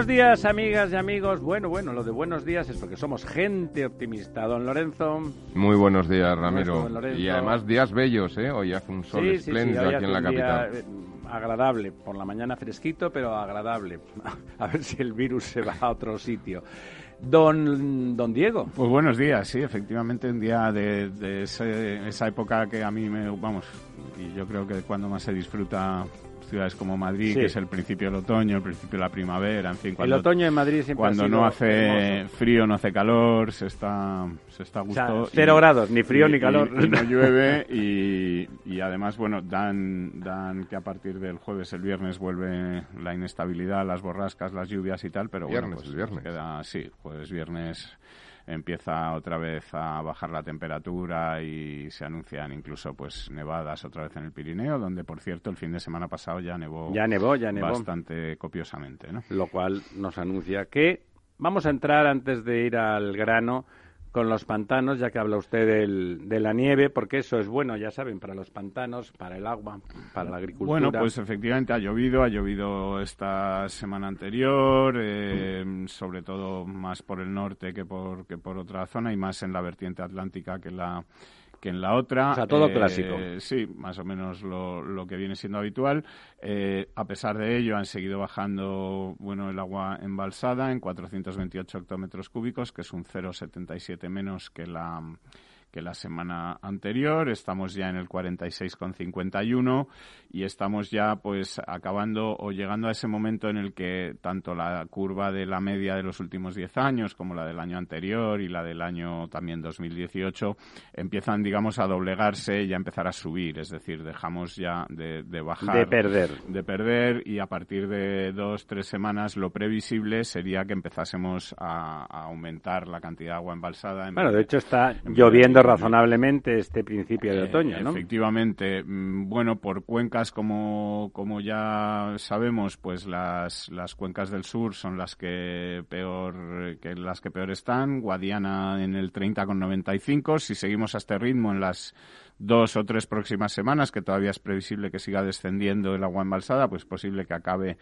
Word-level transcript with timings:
Buenos 0.00 0.16
días, 0.16 0.44
amigas 0.46 0.90
y 0.92 0.96
amigos. 0.96 1.40
Bueno, 1.42 1.68
bueno, 1.68 1.92
lo 1.92 2.02
de 2.02 2.10
buenos 2.10 2.42
días 2.46 2.66
es 2.70 2.78
porque 2.78 2.96
somos 2.96 3.26
gente 3.26 3.84
optimista. 3.84 4.46
Don 4.46 4.64
Lorenzo. 4.64 5.20
Muy 5.54 5.76
buenos 5.76 6.08
días, 6.08 6.38
Ramiro. 6.38 6.88
Lorenzo. 6.88 7.20
Y 7.20 7.28
además 7.28 7.66
días 7.66 7.92
bellos, 7.92 8.34
¿eh? 8.38 8.50
Hoy 8.50 8.72
hace 8.72 8.90
un 8.92 9.04
sol 9.04 9.20
Sí, 9.22 9.36
sí, 9.36 9.42
sí, 9.44 9.50
espléndido 9.50 9.86
hoy 9.86 9.94
aquí 9.94 10.04
en 10.06 10.12
la 10.14 10.18
un 10.20 10.30
día, 10.30 10.46
capital. 10.46 10.70
eh, 10.76 10.84
agradable, 11.30 11.92
por 11.92 12.16
la 12.16 12.24
mañana 12.24 12.56
fresquito, 12.56 13.10
pero 13.10 13.36
agradable. 13.36 14.00
A 14.58 14.68
ver 14.68 14.82
si 14.82 15.02
el 15.02 15.12
virus 15.12 15.44
se 15.44 15.60
va 15.60 15.74
a 15.78 15.90
otro 15.90 16.16
sitio. 16.18 16.62
Don, 17.20 18.16
don 18.16 18.32
Diego. 18.32 18.70
Pues 18.74 18.88
buenos 18.88 19.18
días, 19.18 19.46
sí, 19.48 19.60
efectivamente 19.60 20.30
un 20.30 20.40
día 20.40 20.72
de, 20.72 21.10
de 21.10 21.42
ese- 21.42 22.08
esa 22.08 22.26
época 22.26 22.66
que 22.70 22.82
a 22.82 22.90
mí 22.90 23.10
me, 23.10 23.28
vamos, 23.36 23.66
y 24.18 24.32
yo 24.34 24.46
creo 24.46 24.66
que 24.66 24.76
cuando 24.80 25.10
más 25.10 25.24
se 25.24 25.34
disfruta 25.34 26.06
ciudades 26.50 26.74
como 26.74 26.96
Madrid, 26.96 27.32
Sí. 27.34 27.40
que 27.40 27.46
es 27.46 27.56
el 27.56 27.66
principio 27.66 28.10
del 28.10 28.20
otoño, 28.20 28.56
el 28.56 28.62
principio 28.62 28.98
de 28.98 29.04
la 29.04 29.08
primavera, 29.08 29.70
en 29.70 29.76
fin, 29.76 29.94
cuando, 29.94 30.14
el 30.16 30.20
otoño 30.20 30.46
en 30.46 30.52
Madrid 30.54 30.82
siempre 30.82 30.96
cuando 30.96 31.22
ha 31.22 31.26
sido 31.26 31.38
no 31.38 31.46
hace 31.46 31.86
hermoso. 32.18 32.36
frío, 32.36 32.66
no 32.66 32.74
hace 32.74 32.92
calor, 32.92 33.52
se 33.52 33.66
está, 33.66 34.26
se 34.48 34.62
está 34.64 34.80
a 34.80 34.82
O 34.82 34.90
sea, 34.92 35.10
gusto. 35.10 35.30
cero 35.34 35.56
grados, 35.56 35.90
ni 35.90 36.02
frío 36.02 36.28
y- 36.28 36.32
ni 36.32 36.40
calor. 36.40 36.68
y 36.82 36.88
no 36.88 37.02
llueve 37.08 37.66
y, 37.70 38.48
y 38.66 38.80
además, 38.80 39.16
bueno, 39.16 39.40
dan, 39.42 40.20
dan 40.20 40.64
que 40.66 40.76
a 40.76 40.80
partir 40.82 41.18
del 41.20 41.38
jueves, 41.38 41.72
el 41.72 41.80
viernes 41.80 42.18
vuelve 42.18 42.82
la 43.00 43.14
inestabilidad, 43.14 43.86
las 43.86 44.02
borrascas, 44.02 44.52
las 44.52 44.68
lluvias 44.68 45.02
y 45.04 45.10
tal, 45.10 45.28
pero 45.30 45.46
bueno, 45.48 45.70
pues 45.74 45.88
el 45.88 45.96
viernes. 45.96 46.22
queda, 46.22 46.62
sí, 46.64 46.90
jueves, 47.02 47.30
viernes 47.30 47.96
empieza 48.52 49.12
otra 49.12 49.38
vez 49.38 49.72
a 49.72 50.02
bajar 50.02 50.30
la 50.30 50.42
temperatura 50.42 51.42
y 51.42 51.90
se 51.90 52.04
anuncian 52.04 52.52
incluso 52.52 52.94
pues 52.94 53.30
nevadas 53.30 53.84
otra 53.84 54.04
vez 54.04 54.16
en 54.16 54.24
el 54.24 54.32
Pirineo, 54.32 54.78
donde 54.78 55.04
por 55.04 55.20
cierto 55.20 55.50
el 55.50 55.56
fin 55.56 55.72
de 55.72 55.80
semana 55.80 56.08
pasado 56.08 56.40
ya 56.40 56.58
nevó, 56.58 56.92
Ya 56.92 57.06
nevó, 57.06 57.36
ya 57.36 57.52
nevó. 57.52 57.68
bastante 57.68 58.36
copiosamente, 58.36 59.12
¿no? 59.12 59.22
Lo 59.30 59.46
cual 59.46 59.82
nos 59.96 60.18
anuncia 60.18 60.66
que 60.66 61.04
vamos 61.38 61.66
a 61.66 61.70
entrar 61.70 62.06
antes 62.06 62.44
de 62.44 62.66
ir 62.66 62.76
al 62.76 63.16
grano 63.16 63.64
con 64.12 64.28
los 64.28 64.44
pantanos, 64.44 64.98
ya 64.98 65.10
que 65.10 65.18
habla 65.20 65.36
usted 65.36 65.66
del- 65.66 66.28
de 66.28 66.40
la 66.40 66.52
nieve, 66.52 66.90
porque 66.90 67.18
eso 67.18 67.38
es 67.38 67.46
bueno, 67.46 67.76
ya 67.76 67.90
saben, 67.90 68.18
para 68.18 68.34
los 68.34 68.50
pantanos, 68.50 69.12
para 69.12 69.36
el 69.36 69.46
agua, 69.46 69.80
para 70.12 70.30
la 70.30 70.36
agricultura. 70.38 70.66
Bueno, 70.80 70.90
pues 70.92 71.16
efectivamente 71.18 71.72
ha 71.72 71.78
llovido, 71.78 72.22
ha 72.24 72.28
llovido 72.28 73.00
esta 73.00 73.68
semana 73.68 74.08
anterior, 74.08 74.96
eh, 74.98 75.84
sobre 75.86 76.22
todo 76.22 76.66
más 76.66 77.02
por 77.02 77.20
el 77.20 77.32
norte 77.32 77.72
que 77.72 77.84
por, 77.84 78.26
que 78.26 78.36
por 78.36 78.58
otra 78.58 78.84
zona 78.86 79.12
y 79.12 79.16
más 79.16 79.42
en 79.42 79.52
la 79.52 79.60
vertiente 79.60 80.02
atlántica 80.02 80.58
que 80.58 80.70
la 80.72 81.04
que 81.60 81.68
en 81.68 81.80
la 81.80 81.94
otra. 81.94 82.32
O 82.32 82.34
sea, 82.34 82.46
todo 82.46 82.68
Eh, 82.68 82.72
clásico. 82.72 83.16
Sí, 83.38 83.66
más 83.76 83.98
o 83.98 84.04
menos 84.04 84.42
lo, 84.42 84.82
lo 84.82 85.06
que 85.06 85.16
viene 85.16 85.36
siendo 85.36 85.58
habitual. 85.58 86.04
Eh, 86.40 86.88
a 86.94 87.04
pesar 87.04 87.36
de 87.38 87.56
ello, 87.58 87.76
han 87.76 87.84
seguido 87.86 88.18
bajando 88.18 89.14
bueno 89.18 89.50
el 89.50 89.58
agua 89.58 89.98
embalsada 90.02 90.72
en 90.72 90.80
428 90.80 91.78
hectómetros 91.78 92.30
cúbicos, 92.30 92.72
que 92.72 92.80
es 92.80 92.92
un 92.92 93.04
0,77 93.04 94.08
menos 94.08 94.50
que 94.50 94.66
la 94.66 95.02
que 95.70 95.82
la 95.82 95.94
semana 95.94 96.58
anterior. 96.62 97.28
Estamos 97.28 97.74
ya 97.74 97.88
en 97.88 97.96
el 97.96 98.08
46,51 98.08 99.86
y 100.30 100.44
estamos 100.44 100.90
ya 100.90 101.16
pues 101.16 101.60
acabando 101.66 102.36
o 102.38 102.52
llegando 102.52 102.88
a 102.88 102.92
ese 102.92 103.06
momento 103.06 103.48
en 103.48 103.56
el 103.56 103.74
que 103.74 104.14
tanto 104.20 104.54
la 104.54 104.86
curva 104.88 105.32
de 105.32 105.46
la 105.46 105.60
media 105.60 105.94
de 105.94 106.02
los 106.02 106.20
últimos 106.20 106.54
10 106.54 106.76
años 106.78 107.14
como 107.14 107.34
la 107.34 107.46
del 107.46 107.58
año 107.58 107.78
anterior 107.78 108.40
y 108.40 108.48
la 108.48 108.62
del 108.62 108.82
año 108.82 109.28
también 109.28 109.60
2018 109.60 110.56
empiezan 110.94 111.42
digamos 111.42 111.78
a 111.78 111.86
doblegarse 111.86 112.62
y 112.62 112.72
a 112.72 112.76
empezar 112.76 113.06
a 113.06 113.12
subir. 113.12 113.58
Es 113.58 113.70
decir, 113.70 114.02
dejamos 114.02 114.56
ya 114.56 114.86
de, 114.88 115.22
de 115.22 115.40
bajar 115.40 115.76
de 115.76 115.86
perder. 115.86 116.30
de 116.48 116.62
perder 116.62 117.22
y 117.26 117.38
a 117.38 117.46
partir 117.46 117.88
de 117.88 118.32
dos, 118.32 118.66
tres 118.66 118.86
semanas 118.86 119.36
lo 119.36 119.50
previsible 119.50 120.24
sería 120.24 120.64
que 120.64 120.72
empezásemos 120.72 121.54
a, 121.58 122.06
a 122.08 122.24
aumentar 122.24 122.88
la 122.88 123.00
cantidad 123.00 123.30
de 123.32 123.36
agua 123.36 123.54
embalsada. 123.54 124.08
en 124.08 124.14
Bueno, 124.14 124.32
de 124.32 124.42
hecho 124.42 124.58
está 124.58 124.94
lloviendo 125.04 125.59
razonablemente 125.62 126.58
este 126.58 126.84
principio 126.84 127.32
de 127.32 127.40
eh, 127.40 127.42
otoño, 127.44 127.80
¿no? 127.80 127.90
Efectivamente. 127.90 128.82
Mm, 128.82 129.28
Bueno, 129.28 129.56
por 129.56 129.84
cuencas, 129.84 130.32
como, 130.32 131.10
como 131.12 131.40
ya 131.40 132.14
sabemos, 132.18 132.76
pues 132.76 133.06
las, 133.06 133.68
las 133.70 133.94
cuencas 133.94 134.30
del 134.30 134.44
sur 134.44 134.74
son 134.74 134.98
las 134.98 135.16
que 135.16 135.84
peor, 135.88 136.78
que 136.80 136.94
las 136.94 137.20
que 137.20 137.30
peor 137.30 137.50
están. 137.50 138.00
Guadiana 138.00 138.82
en 138.82 138.94
el 138.94 139.12
30,95. 139.12 140.38
Si 140.38 140.54
seguimos 140.54 140.94
a 140.94 140.98
este 140.98 141.18
ritmo 141.18 141.52
en 141.52 141.60
las 141.60 141.94
dos 142.42 142.74
o 142.76 142.84
tres 142.84 143.06
próximas 143.06 143.52
semanas, 143.52 143.92
que 143.92 144.02
todavía 144.02 144.30
es 144.30 144.38
previsible 144.38 144.90
que 144.90 144.98
siga 144.98 145.22
descendiendo 145.22 145.94
el 145.94 146.02
agua 146.02 146.22
embalsada, 146.22 146.66
pues 146.68 146.84
posible 146.86 147.26
que 147.26 147.34
acabe 147.34 147.76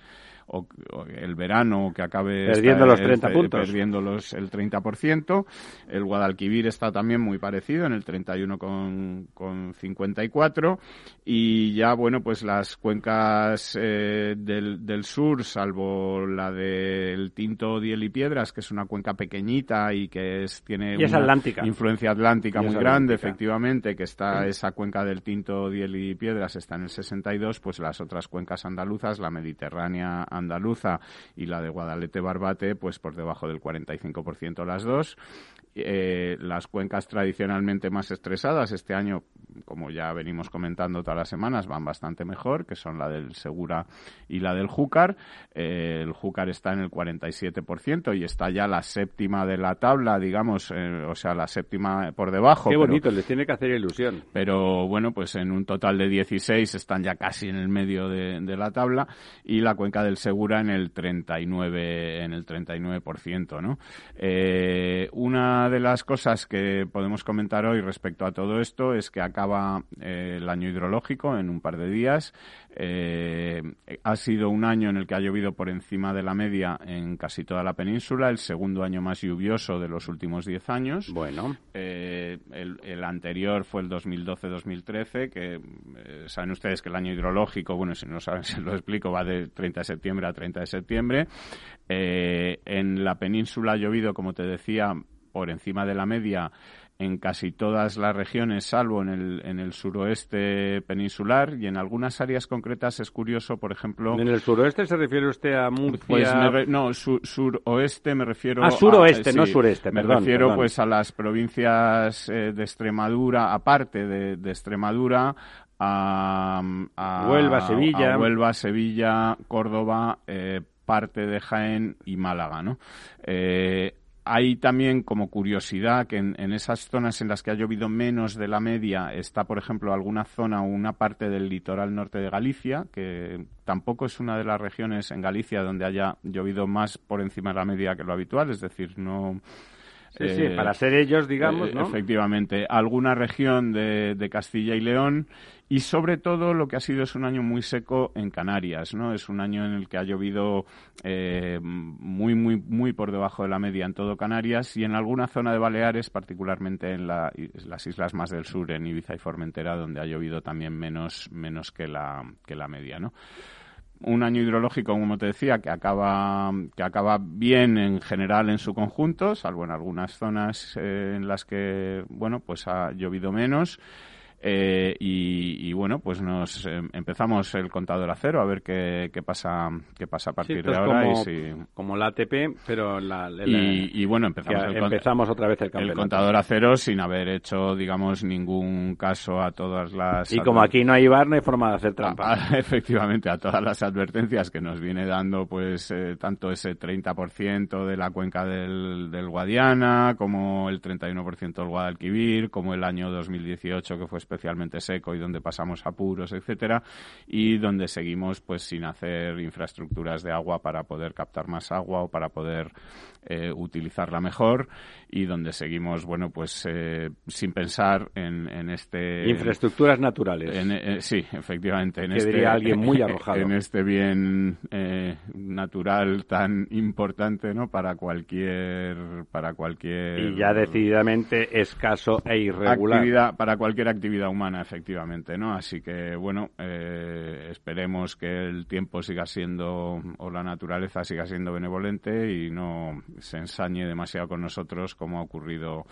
o, 0.48 0.66
o 0.92 1.04
el 1.06 1.34
verano 1.36 1.86
o 1.86 1.92
que 1.92 2.02
acabe 2.02 2.46
Perdiendo 2.46 2.84
esta- 2.84 2.86
los 2.86 3.00
30 3.02 3.26
el- 3.28 3.32
puntos. 3.34 3.60
perdiendo 3.60 4.00
los, 4.00 4.32
el 4.32 4.50
30%. 4.50 5.44
El 5.88 6.04
Guadalquivir 6.04 6.66
está 6.66 6.90
también 6.90 7.20
muy 7.20 7.38
parecido, 7.38 7.86
en 7.86 7.92
el 7.92 8.04
31,54. 8.04 8.58
Con, 8.58 9.28
con 9.34 9.74
54. 9.74 10.78
y 11.24 11.74
ya, 11.74 11.92
bueno, 11.94 12.22
pues 12.22 12.42
las 12.42 12.76
cuencas 12.76 13.78
eh, 13.80 14.34
del, 14.36 14.84
del 14.84 15.04
sur, 15.04 15.44
salvo 15.44 16.26
la 16.26 16.50
del 16.50 17.32
Tinto, 17.32 17.78
Diel 17.78 18.02
y 18.02 18.08
Piedras, 18.08 18.52
que 18.52 18.60
es 18.60 18.70
una 18.70 18.86
cuenca 18.86 19.14
pequeñita 19.14 19.92
y 19.92 20.08
que 20.08 20.44
es, 20.44 20.62
tiene 20.64 20.96
Y 20.98 21.04
es 21.04 21.10
una 21.12 21.20
atlántica. 21.20 21.66
influencia 21.66 22.10
atlántica 22.10 22.62
Y 22.62 22.66
muy 22.66 22.74
grande, 22.76 23.14
efectivamente, 23.14 23.94
que 23.94 24.04
está 24.04 24.46
esa 24.48 24.72
cuenca 24.72 25.04
del 25.04 25.22
Tinto, 25.22 25.70
Diel 25.70 25.96
y 25.96 26.14
Piedras 26.14 26.56
está 26.56 26.76
en 26.76 26.82
el 26.82 26.88
62, 26.88 27.60
pues 27.60 27.78
las 27.78 28.00
otras 28.00 28.28
cuencas 28.28 28.64
andaluzas, 28.64 29.18
la 29.18 29.30
mediterránea 29.30 30.24
andaluza 30.30 31.00
y 31.36 31.46
la 31.46 31.60
de 31.60 31.68
Guadalete 31.68 32.20
Barbate, 32.20 32.74
pues 32.76 32.98
por 32.98 33.14
debajo 33.14 33.48
del 33.48 33.60
45% 33.60 34.64
las 34.64 34.82
dos. 34.84 35.16
Eh, 35.80 36.36
las 36.40 36.66
cuencas 36.66 37.06
tradicionalmente 37.06 37.88
más 37.90 38.10
estresadas 38.10 38.72
este 38.72 38.94
año, 38.94 39.22
como 39.64 39.90
ya 39.90 40.12
venimos 40.12 40.50
comentando 40.50 41.02
todas 41.02 41.18
las 41.18 41.28
semanas, 41.28 41.68
van 41.68 41.84
bastante 41.84 42.24
mejor, 42.24 42.66
que 42.66 42.74
son 42.74 42.98
la 42.98 43.08
del 43.08 43.34
Segura 43.34 43.86
y 44.28 44.40
la 44.40 44.54
del 44.54 44.66
Júcar. 44.66 45.16
Eh, 45.54 46.00
el 46.02 46.12
Júcar 46.12 46.48
está 46.48 46.72
en 46.72 46.80
el 46.80 46.90
47% 46.90 48.12
y 48.18 48.24
está 48.24 48.50
ya 48.50 48.66
la 48.66 48.82
séptima 48.82 49.46
de 49.46 49.56
la 49.56 49.76
tabla, 49.76 50.18
digamos, 50.18 50.72
eh, 50.74 51.04
o 51.06 51.14
sea, 51.14 51.34
la 51.34 51.46
séptima 51.46 52.10
por 52.12 52.32
debajo. 52.32 52.70
Qué 52.70 52.74
pero- 52.76 52.88
bonito, 52.88 53.10
les 53.12 53.24
tiene 53.26 53.46
que 53.46 53.52
hacer 53.52 53.70
ilusión. 53.70 54.24
Pero 54.32 54.86
bueno, 54.86 55.12
pues 55.12 55.34
en 55.34 55.50
un 55.50 55.64
total 55.64 55.98
de 55.98 56.08
16 56.08 56.74
están 56.74 57.02
ya 57.02 57.16
casi 57.16 57.48
en 57.48 57.56
el 57.56 57.68
medio 57.68 58.08
de, 58.08 58.56
la 58.56 58.70
tabla 58.70 59.06
y 59.44 59.60
la 59.60 59.74
cuenca 59.74 60.02
del 60.02 60.16
Segura 60.16 60.60
en 60.60 60.70
el 60.70 60.90
39 60.90 62.24
en 62.24 62.32
el 62.32 62.44
39%, 62.44 63.62
¿no? 63.62 63.78
Eh, 64.16 65.08
una 65.12 65.70
de 65.70 65.80
las 65.80 66.04
cosas 66.04 66.46
que 66.46 66.86
podemos 66.90 67.24
comentar 67.24 67.66
hoy 67.66 67.80
respecto 67.80 68.26
a 68.26 68.32
todo 68.32 68.60
esto 68.60 68.94
es 68.94 69.10
que 69.10 69.20
acaba 69.20 69.84
eh, 70.00 70.38
el 70.38 70.48
año 70.48 70.68
hidrológico 70.68 71.38
en 71.38 71.50
un 71.50 71.60
par 71.60 71.76
de 71.76 71.88
días. 71.88 72.32
Eh, 72.80 73.60
ha 74.04 74.14
sido 74.14 74.50
un 74.50 74.64
año 74.64 74.88
en 74.88 74.98
el 74.98 75.06
que 75.08 75.16
ha 75.16 75.18
llovido 75.18 75.50
por 75.50 75.68
encima 75.68 76.14
de 76.14 76.22
la 76.22 76.32
media 76.32 76.78
en 76.86 77.16
casi 77.16 77.42
toda 77.42 77.64
la 77.64 77.72
península, 77.72 78.30
el 78.30 78.38
segundo 78.38 78.84
año 78.84 79.02
más 79.02 79.20
lluvioso 79.20 79.80
de 79.80 79.88
los 79.88 80.06
últimos 80.06 80.46
10 80.46 80.70
años. 80.70 81.12
Bueno, 81.12 81.56
Eh, 81.74 82.38
el, 82.52 82.78
el 82.84 83.02
anterior 83.02 83.64
fue 83.64 83.82
el 83.82 83.88
2012-2013, 83.88 85.28
que 85.28 85.54
eh, 85.54 86.24
saben 86.26 86.52
ustedes 86.52 86.80
que 86.80 86.88
el 86.88 86.94
año 86.94 87.12
hidrológico, 87.12 87.74
bueno, 87.74 87.96
si 87.96 88.06
no 88.06 88.20
saben, 88.20 88.42
se 88.44 88.60
lo 88.60 88.72
explico, 88.72 89.10
va 89.10 89.24
de 89.24 89.48
30 89.48 89.80
de 89.80 89.84
septiembre 89.84 90.28
a 90.28 90.32
30 90.32 90.60
de 90.60 90.66
septiembre. 90.66 91.26
En 91.88 93.02
la 93.02 93.16
península 93.16 93.72
ha 93.72 93.76
llovido, 93.76 94.14
como 94.14 94.34
te 94.34 94.44
decía, 94.44 94.92
por 95.32 95.50
encima 95.50 95.84
de 95.84 95.94
la 95.94 96.06
media 96.06 96.52
en 97.00 97.18
casi 97.18 97.52
todas 97.52 97.96
las 97.96 98.14
regiones, 98.14 98.64
salvo 98.64 99.02
en 99.02 99.08
el, 99.08 99.42
en 99.44 99.60
el 99.60 99.72
suroeste 99.72 100.82
peninsular 100.82 101.54
y 101.54 101.68
en 101.68 101.76
algunas 101.76 102.20
áreas 102.20 102.48
concretas 102.48 102.98
es 102.98 103.12
curioso, 103.12 103.56
por 103.56 103.70
ejemplo. 103.70 104.18
¿En 104.18 104.26
el 104.26 104.40
suroeste 104.40 104.84
se 104.84 104.96
refiere 104.96 105.28
usted 105.28 105.54
a 105.54 105.70
Murcia? 105.70 106.50
Pues 106.50 106.68
no, 106.68 106.92
suroeste 106.92 108.14
me 108.16 108.24
refiero. 108.24 108.64
Ah, 108.64 108.72
suroeste, 108.72 109.32
no 109.32 109.46
sureste, 109.46 109.92
Me 109.92 110.02
refiero 110.02 110.56
pues 110.56 110.80
a 110.80 110.86
las 110.86 111.12
provincias 111.12 112.28
eh, 112.28 112.52
de 112.52 112.62
Extremadura, 112.62 113.54
aparte 113.54 114.04
de, 114.04 114.36
de 114.36 114.50
Extremadura, 114.50 115.36
a, 115.78 116.60
a, 116.96 117.28
Huelva, 117.30 117.60
Sevilla. 117.60 118.14
A 118.14 118.18
Huelva, 118.18 118.52
Sevilla, 118.52 119.38
Córdoba, 119.46 120.18
eh, 120.26 120.60
parte 120.84 121.26
de 121.26 121.38
Jaén 121.38 121.96
y 122.06 122.16
Málaga, 122.16 122.62
¿no? 122.62 122.78
Eh, 123.22 123.94
hay 124.28 124.56
también 124.56 125.02
como 125.02 125.30
curiosidad 125.30 126.06
que 126.06 126.18
en, 126.18 126.52
esas 126.52 126.88
zonas 126.88 127.20
en 127.22 127.28
las 127.28 127.42
que 127.42 127.50
ha 127.50 127.54
llovido 127.54 127.88
menos 127.88 128.34
de 128.34 128.46
la 128.46 128.60
media 128.60 129.14
está, 129.14 129.44
por 129.44 129.56
ejemplo, 129.56 129.92
alguna 129.92 130.24
zona 130.24 130.62
o 130.62 130.66
una 130.66 130.92
parte 130.92 131.30
del 131.30 131.48
litoral 131.48 131.94
norte 131.94 132.18
de 132.18 132.28
Galicia, 132.28 132.86
que 132.92 133.46
tampoco 133.64 134.04
es 134.04 134.20
una 134.20 134.36
de 134.36 134.44
las 134.44 134.60
regiones 134.60 135.10
en 135.10 135.22
Galicia 135.22 135.62
donde 135.62 135.86
haya 135.86 136.18
llovido 136.22 136.66
más 136.66 136.98
por 136.98 137.22
encima 137.22 137.50
de 137.50 137.56
la 137.56 137.64
media 137.64 137.96
que 137.96 138.04
lo 138.04 138.12
habitual, 138.12 138.50
es 138.50 138.60
decir, 138.60 138.98
no... 138.98 139.40
Sí, 140.10 140.28
sí, 140.30 140.48
para 140.56 140.74
ser 140.74 140.94
ellos, 140.94 141.28
digamos, 141.28 141.74
¿no? 141.74 141.86
Efectivamente. 141.86 142.66
Alguna 142.68 143.14
región 143.14 143.72
de, 143.72 144.14
de 144.14 144.30
Castilla 144.30 144.74
y 144.74 144.80
León 144.80 145.28
y 145.70 145.80
sobre 145.80 146.16
todo 146.16 146.54
lo 146.54 146.66
que 146.66 146.76
ha 146.76 146.80
sido 146.80 147.02
es 147.02 147.14
un 147.14 147.24
año 147.24 147.42
muy 147.42 147.60
seco 147.60 148.10
en 148.14 148.30
Canarias, 148.30 148.94
¿no? 148.94 149.12
Es 149.12 149.28
un 149.28 149.40
año 149.40 149.66
en 149.66 149.74
el 149.74 149.88
que 149.88 149.98
ha 149.98 150.02
llovido 150.02 150.64
eh, 151.04 151.58
muy, 151.60 152.34
muy, 152.34 152.56
muy 152.56 152.94
por 152.94 153.12
debajo 153.12 153.42
de 153.42 153.50
la 153.50 153.58
media 153.58 153.84
en 153.84 153.92
todo 153.92 154.16
Canarias 154.16 154.76
y 154.78 154.84
en 154.84 154.94
alguna 154.94 155.26
zona 155.26 155.52
de 155.52 155.58
Baleares, 155.58 156.08
particularmente 156.08 156.92
en 156.92 157.06
las 157.06 157.86
islas 157.86 158.14
más 158.14 158.30
del 158.30 158.46
sur, 158.46 158.70
en 158.70 158.86
Ibiza 158.86 159.14
y 159.14 159.18
Formentera, 159.18 159.76
donde 159.76 160.00
ha 160.00 160.06
llovido 160.06 160.40
también 160.40 160.72
menos, 160.72 161.30
menos 161.30 161.70
que 161.70 161.86
la, 161.86 162.24
que 162.46 162.56
la 162.56 162.66
media, 162.66 162.98
¿no? 162.98 163.12
Un 164.00 164.22
año 164.22 164.42
hidrológico, 164.42 164.92
como 164.92 165.18
te 165.18 165.26
decía, 165.26 165.58
que 165.58 165.70
acaba, 165.70 166.52
que 166.76 166.82
acaba 166.82 167.18
bien 167.20 167.78
en 167.78 168.00
general 168.00 168.50
en 168.50 168.58
su 168.58 168.74
conjunto, 168.74 169.34
salvo 169.34 169.64
en 169.64 169.70
algunas 169.70 170.12
zonas 170.12 170.76
eh, 170.76 171.14
en 171.16 171.26
las 171.28 171.44
que, 171.44 172.04
bueno, 172.08 172.40
pues 172.40 172.66
ha 172.68 172.92
llovido 172.92 173.32
menos. 173.32 173.80
Eh, 174.40 174.94
y, 175.00 175.72
bueno, 175.72 175.98
pues 175.98 176.22
nos 176.22 176.64
em, 176.66 176.88
empezamos 176.92 177.52
el 177.54 177.68
contador 177.68 178.10
a 178.10 178.14
cero 178.14 178.40
a 178.40 178.44
ver 178.44 178.62
qué, 178.62 179.10
qué 179.12 179.22
pasa 179.22 179.68
qué 179.96 180.06
pasa 180.06 180.30
a 180.30 180.32
partir 180.32 180.64
de 180.64 180.76
ahora. 180.76 181.02
Como, 181.02 181.12
y 181.12 181.24
si... 181.24 181.52
como 181.74 181.96
la 181.96 182.06
ATP, 182.08 182.56
pero 182.66 183.00
la, 183.00 183.30
y, 183.44 184.04
bueno, 184.04 184.28
empezamos, 184.28 184.64
el, 184.64 184.76
empezamos 184.76 185.30
otra 185.30 185.48
vez 185.48 185.60
el. 185.62 185.70
El 185.74 185.94
contador 185.94 186.36
a 186.36 186.42
cero 186.42 186.76
sin 186.76 187.00
haber 187.00 187.28
hecho, 187.28 187.74
digamos, 187.74 188.22
ningún 188.24 188.96
caso 188.96 189.40
a 189.40 189.52
todas 189.52 189.92
las... 189.92 190.32
Y 190.32 190.38
como 190.38 190.62
aquí 190.62 190.84
no 190.84 190.92
hay 190.92 191.08
bar, 191.08 191.26
no 191.26 191.34
hay 191.34 191.40
forma 191.40 191.70
de 191.70 191.76
hacer 191.76 191.94
trampa. 191.94 192.36
efectivamente, 192.58 193.30
a 193.30 193.38
todas 193.38 193.62
las 193.62 193.82
advertencias 193.82 194.50
que 194.50 194.60
nos 194.60 194.80
viene 194.80 195.06
dando, 195.06 195.46
pues, 195.46 195.90
eh, 195.90 196.16
tanto 196.16 196.50
ese 196.50 196.78
30% 196.78 197.86
de 197.86 197.96
la 197.96 198.10
cuenca 198.10 198.44
del, 198.44 199.10
del 199.10 199.28
Guadiana, 199.28 200.14
como 200.16 200.68
el 200.68 200.80
31% 200.80 201.54
del 201.54 201.68
Guadalquivir, 201.68 202.50
como 202.50 202.74
el 202.74 202.84
año 202.84 203.10
2018 203.10 203.98
que 203.98 204.06
fue 204.06 204.18
especialmente 204.28 204.80
seco 204.80 205.14
y 205.14 205.18
donde 205.18 205.40
pasamos 205.40 205.86
apuros, 205.86 206.32
etcétera, 206.32 206.82
y 207.26 207.56
donde 207.56 207.88
seguimos 207.88 208.42
pues 208.42 208.62
sin 208.62 208.84
hacer 208.84 209.40
infraestructuras 209.40 210.22
de 210.22 210.32
agua 210.32 210.60
para 210.60 210.82
poder 210.82 211.14
captar 211.14 211.48
más 211.48 211.72
agua 211.72 212.02
o 212.02 212.08
para 212.08 212.28
poder 212.28 212.70
eh, 213.24 213.52
utilizarla 213.52 214.20
mejor 214.20 214.68
y 215.10 215.26
donde 215.26 215.52
seguimos, 215.52 216.04
bueno, 216.04 216.30
pues 216.30 216.66
eh, 216.66 217.10
sin 217.26 217.52
pensar 217.52 218.10
en, 218.14 218.48
en, 218.48 218.70
este... 218.70 219.28
Infraestructuras 219.28 219.98
naturales. 219.98 220.56
En, 220.56 220.72
eh, 220.72 221.00
sí, 221.00 221.24
efectivamente. 221.32 222.04
En 222.04 222.12
que 222.12 222.18
este, 222.18 222.30
diría 222.30 222.52
alguien 222.52 222.78
muy 222.78 223.02
arrojado. 223.02 223.38
En 223.48 223.52
este 223.52 223.82
bien 223.82 224.58
natural 225.34 226.24
tan 226.26 226.66
importante, 226.70 227.54
¿no? 227.54 227.68
Para 227.68 227.96
cualquier... 227.96 229.24
Para 229.30 229.54
cualquier... 229.54 230.20
Y 230.20 230.36
ya 230.36 230.52
decididamente 230.52 231.60
escaso 231.60 232.22
e 232.24 232.38
irregular. 232.38 232.98
Actividad, 232.98 233.36
para 233.36 233.56
cualquier 233.56 233.88
actividad 233.88 234.28
humana, 234.28 234.60
efectivamente, 234.60 235.38
¿no? 235.38 235.54
Así 235.54 235.80
que, 235.80 236.16
bueno, 236.16 236.50
esperemos 236.58 238.16
que 238.16 238.48
el 238.48 238.66
tiempo 238.66 239.02
siga 239.02 239.26
siendo, 239.26 240.02
o 240.18 240.30
la 240.30 240.42
naturaleza 240.42 241.04
siga 241.04 241.26
siendo 241.26 241.52
benevolente 241.52 242.32
y 242.32 242.50
no 242.50 243.02
se 243.20 243.38
ensañe 243.38 243.86
demasiado 243.86 244.28
con 244.28 244.40
nosotros 244.40 244.94
como 244.94 245.18
ha 245.18 245.22
ocurrido 245.22 245.86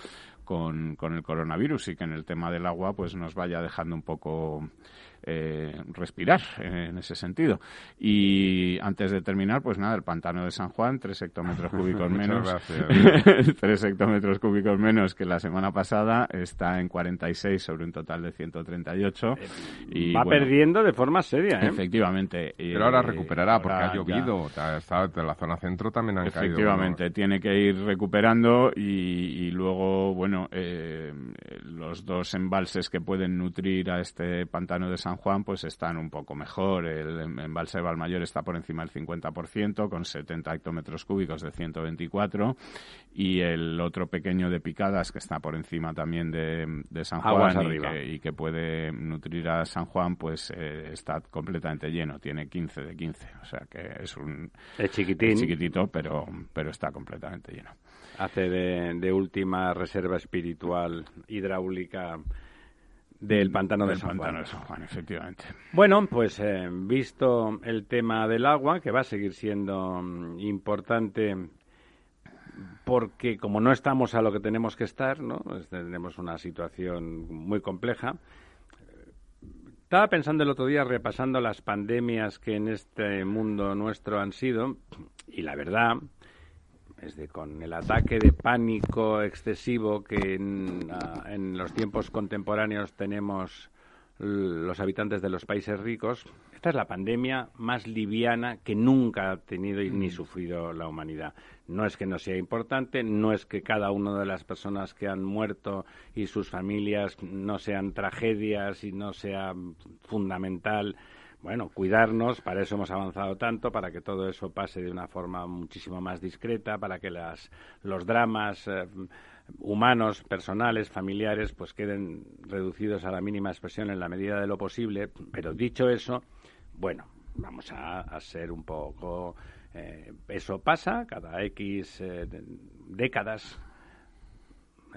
con, 0.44 0.96
con 0.96 1.14
el 1.14 1.22
coronavirus 1.22 1.88
y 1.88 1.96
que 1.96 2.04
en 2.04 2.12
el 2.12 2.24
tema 2.24 2.50
del 2.50 2.66
agua 2.66 2.92
pues 2.92 3.14
nos 3.14 3.34
vaya 3.34 3.60
dejando 3.60 3.96
un 3.96 4.02
poco 4.02 4.68
eh, 5.26 5.75
respirar 5.93 6.40
en 6.58 6.99
ese 6.99 7.17
sentido. 7.17 7.61
Y 7.99 8.78
antes 8.81 9.11
de 9.11 9.20
terminar, 9.23 9.61
pues 9.61 9.76
nada, 9.76 9.96
el 9.96 10.02
pantano 10.02 10.44
de 10.44 10.52
San 10.52 10.69
Juan, 10.69 11.00
tres 11.00 11.20
hectómetros 11.23 11.70
cúbicos 11.73 12.11
menos. 12.11 12.49
tres 13.61 13.84
hectómetros 13.84 14.38
cúbicos 14.38 14.78
menos 14.78 15.14
que 15.14 15.25
la 15.25 15.40
semana 15.40 15.73
pasada, 15.73 16.28
está 16.31 16.81
en 16.81 16.88
46 16.88 17.62
sobre 17.62 17.84
un 17.84 17.93
total 17.93 18.23
de 18.23 18.32
138. 18.32 19.34
Y, 19.90 20.12
Va 20.12 20.25
perdiendo 20.25 20.82
de 20.82 20.93
forma 20.93 21.23
seria, 21.23 21.61
¿eh? 21.61 21.69
Efectivamente. 21.69 22.55
Pero 22.56 22.84
ahora 22.84 23.02
recuperará 23.02 23.61
porque 23.61 23.82
ha 23.82 23.94
llovido. 23.94 24.46
Está, 24.46 25.08
la 25.17 25.34
zona 25.34 25.56
centro 25.56 25.90
también 25.90 26.19
han 26.19 26.31
caído. 26.31 26.55
Efectivamente, 26.55 27.11
tiene 27.11 27.40
que 27.40 27.52
ir 27.52 27.84
recuperando 27.84 28.70
y, 28.75 29.50
luego, 29.50 30.14
bueno, 30.14 30.49
eh, 30.50 31.12
los 31.64 32.05
dos 32.05 32.32
embalses 32.34 32.88
que 32.88 33.00
pueden 33.00 33.37
nutrir 33.37 33.90
a 33.90 34.00
este 34.00 34.46
pantano 34.46 34.90
de 34.90 34.99
San 34.99 35.15
Juan 35.16 35.44
pues 35.44 35.64
están 35.64 35.96
un 35.96 36.10
poco 36.10 36.34
mejor. 36.34 36.86
El 36.86 37.20
embalse 37.40 37.78
de 37.78 37.84
Valmayor 37.84 38.22
está 38.22 38.42
por 38.42 38.56
encima 38.56 38.84
del 38.84 38.92
50% 38.92 39.88
con 39.88 40.04
70 40.04 40.54
hectómetros 40.54 41.04
cúbicos 41.04 41.42
de 41.42 41.50
124 41.50 42.56
y 43.14 43.40
el 43.40 43.80
otro 43.80 44.06
pequeño 44.06 44.50
de 44.50 44.60
Picadas 44.60 45.12
que 45.12 45.18
está 45.18 45.40
por 45.40 45.54
encima 45.54 45.94
también 45.94 46.30
de, 46.30 47.04
San 47.04 47.20
Juan 47.20 47.72
y 48.06 48.18
que, 48.18 48.32
puede 48.32 48.92
nutrir 48.92 49.48
a 49.48 49.64
San 49.64 49.86
Juan 49.86 50.16
pues 50.16 50.52
eh, 50.56 50.90
está 50.92 51.20
completamente 51.20 51.88
lleno. 51.90 52.19
Tiene 52.19 52.48
15 52.48 52.82
de 52.82 52.96
15. 52.96 53.28
O 53.42 53.44
sea 53.44 53.66
que 53.70 54.02
es 54.02 54.16
un... 54.16 54.50
Es 54.78 54.90
chiquitín. 54.90 55.36
chiquitito 55.36 55.86
pero, 55.88 56.26
pero 56.52 56.70
está 56.70 56.90
completamente 56.90 57.52
lleno. 57.52 57.70
Hace 58.19 58.48
de, 58.48 58.94
de 58.98 59.12
última 59.12 59.74
reserva 59.74 60.16
espiritual 60.16 61.04
hidráulica 61.28 62.19
del 63.20 63.50
pantano, 63.50 63.86
de, 63.86 63.96
San 63.96 64.18
Juan. 64.18 64.82
efectivamente. 64.82 65.44
Bueno, 65.72 66.06
pues 66.06 66.38
eh, 66.40 66.68
visto 66.70 67.60
el 67.62 67.86
tema 67.86 68.28
del 68.28 68.46
agua, 68.46 68.80
que 68.80 68.90
va 68.90 69.00
a 69.00 69.04
seguir 69.04 69.32
siendo 69.32 70.02
mm, 70.02 70.38
importante 70.40 71.34
porque 72.84 73.36
como 73.36 73.60
no 73.60 73.72
estamos 73.72 74.14
a 74.14 74.22
lo 74.22 74.32
que 74.32 74.40
tenemos 74.40 74.76
que 74.76 74.84
estar, 74.84 75.20
¿no? 75.20 75.42
Tenemos 75.68 76.18
una 76.18 76.38
situación 76.38 77.26
muy 77.28 77.60
compleja. 77.60 78.17
Estaba 79.82 80.08
pensando 80.08 80.43
el 80.43 80.50
otro 80.50 80.67
día 80.67 80.84
repasando 80.84 81.41
las 81.41 81.62
pandemias 81.62 82.38
que 82.38 82.56
en 82.56 82.69
este 82.69 83.24
mundo 83.24 83.74
nuestro 83.74 84.20
han 84.20 84.32
sido 84.32 84.76
y 85.29 85.43
la 85.43 85.55
verdad 85.55 85.96
desde 87.00 87.29
con 87.29 87.62
el 87.62 87.72
ataque 87.72 88.19
de 88.19 88.32
pánico 88.32 89.22
excesivo 89.22 90.03
que 90.03 90.34
en, 90.34 90.88
ah, 90.91 91.24
en, 91.29 91.56
los 91.56 91.72
tiempos 91.72 92.10
contemporáneos 92.10 92.93
tenemos 92.94 93.70
los 94.19 94.81
habitantes 94.81 95.20
de 95.20 95.29
los 95.29 95.44
países 95.44 95.79
ricos, 95.79 96.24
esta 96.55 96.70
es 96.70 96.74
la 96.74 96.86
pandemia 96.86 97.50
más 97.58 97.86
liviana 97.86 98.56
que 98.65 98.74
nunca 98.74 99.31
ha 99.31 99.36
tenido 99.36 99.82
ni 99.82 100.08
mm. 100.08 100.10
sufrido 100.10 100.72
la 100.72 100.88
humanidad. 100.88 101.34
No 101.69 101.84
es 101.84 101.98
que 101.98 102.06
no 102.06 102.19
sea 102.19 102.36
importante, 102.36 103.03
no 103.03 103.32
es 103.34 103.44
que 103.44 103.62
cada 103.62 103.91
una 103.91 104.19
de 104.19 104.24
las 104.24 104.43
personas 104.44 104.94
que 104.94 105.06
han 105.06 105.22
muerto 105.22 105.84
y 106.15 106.29
sus 106.29 106.48
familias 106.48 107.22
no 107.22 107.58
sean 107.58 107.93
tragedias 107.93 108.84
y 108.84 108.93
no 108.93 109.12
sea 109.12 109.55
fundamental 110.00 110.96
bueno, 111.43 111.69
cuidarnos, 111.69 112.40
para 112.40 112.62
eso 112.62 112.74
hemos 112.74 112.90
avanzado 112.90 113.36
tanto, 113.36 113.70
para 113.70 113.90
que 113.90 114.00
todo 114.00 114.28
eso 114.28 114.50
pase 114.50 114.82
de 114.82 114.90
una 114.90 115.06
forma 115.06 115.46
muchísimo 115.46 116.00
más 116.00 116.20
discreta, 116.20 116.78
para 116.78 116.98
que 116.98 117.10
las, 117.10 117.50
los 117.82 118.05
dramas 118.06 118.66
eh, 118.66 118.86
humanos, 119.60 120.24
personales, 120.24 120.90
familiares, 120.90 121.52
pues 121.52 121.72
queden 121.72 122.24
reducidos 122.40 123.05
a 123.05 123.10
la 123.10 123.20
mínima 123.20 123.50
expresión 123.50 123.90
en 123.90 124.00
la 124.00 124.08
medida 124.08 124.40
de 124.40 124.46
lo 124.46 124.58
posible. 124.58 125.08
Pero 125.31 125.52
dicho 125.52 125.88
eso, 125.88 126.22
bueno, 126.78 127.05
vamos 127.36 127.72
a, 127.72 128.19
ser 128.20 128.50
un 128.50 128.64
poco... 128.64 129.36
Eh, 129.74 130.12
eso 130.28 130.58
pasa 130.58 131.05
cada 131.06 131.43
X 131.44 132.00
eh, 132.00 132.26
décadas, 132.88 133.60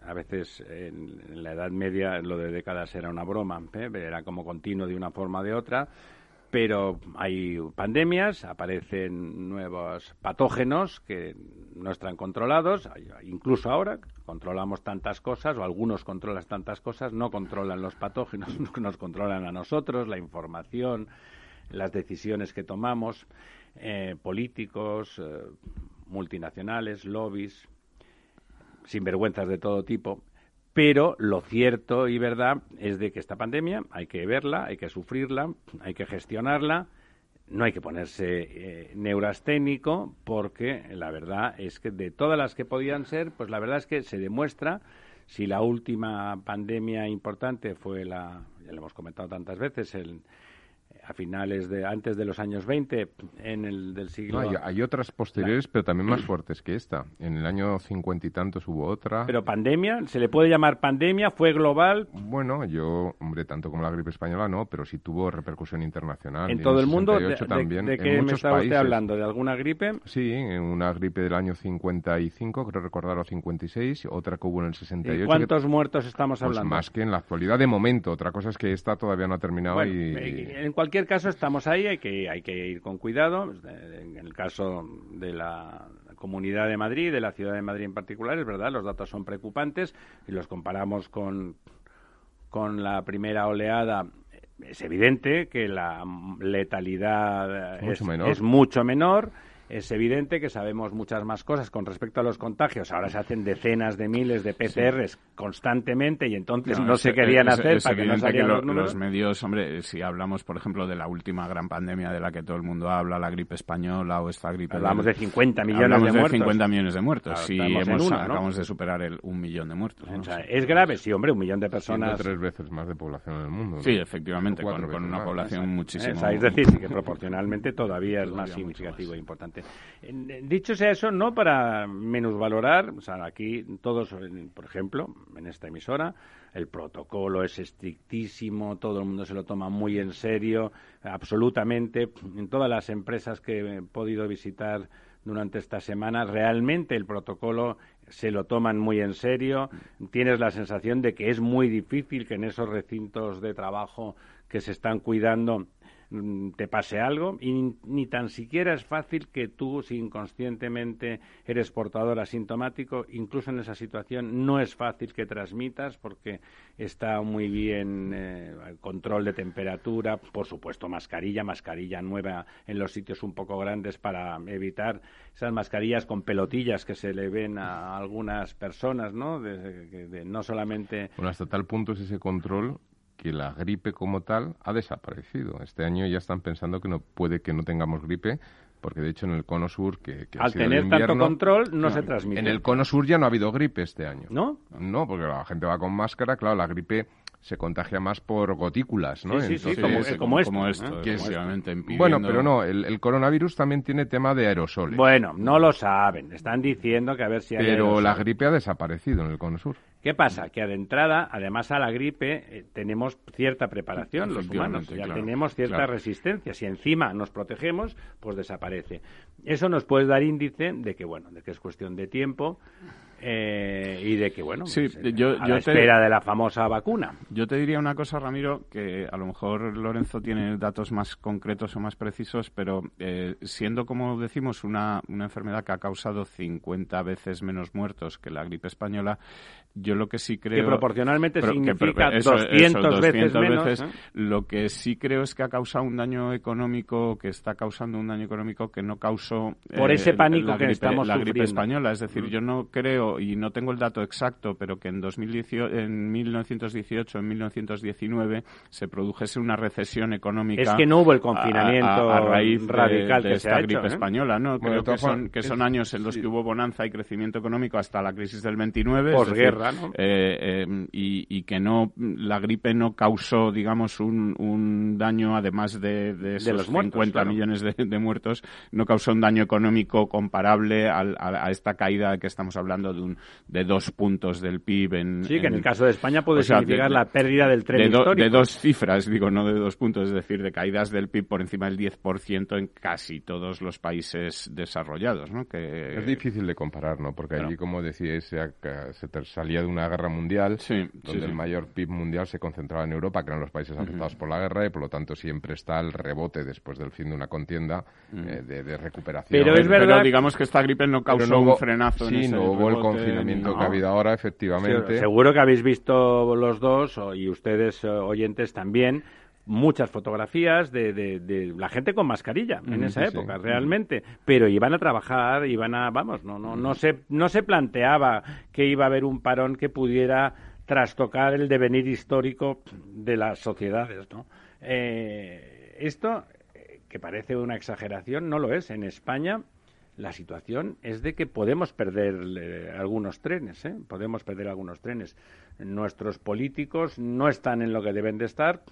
a 0.03 0.13
veces 0.13 0.63
en, 0.69 1.43
la 1.43 1.51
Edad 1.51 1.69
Media 1.69 2.21
lo 2.21 2.37
de 2.37 2.49
décadas 2.49 2.95
era 2.95 3.09
una 3.09 3.23
broma, 3.23 3.61
era 3.73 4.23
como 4.23 4.45
continuo 4.45 4.87
de 4.87 4.95
una 4.95 5.11
forma 5.11 5.41
o 5.41 5.43
de 5.43 5.53
otra 5.53 5.89
pero 6.51 6.99
hay 7.15 7.59
pandemias, 7.75 8.43
aparecen 8.43 9.49
nuevos 9.49 10.15
patógenos 10.21 10.99
que 11.01 11.35
no 11.75 11.91
están 11.91 12.15
controlados, 12.15 12.89
incluso 13.21 13.69
ahora 13.69 13.99
controlamos 14.25 14.81
tantas 14.83 15.21
cosas, 15.21 15.57
o 15.57 15.63
algunos 15.63 16.03
controlan 16.03 16.43
tantas 16.45 16.81
cosas, 16.81 17.13
no 17.13 17.29
controlan 17.29 17.81
los 17.81 17.95
patógenos, 17.95 18.49
nos 18.79 18.97
controlan 18.97 19.45
a 19.45 19.51
nosotros, 19.51 20.07
la 20.07 20.17
información, 20.17 21.07
las 21.69 21.91
decisiones 21.91 22.53
que 22.53 22.63
tomamos, 22.63 23.27
eh, 23.75 24.15
políticos, 24.21 25.19
eh, 25.19 25.43
multinacionales, 26.07 27.05
lobbies, 27.05 27.67
sinvergüenzas 28.85 29.47
de 29.47 29.59
todo 29.59 29.83
tipo. 29.83 30.23
Pero 30.73 31.15
lo 31.19 31.41
cierto 31.41 32.07
y 32.07 32.17
verdad 32.17 32.61
es 32.77 32.99
de 32.99 33.11
que 33.11 33.19
esta 33.19 33.35
pandemia 33.35 33.83
hay 33.91 34.07
que 34.07 34.25
verla, 34.25 34.65
hay 34.65 34.77
que 34.77 34.89
sufrirla, 34.89 35.53
hay 35.81 35.93
que 35.93 36.05
gestionarla, 36.05 36.87
no 37.47 37.63
hay 37.63 37.71
que 37.71 37.81
ponerse 37.81 38.41
eh, 38.41 38.91
neurasténico 38.95 40.15
porque 40.23 40.83
la 40.91 41.11
verdad 41.11 41.59
es 41.59 41.79
que 41.79 41.91
de 41.91 42.11
todas 42.11 42.37
las 42.37 42.53
que 42.53 42.65
podían 42.65 43.05
ser, 43.05 43.31
pues 43.31 43.49
la 43.49 43.59
verdad 43.59 43.77
es 43.77 43.87
que 43.87 44.03
se 44.03 44.19
demuestra 44.19 44.81
si 45.25 45.47
la 45.47 45.61
última 45.61 46.41
pandemia 46.43 47.07
importante 47.07 47.75
fue 47.75 48.05
la, 48.05 48.43
ya 48.65 48.71
lo 48.71 48.77
hemos 48.79 48.93
comentado 48.93 49.27
tantas 49.27 49.57
veces, 49.57 49.95
el, 49.95 50.21
a 51.09 51.13
finales 51.13 51.69
de 51.69 51.85
antes 51.85 52.15
de 52.17 52.25
los 52.25 52.39
años 52.39 52.65
20 52.65 53.09
en 53.43 53.65
el 53.65 53.93
del 53.93 54.09
siglo 54.09 54.39
hay, 54.39 54.81
otras 54.81 55.11
posteriores 55.11 55.67
pero 55.67 55.83
también 55.83 56.07
más 56.07 56.21
fuertes 56.21 56.61
que 56.61 56.75
esta. 56.75 57.05
En 57.19 57.35
el 57.35 57.45
año 57.45 57.79
cincuenta 57.79 58.27
y 58.27 58.29
tantos 58.29 58.67
hubo 58.67 58.85
otra. 58.85 59.25
Pero 59.25 59.43
pandemia 59.43 60.05
se 60.05 60.19
le 60.19 60.29
puede 60.29 60.49
llamar 60.49 60.79
pandemia 60.79 61.31
fue 61.31 61.53
global 61.53 62.07
bueno 62.13 62.63
yo 62.65 63.15
hombre 63.19 63.45
tanto 63.45 63.71
como 63.71 63.81
la 63.81 63.89
gripe 63.89 64.11
española 64.11 64.47
no 64.47 64.67
pero 64.67 64.85
sí 64.85 64.99
tuvo 64.99 65.31
repercusión 65.31 65.81
internacional. 65.81 66.51
En 66.51 66.61
todo 66.61 66.79
el 66.79 66.87
mundo 66.87 67.19
de, 67.19 67.35
también, 67.35 67.87
de, 67.87 67.97
qué 67.97 68.21
me 68.21 68.33
estaba 68.33 68.61
usted 68.61 68.75
hablando 68.75 69.15
de 69.15 69.23
alguna 69.23 69.55
gripe 69.55 69.99
sí 70.05 70.31
una 70.33 70.93
gripe 70.93 71.21
del 71.21 71.33
año 71.33 71.55
55 71.55 72.67
creo 72.67 72.81
recordar 72.81 73.17
o 73.17 73.23
56 73.23 74.07
otra 74.11 74.37
que 74.37 74.47
hubo 74.47 74.61
en 74.61 74.67
el 74.67 74.75
68 74.75 75.23
¿Y 75.23 75.25
cuántos 75.25 75.65
muertos 75.65 76.05
estamos 76.05 76.39
pues 76.39 76.47
hablando 76.47 76.69
más 76.69 76.89
que 76.89 77.01
en 77.01 77.11
la 77.11 77.17
actualidad. 77.17 77.57
De 77.57 77.67
momento 77.67 78.11
otra 78.11 78.31
cosa 78.31 78.49
es 78.49 78.57
que 78.57 78.71
esta 78.71 78.95
todavía 78.95 79.27
no 79.27 79.35
ha 79.35 79.39
terminado 79.39 79.83
y 79.85 80.15
en 80.15 80.71
cualquier 80.71 80.98
caso, 81.05 81.29
estamos 81.29 81.67
ahí, 81.67 81.87
hay 81.87 81.97
que, 81.97 82.29
hay 82.29 82.41
que 82.41 82.67
ir 82.67 82.81
con 82.81 82.97
cuidado. 82.97 83.53
En 84.01 84.17
el 84.17 84.33
caso 84.33 84.83
de 85.11 85.33
la 85.33 85.87
Comunidad 86.15 86.67
de 86.67 86.77
Madrid, 86.77 87.11
de 87.11 87.21
la 87.21 87.31
Ciudad 87.31 87.53
de 87.53 87.61
Madrid 87.61 87.85
en 87.85 87.93
particular, 87.93 88.37
es 88.37 88.45
verdad, 88.45 88.71
los 88.71 88.85
datos 88.85 89.09
son 89.09 89.25
preocupantes 89.25 89.95
y 90.27 90.31
los 90.31 90.47
comparamos 90.47 91.09
con, 91.09 91.55
con 92.49 92.83
la 92.83 93.03
primera 93.03 93.47
oleada. 93.47 94.05
Es 94.61 94.81
evidente 94.81 95.47
que 95.47 95.67
la 95.67 96.03
letalidad 96.39 97.81
es 97.81 98.41
mucho 98.41 98.83
menor 98.83 99.31
es 99.69 99.91
evidente 99.91 100.39
que 100.39 100.49
sabemos 100.49 100.91
muchas 100.91 101.23
más 101.23 101.43
cosas 101.43 101.69
con 101.69 101.85
respecto 101.85 102.19
a 102.19 102.23
los 102.23 102.37
contagios. 102.37 102.91
Ahora 102.91 103.09
se 103.09 103.19
hacen 103.19 103.43
decenas 103.43 103.97
de 103.97 104.07
miles 104.07 104.43
de 104.43 104.53
PCRs 104.53 105.17
constantemente 105.35 106.27
y 106.27 106.35
entonces 106.35 106.79
no, 106.79 106.95
se 106.95 107.13
querían 107.13 107.49
hacer 107.49 107.79
para 107.83 107.95
que 107.95 108.05
no 108.05 108.17
salieran 108.17 108.49
los, 108.49 108.75
los 108.75 108.95
medios, 108.95 109.41
hombre, 109.43 109.81
si 109.83 110.01
hablamos, 110.01 110.43
por 110.43 110.57
ejemplo, 110.57 110.87
de 110.87 110.95
la 110.95 111.07
última 111.07 111.47
gran 111.47 111.69
pandemia 111.69 112.11
de 112.11 112.19
la 112.19 112.31
que 112.31 112.41
todo 112.41 112.57
el 112.57 112.63
mundo 112.63 112.89
habla, 112.89 113.19
la 113.19 113.29
gripe 113.29 113.55
española 113.55 114.21
o 114.21 114.29
esta 114.29 114.51
gripe... 114.51 114.75
Hablamos 114.75 115.05
de, 115.05 115.13
50 115.13 115.63
millones 115.63 116.03
de, 116.03 116.11
muertos. 116.11 116.31
50 116.31 116.67
millones 116.67 116.93
de 116.95 117.01
muertos. 117.01 117.39
si 117.39 117.59
hemos, 117.59 118.11
acabamos 118.11 118.57
de 118.57 118.63
superar 118.63 119.01
el 119.03 119.19
un 119.21 119.39
millón 119.39 119.69
de 119.69 119.75
muertos. 119.75 120.09
es 120.47 120.65
grave, 120.65 120.97
sí, 120.97 121.11
hombre, 121.11 121.31
un 121.31 121.39
millón 121.39 121.59
de 121.59 121.69
personas... 121.69 122.19
tres 122.19 122.39
veces 122.39 122.71
más 122.71 122.87
de 122.87 122.95
población 122.95 123.35
en 123.35 123.41
el 123.41 123.49
mundo. 123.51 123.81
Sí, 123.81 123.91
efectivamente, 123.91 124.63
con, 124.63 124.83
una 124.83 125.23
población 125.23 125.69
muchísimo... 125.69 126.27
Es 126.27 126.41
decir, 126.41 126.65
que 126.79 126.87
proporcionalmente 126.89 127.73
todavía 127.73 128.23
es 128.23 128.31
más 128.31 128.49
significativo 128.49 129.13
e 129.13 129.17
importante. 129.17 129.58
Dicho 130.43 130.75
sea 130.75 130.91
eso, 130.91 131.11
no 131.11 131.33
para 131.33 131.85
valorar, 131.87 132.91
o 132.91 133.01
sea, 133.01 133.23
aquí 133.25 133.63
todos, 133.81 134.15
por 134.53 134.65
ejemplo, 134.65 135.07
en 135.35 135.47
esta 135.47 135.67
emisora, 135.67 136.15
el 136.53 136.67
protocolo 136.67 137.43
es 137.43 137.59
estrictísimo, 137.59 138.77
todo 138.77 138.99
el 138.99 139.05
mundo 139.05 139.25
se 139.25 139.33
lo 139.33 139.43
toma 139.43 139.69
muy 139.69 139.99
en 139.99 140.13
serio, 140.13 140.71
absolutamente. 141.03 142.09
En 142.37 142.47
todas 142.49 142.69
las 142.69 142.89
empresas 142.89 143.41
que 143.41 143.59
he 143.59 143.81
podido 143.81 144.27
visitar 144.27 144.89
durante 145.25 145.59
esta 145.59 145.79
semana, 145.79 146.25
realmente 146.25 146.95
el 146.95 147.05
protocolo 147.05 147.77
se 148.07 148.31
lo 148.31 148.45
toman 148.45 148.79
muy 148.79 149.01
en 149.01 149.13
serio. 149.13 149.69
Tienes 150.11 150.39
la 150.39 150.49
sensación 150.49 151.01
de 151.01 151.13
que 151.13 151.29
es 151.29 151.39
muy 151.39 151.69
difícil 151.69 152.27
que 152.27 152.35
en 152.35 152.45
esos 152.45 152.69
recintos 152.69 153.41
de 153.41 153.53
trabajo 153.53 154.15
que 154.47 154.61
se 154.61 154.71
están 154.71 154.99
cuidando 154.99 155.67
te 156.55 156.67
pase 156.67 156.99
algo 156.99 157.37
y 157.39 157.75
ni, 157.83 158.07
tan 158.07 158.29
siquiera 158.29 158.73
es 158.73 158.83
fácil 158.83 159.27
que 159.27 159.47
tú, 159.47 159.83
si 159.83 159.97
inconscientemente 159.97 161.19
eres 161.45 161.71
portador 161.71 162.19
asintomático, 162.19 163.05
incluso 163.09 163.51
en 163.51 163.59
esa 163.59 163.75
situación 163.75 164.45
no 164.45 164.59
es 164.59 164.75
fácil 164.75 165.13
que 165.13 165.27
transmitas 165.27 165.97
porque 165.97 166.39
está 166.77 167.21
muy 167.21 167.47
bien 167.47 168.11
eh, 168.15 168.55
control 168.81 169.25
de 169.25 169.33
temperatura, 169.33 170.17
por 170.17 170.47
supuesto 170.47 170.89
mascarilla, 170.89 171.43
mascarilla 171.43 172.01
nueva 172.01 172.45
en 172.65 172.79
los 172.79 172.91
sitios 172.91 173.21
un 173.21 173.33
poco 173.33 173.59
grandes 173.59 173.99
para 173.99 174.37
evitar 174.47 175.01
esas 175.35 175.53
mascarillas 175.53 176.07
con 176.07 176.23
pelotillas 176.23 176.85
que 176.85 176.95
se 176.95 177.13
le 177.13 177.29
ven 177.29 177.59
a 177.59 177.95
algunas 177.97 178.55
personas, 178.55 179.13
¿no? 179.13 179.39
De, 179.39 180.23
no 180.25 180.41
solamente... 180.41 181.11
Bueno, 181.17 181.29
hasta 181.29 181.45
tal 181.45 181.65
punto 181.65 181.91
es 181.91 181.99
ese 181.99 182.17
control 182.17 182.79
que 183.19 183.33
la 183.33 183.51
gripe 183.51 183.91
como 183.91 184.21
tal 184.21 184.55
ha 184.63 184.71
desaparecido. 184.71 185.59
Este 185.61 185.83
año 185.83 186.07
ya 186.07 186.17
están 186.17 186.39
pensando 186.39 186.79
que 186.79 186.87
no 186.87 186.99
puede 186.99 187.41
que 187.41 187.51
no 187.51 187.63
tengamos 187.63 188.01
gripe, 188.01 188.39
porque 188.79 189.01
de 189.01 189.09
hecho 189.09 189.25
en 189.25 189.33
el 189.33 189.43
cono 189.43 189.67
sur 189.67 189.99
que, 189.99 190.27
al 190.39 190.53
tener 190.53 190.87
tanto 190.87 191.17
control 191.17 191.65
no, 191.73 191.89
se 191.89 192.01
transmite. 192.01 192.39
En 192.39 192.47
el 192.47 192.61
cono 192.61 192.85
sur 192.85 193.05
ya 193.05 193.17
no 193.17 193.25
ha 193.25 193.27
habido 193.27 193.51
gripe 193.51 193.81
este 193.81 194.07
año. 194.07 194.27
¿No? 194.29 194.59
No, 194.79 195.05
porque 195.05 195.25
la 195.25 195.43
gente 195.43 195.65
va 195.65 195.77
con 195.77 195.93
máscara, 195.93 196.37
claro, 196.37 196.55
la 196.55 196.67
gripe 196.67 197.07
se 197.41 197.57
contagia 197.57 197.99
más 197.99 198.21
por 198.21 198.55
gotículas, 198.55 199.25
¿no? 199.25 199.41
Sí, 199.41 199.57
sí, 199.57 199.75
como, 199.75 199.99
como, 200.17 200.67
esto. 200.67 201.01
Bueno, 201.97 202.21
pero 202.21 202.41
no, 202.41 202.63
el, 202.63 202.99
coronavirus 203.01 203.55
también 203.55 203.83
tiene 203.83 204.05
tema 204.05 204.33
de 204.33 204.47
aerosoles. 204.47 204.95
Bueno, 204.95 205.33
no 205.37 205.59
lo 205.59 205.73
saben, 205.73 206.31
están 206.31 206.61
diciendo 206.61 207.17
que 207.17 207.23
a 207.23 207.27
ver 207.27 207.41
si 207.41 207.55
hay 207.57 207.65
Pero 207.65 207.99
la 207.99 208.13
gripe 208.15 208.45
ha 208.45 208.51
desaparecido 208.51 209.25
en 209.25 209.31
el 209.31 209.37
cono 209.37 209.57
sur. 209.57 209.75
¿Qué 210.01 210.13
pasa? 210.13 210.49
Que 210.49 210.65
de 210.65 210.75
entrada, 210.75 211.27
además 211.29 211.71
a 211.71 211.79
la 211.79 211.91
gripe, 211.91 212.45
eh, 212.47 212.65
tenemos 212.71 213.17
cierta 213.35 213.67
preparación 213.67 214.33
los 214.33 214.47
humanos, 214.49 214.87
ya 214.87 215.13
tenemos 215.13 215.55
cierta 215.55 215.85
resistencia. 215.87 216.53
Si 216.53 216.65
encima 216.65 217.13
nos 217.13 217.31
protegemos, 217.31 217.97
pues 218.21 218.37
desaparece. 218.37 219.01
Eso 219.43 219.67
nos 219.67 219.83
puede 219.83 220.05
dar 220.05 220.23
índice 220.23 220.71
de 220.73 220.95
que, 220.95 221.03
bueno, 221.03 221.31
de 221.31 221.41
que 221.41 221.51
es 221.51 221.59
cuestión 221.59 221.97
de 221.97 222.07
tiempo 222.07 222.59
eh, 223.21 224.01
y 224.03 224.15
de 224.15 224.31
que, 224.31 224.41
bueno, 224.41 224.65
sí, 224.65 224.87
pues, 224.89 225.13
yo, 225.13 225.35
a 225.39 225.47
la 225.47 225.57
espera 225.57 225.99
de 225.99 226.09
la 226.09 226.21
famosa 226.21 226.67
vacuna. 226.67 227.13
Yo 227.29 227.47
te 227.47 227.57
diría 227.57 227.79
una 227.79 227.95
cosa, 227.95 228.19
Ramiro, 228.19 228.61
que 228.71 229.07
a 229.11 229.17
lo 229.17 229.25
mejor 229.25 229.77
Lorenzo 229.77 230.21
tiene 230.21 230.57
datos 230.57 230.91
más 230.91 231.15
concretos 231.15 231.75
o 231.75 231.79
más 231.79 231.95
precisos, 231.95 232.49
pero 232.49 232.83
eh, 232.99 233.35
siendo, 233.41 233.85
como 233.85 234.19
decimos, 234.19 234.63
una, 234.63 235.01
una 235.07 235.25
enfermedad 235.25 235.63
que 235.63 235.71
ha 235.71 235.77
causado 235.77 236.25
50 236.25 237.01
veces 237.03 237.43
menos 237.43 237.73
muertos 237.73 238.17
que 238.17 238.29
la 238.29 238.43
gripe 238.43 238.67
española, 238.67 239.19
yo 239.75 239.95
lo 239.95 240.07
que 240.07 240.17
sí 240.17 240.37
creo... 240.37 240.63
Que 240.63 240.67
proporcionalmente 240.67 241.41
significa 241.41 242.11
200, 242.11 243.01
veces, 243.01 243.33
menos. 243.33 243.81
¿eh? 243.81 243.85
Lo 244.13 244.45
que 244.45 244.69
sí 244.69 244.97
creo 244.97 245.23
es 245.23 245.35
que 245.35 245.43
ha 245.43 245.49
causado 245.49 245.85
un 245.85 245.95
daño 245.97 246.33
económico, 246.33 247.17
que 247.17 247.29
está 247.29 247.55
causando 247.55 247.97
un 247.97 248.07
daño 248.07 248.25
económico 248.25 248.71
que 248.71 248.81
no 248.81 248.97
causó... 248.97 249.55
Por 249.75 249.91
ese 249.91 250.13
pánico 250.13 250.57
que 250.57 250.71
estamos 250.71 251.07
La 251.07 251.17
gripe 251.17 251.43
española. 251.43 251.91
Es 251.91 251.99
decir, 251.99 252.25
yo 252.25 252.41
no 252.41 252.67
creo 252.69 253.08
y 253.17 253.35
no 253.37 253.51
tengo 253.51 253.71
el 253.71 253.79
dato 253.79 254.01
exacto, 254.01 254.55
pero 254.55 254.77
que 254.77 254.89
en, 254.89 254.99
2018, 254.99 255.75
en 255.75 256.11
1918, 256.11 257.19
en 257.19 257.27
1919, 257.27 258.43
se 258.69 258.87
produjese 258.87 259.39
una 259.39 259.55
recesión 259.55 260.13
económica. 260.13 260.61
Es 260.61 260.73
que 260.73 260.85
no 260.85 260.99
hubo 260.99 261.13
el 261.13 261.21
confinamiento 261.21 262.09
a, 262.09 262.19
raíz 262.19 262.67
radical 262.67 263.23
de, 263.23 263.33
esta 263.33 263.61
gripe 263.61 263.83
¿eh? 263.83 263.87
española, 263.87 264.37
¿no? 264.39 264.59
Creo 264.59 264.83
que 264.83 264.97
son, 264.97 265.29
que 265.29 265.41
son 265.41 265.61
años 265.61 265.93
en 265.93 266.03
los 266.03 266.17
que 266.17 266.27
hubo 266.27 266.43
bonanza 266.43 266.85
y 266.85 266.89
crecimiento 266.89 267.39
económico 267.39 267.77
hasta 267.77 268.01
la 268.01 268.13
crisis 268.13 268.41
del 268.43 268.57
29. 268.57 269.13
Posguerra, 269.13 269.71
¿no? 269.71 269.87
Eh, 269.97 270.65
eh, 270.67 270.87
y, 270.91 271.43
que 271.43 271.59
no, 271.59 271.93
la 271.95 272.39
gripe 272.39 272.73
no 272.73 272.93
causó, 272.93 273.51
digamos, 273.51 273.99
un, 273.99 274.35
un 274.37 274.97
daño, 274.97 275.35
además 275.35 275.79
de, 275.79 276.13
de 276.13 276.35
esos 276.35 276.53
los 276.53 276.65
50 276.67 277.25
millones 277.25 277.61
de, 277.61 277.99
muertos, 277.99 278.43
no 278.71 278.85
causó 278.85 279.11
un 279.11 279.21
daño 279.21 279.43
económico 279.43 280.07
comparable 280.07 280.89
a, 280.89 280.99
a 281.17 281.49
esta 281.49 281.75
caída 281.75 282.17
que 282.17 282.27
estamos 282.27 282.55
hablando 282.57 282.93
de, 282.99 283.05
un, 283.05 283.17
de 283.47 283.63
dos 283.63 283.91
puntos 283.91 284.41
del 284.41 284.61
PIB. 284.61 284.93
En, 284.95 285.23
sí, 285.23 285.39
que 285.39 285.47
en, 285.47 285.55
el 285.55 285.61
caso 285.61 285.85
de 285.85 285.91
España 285.91 286.21
puede 286.21 286.43
significar 286.43 286.91
la 286.91 287.05
pérdida 287.05 287.47
del 287.47 287.63
tren 287.63 287.79
de, 287.79 287.97
histórico. 287.97 288.23
de 288.23 288.29
dos 288.29 288.49
cifras, 288.59 289.09
digo, 289.09 289.29
no 289.31 289.45
de 289.45 289.59
dos 289.59 289.75
puntos, 289.75 290.09
es 290.09 290.13
decir, 290.13 290.41
de 290.41 290.51
caídas 290.51 290.91
del 290.91 291.09
PIB 291.09 291.27
por 291.27 291.41
encima 291.41 291.69
del 291.69 291.77
10% 291.77 292.57
en 292.57 292.67
casi 292.67 293.21
todos 293.21 293.61
los 293.61 293.79
países 293.79 294.49
desarrollados. 294.53 295.31
¿no? 295.31 295.45
Que, 295.45 295.97
es 295.97 296.05
difícil 296.05 296.45
de 296.45 296.55
comparar, 296.55 296.99
¿no? 296.99 297.13
Porque 297.13 297.35
allí, 297.35 297.55
como 297.55 297.81
decíais, 297.81 298.25
se, 298.25 298.37
se 298.91 299.07
salía 299.25 299.61
de 299.61 299.67
una 299.67 299.87
guerra 299.87 300.09
mundial, 300.09 300.57
donde 300.93 301.25
el 301.25 301.33
mayor 301.33 301.67
PIB 301.67 301.89
mundial 301.89 302.27
se 302.27 302.39
concentraba 302.39 302.83
en 302.83 302.93
Europa, 302.93 303.23
que 303.23 303.31
eran 303.31 303.41
los 303.41 303.51
países 303.51 303.77
afectados 303.77 304.15
por 304.15 304.29
la 304.29 304.39
guerra, 304.39 304.65
y 304.65 304.69
por 304.69 304.81
lo 304.81 304.89
tanto 304.89 305.15
siempre 305.15 305.53
está 305.53 305.79
el 305.79 305.91
rebote 305.91 306.43
después 306.43 306.77
del 306.77 306.91
fin 306.91 307.09
de 307.09 307.15
una 307.15 307.27
contienda 307.27 307.83
eh, 308.13 308.41
de, 308.45 308.77
recuperación. 308.77 309.43
Pero 309.43 309.55
es 309.55 309.67
verdad. 309.67 310.03
digamos 310.03 310.35
que 310.35 310.43
esta 310.43 310.61
gripe 310.61 310.87
no 310.87 311.03
causó 311.03 311.39
un 311.39 311.57
frenazo. 311.57 312.05
Sí, 312.05 312.25
en 312.25 312.31
no 312.31 312.51
hubo 312.51 312.69
el 312.69 312.79
confinamiento 312.93 313.57
que 313.57 313.63
ha 313.63 313.67
habido 313.67 313.87
ahora, 313.87 314.13
efectivamente. 314.13 314.97
seguro 314.97 315.33
que 315.33 315.39
habéis 315.39 315.63
visto 315.63 316.35
los 316.35 316.59
dos, 316.59 316.99
y 317.15 317.29
ustedes 317.29 317.83
eh, 317.83 317.89
oyentes 317.89 318.53
también, 318.53 319.03
muchas 319.45 319.89
fotografías 319.89 320.71
de, 320.71 320.93
de, 320.93 321.53
la 321.57 321.69
gente 321.69 321.93
con 321.93 322.05
mascarilla 322.05 322.61
en 322.67 322.83
esa 322.83 323.05
época, 323.05 323.37
realmente. 323.37 324.03
Pero 324.23 324.47
iban 324.47 324.73
a 324.73 324.77
trabajar, 324.77 325.47
iban 325.47 325.73
a, 325.73 325.89
vamos, 325.89 326.23
no, 326.23 326.37
no, 326.37 326.55
no 326.55 326.75
se, 326.75 326.99
no 327.09 327.29
se 327.29 327.41
planteaba 327.41 328.21
que 328.51 328.65
iba 328.65 328.83
a 328.83 328.87
haber 328.87 329.05
un 329.05 329.21
parón 329.21 329.55
que 329.55 329.69
pudiera 329.69 330.35
trastocar 330.65 331.33
el 331.33 331.47
devenir 331.47 331.87
histórico 331.87 332.61
de 332.93 333.17
las 333.17 333.39
sociedades, 333.39 334.07
¿no? 334.11 334.27
Eh, 334.61 335.75
esto, 335.79 336.25
que 336.87 336.99
parece 336.99 337.35
una 337.35 337.55
exageración, 337.55 338.29
no 338.29 338.37
lo 338.37 338.53
es. 338.53 338.69
En 338.69 338.83
España 338.83 339.41
la 339.99 340.13
situación 340.13 340.77
es 340.81 341.01
de 341.01 341.13
que 341.13 341.27
podemos 341.27 341.73
perder 341.73 342.15
eh, 342.37 342.71
algunos 342.77 343.19
trenes, 343.19 343.65
¿eh? 343.65 343.75
podemos 343.87 344.23
perder 344.23 344.47
algunos 344.47 344.79
trenes. 344.79 345.17
Nuestros 345.59 346.17
políticos 346.19 346.97
no 346.97 347.27
están 347.27 347.61
en 347.61 347.73
lo 347.73 347.83
que 347.83 347.91
deben 347.91 348.17
de 348.17 348.25
estar. 348.25 348.63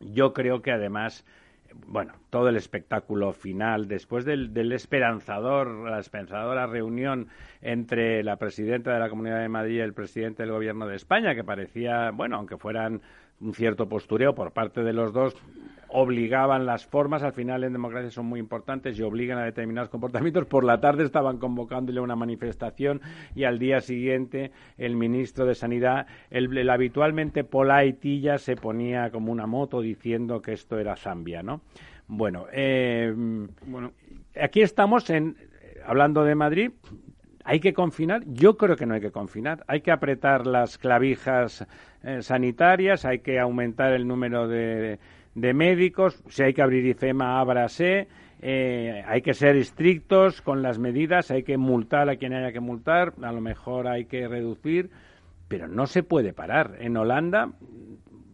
Yo 0.00 0.32
creo 0.32 0.60
que 0.60 0.72
además 0.72 1.24
bueno, 1.86 2.14
todo 2.30 2.48
el 2.48 2.56
espectáculo 2.56 3.32
final, 3.32 3.86
después 3.86 4.24
del, 4.24 4.52
del, 4.52 4.72
esperanzador, 4.72 5.88
la 5.88 6.00
esperanzadora 6.00 6.66
reunión 6.66 7.28
entre 7.62 8.24
la 8.24 8.34
presidenta 8.36 8.92
de 8.92 8.98
la 8.98 9.08
Comunidad 9.08 9.40
de 9.40 9.48
Madrid 9.48 9.76
y 9.76 9.80
el 9.80 9.94
presidente 9.94 10.42
del 10.42 10.50
Gobierno 10.50 10.88
de 10.88 10.96
España, 10.96 11.36
que 11.36 11.44
parecía, 11.44 12.10
bueno, 12.10 12.34
aunque 12.34 12.56
fueran 12.56 13.02
un 13.40 13.54
cierto 13.54 13.88
postureo 13.88 14.34
por 14.34 14.50
parte 14.50 14.82
de 14.82 14.92
los 14.92 15.12
dos, 15.12 15.36
obligaban 15.92 16.66
las 16.66 16.86
formas, 16.86 17.22
al 17.22 17.32
final 17.32 17.64
en 17.64 17.72
democracia 17.72 18.10
son 18.10 18.26
muy 18.26 18.40
importantes 18.40 18.98
y 18.98 19.02
obligan 19.02 19.38
a 19.38 19.44
determinados 19.44 19.90
comportamientos. 19.90 20.46
Por 20.46 20.64
la 20.64 20.80
tarde 20.80 21.04
estaban 21.04 21.38
convocándole 21.38 22.00
una 22.00 22.16
manifestación 22.16 23.00
y 23.34 23.44
al 23.44 23.58
día 23.58 23.80
siguiente 23.80 24.52
el 24.78 24.96
ministro 24.96 25.46
de 25.46 25.54
Sanidad, 25.54 26.06
el, 26.30 26.68
habitualmente 26.70 27.44
polaitilla, 27.44 28.38
se 28.38 28.56
ponía 28.56 29.10
como 29.10 29.32
una 29.32 29.46
moto 29.46 29.80
diciendo 29.80 30.40
que 30.40 30.52
esto 30.52 30.78
era 30.78 30.96
Zambia, 30.96 31.42
¿no? 31.42 31.60
Bueno, 32.06 32.46
eh, 32.52 33.12
bueno, 33.66 33.92
aquí 34.40 34.62
estamos 34.62 35.10
en, 35.10 35.36
hablando 35.86 36.24
de 36.24 36.34
Madrid, 36.34 36.70
¿Hay 37.44 37.58
que 37.58 37.72
confinar? 37.72 38.22
Yo 38.26 38.56
creo 38.56 38.76
que 38.76 38.86
no 38.86 38.94
hay 38.94 39.00
que 39.00 39.10
confinar. 39.10 39.64
Hay 39.66 39.80
que 39.80 39.90
apretar 39.90 40.46
las 40.46 40.76
clavijas 40.76 41.66
eh, 42.02 42.22
sanitarias, 42.22 43.04
hay 43.04 43.20
que 43.20 43.40
aumentar 43.40 43.92
el 43.92 44.06
número 44.06 44.46
de, 44.46 44.98
de 45.34 45.54
médicos, 45.54 46.22
si 46.28 46.42
hay 46.42 46.54
que 46.54 46.62
abrir 46.62 46.86
IFEMA, 46.86 47.40
ábrase, 47.40 48.08
eh, 48.42 49.04
hay 49.06 49.22
que 49.22 49.34
ser 49.34 49.56
estrictos 49.56 50.40
con 50.42 50.62
las 50.62 50.78
medidas, 50.78 51.30
hay 51.30 51.42
que 51.42 51.58
multar 51.58 52.08
a 52.08 52.16
quien 52.16 52.32
haya 52.32 52.52
que 52.52 52.60
multar, 52.60 53.12
a 53.22 53.32
lo 53.32 53.40
mejor 53.40 53.86
hay 53.86 54.06
que 54.06 54.26
reducir, 54.28 54.90
pero 55.48 55.68
no 55.68 55.86
se 55.86 56.02
puede 56.02 56.32
parar. 56.32 56.76
En 56.80 56.96
Holanda 56.96 57.50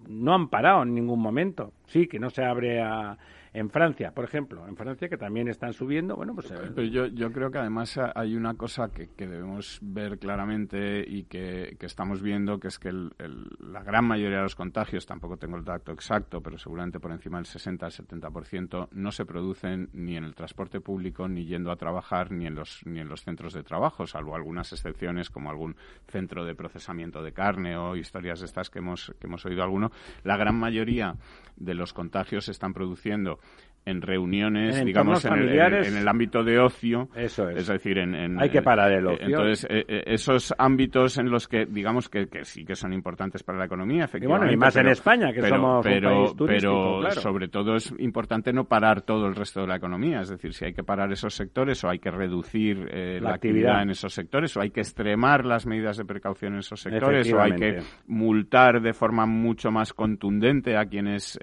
no 0.09 0.35
han 0.35 0.49
parado 0.49 0.83
en 0.83 0.95
ningún 0.95 1.21
momento. 1.21 1.73
Sí, 1.87 2.07
que 2.07 2.19
no 2.19 2.31
se 2.31 2.45
abre 2.45 2.81
a, 2.81 3.19
en 3.57 3.71
Francia, 3.71 4.13
por 4.13 4.25
ejemplo, 4.25 4.69
en 4.69 4.77
Francia 4.77 5.09
que 5.09 5.17
también 5.17 5.49
están 5.49 5.73
subiendo, 5.73 6.15
bueno, 6.15 6.35
pues... 6.35 6.51
Eh, 6.51 6.73
Pero 6.75 7.09
yo, 7.09 7.33
creo 7.33 7.51
que 7.51 7.57
además 7.57 7.99
hay 8.15 8.37
una 8.37 8.53
cosa 8.53 8.91
que, 8.91 9.09
debemos 9.17 9.79
ver 9.81 10.19
claramente 10.19 11.03
y 11.09 11.25
que, 11.25 11.75
estamos 11.81 12.21
viendo, 12.21 12.61
que 12.61 12.69
es 12.69 12.79
que 12.79 12.93
la 12.93 13.83
gran 13.83 14.05
mayoría 14.05 14.37
de 14.37 14.43
los 14.43 14.55
contagios, 14.55 15.07
tampoco 15.07 15.39
tengo 15.39 15.57
el 15.57 15.65
dato 15.65 15.91
exacto, 15.93 16.43
pero 16.43 16.59
seguramente 16.59 17.01
por 17.01 17.13
encima 17.13 17.39
del 17.39 17.47
60 17.47 17.87
al 17.87 17.93
70%, 17.93 18.89
no 18.91 19.11
se 19.11 19.25
producen 19.25 19.89
ni 19.95 20.19
en 20.19 20.25
el 20.25 20.35
transporte 20.35 20.83
público, 20.83 21.27
ni 21.27 21.47
yendo 21.47 21.71
a 21.71 21.77
trabajar, 21.77 22.33
ni 22.33 22.47
en 22.47 22.57
los, 22.57 22.83
ni 22.85 23.01
en 23.01 23.09
los 23.09 23.23
centros 23.23 23.55
de 23.55 23.63
trabajo, 23.63 24.07
salvo 24.07 24.37
algunas 24.37 24.71
excepciones 24.75 25.31
como 25.31 25.49
algún 25.49 25.77
centro 26.09 26.45
de 26.45 26.55
procesamiento 26.55 27.23
de 27.23 27.33
carne 27.33 27.79
o 27.79 27.97
historias 27.97 28.41
de 28.41 28.47
estas 28.47 28.69
que 28.69 28.81
hemos, 28.81 29.15
que 29.19 29.27
hemos 29.29 29.47
oído 29.47 29.63
alguno. 29.63 29.91
La 30.25 30.37
gran 30.37 30.57
mayoría 30.57 31.15
de 31.57 31.75
los 31.75 31.93
contagios 31.93 32.47
se 32.47 32.53
están 32.53 32.73
produciendo 32.73 33.39
en 33.87 34.03
reuniones, 34.03 34.85
digamos, 34.85 35.25
en 35.25 35.33
el, 35.33 36.09
ámbito 36.09 36.43
de 36.43 36.59
ocio. 36.59 37.09
Eso 37.15 37.49
es. 37.49 37.59
Es 37.59 37.67
decir, 37.69 37.99
en... 37.99 38.39
Hay 38.41 38.51
que 38.51 38.61
parar 38.61 38.91
el 38.91 39.07
ocio. 39.07 39.25
Entonces, 39.25 39.65
eh, 39.71 39.85
eh, 39.87 40.03
esos 40.07 40.53
ámbitos 40.59 41.17
en 41.19 41.31
los 41.31 41.47
que, 41.47 41.67
digamos, 41.67 42.09
que, 42.09 42.27
sí 42.43 42.65
que 42.65 42.75
son 42.75 42.93
importantes 42.93 43.45
para 43.45 43.59
la 43.59 43.67
economía, 43.67 44.05
efectivamente. 44.05 44.47
Y 44.47 44.49
bueno, 44.49 44.53
y 44.53 44.57
más 44.57 44.77
en 44.77 44.89
España, 44.89 45.33
que 45.33 45.41
somos 45.41 45.87
un 45.87 46.03
país 46.03 46.37
turístico, 46.37 47.01
Pero 47.01 47.11
sobre 47.13 47.47
todo 47.47 47.77
es 47.77 47.95
importante 47.99 48.53
no 48.53 48.65
parar 48.65 49.03
todo 49.03 49.29
el 49.29 49.37
resto 49.37 49.61
de 49.61 49.69
la 49.69 49.77
economía. 49.77 50.21
Es 50.21 50.31
decir, 50.31 50.53
si 50.53 50.65
hay 50.65 50.75
que 50.75 50.83
parar 50.83 51.13
esos 51.13 51.33
sectores 51.33 51.83
o 51.85 51.89
hay 51.89 52.01
que 52.01 52.11
reducir 52.11 52.89
eh, 52.91 53.21
la, 53.23 53.35
actividad. 53.35 53.83
en 53.83 53.91
esos 53.91 54.13
sectores 54.13 54.57
o 54.57 54.63
hay 54.63 54.71
que 54.71 54.81
extremar 54.81 55.45
las 55.45 55.65
medidas 55.65 55.97
de 55.97 56.05
precaución 56.05 56.55
en 56.55 56.59
esos 56.59 56.81
sectores 56.81 57.33
o 57.33 57.41
hay 57.41 57.53
que 57.53 57.79
multar 58.09 58.83
de 58.83 58.93
forma 58.93 59.27
mucho 59.27 59.71
más 59.71 59.93
contundente 59.93 60.77
a 60.77 60.87
quienes... 60.87 61.39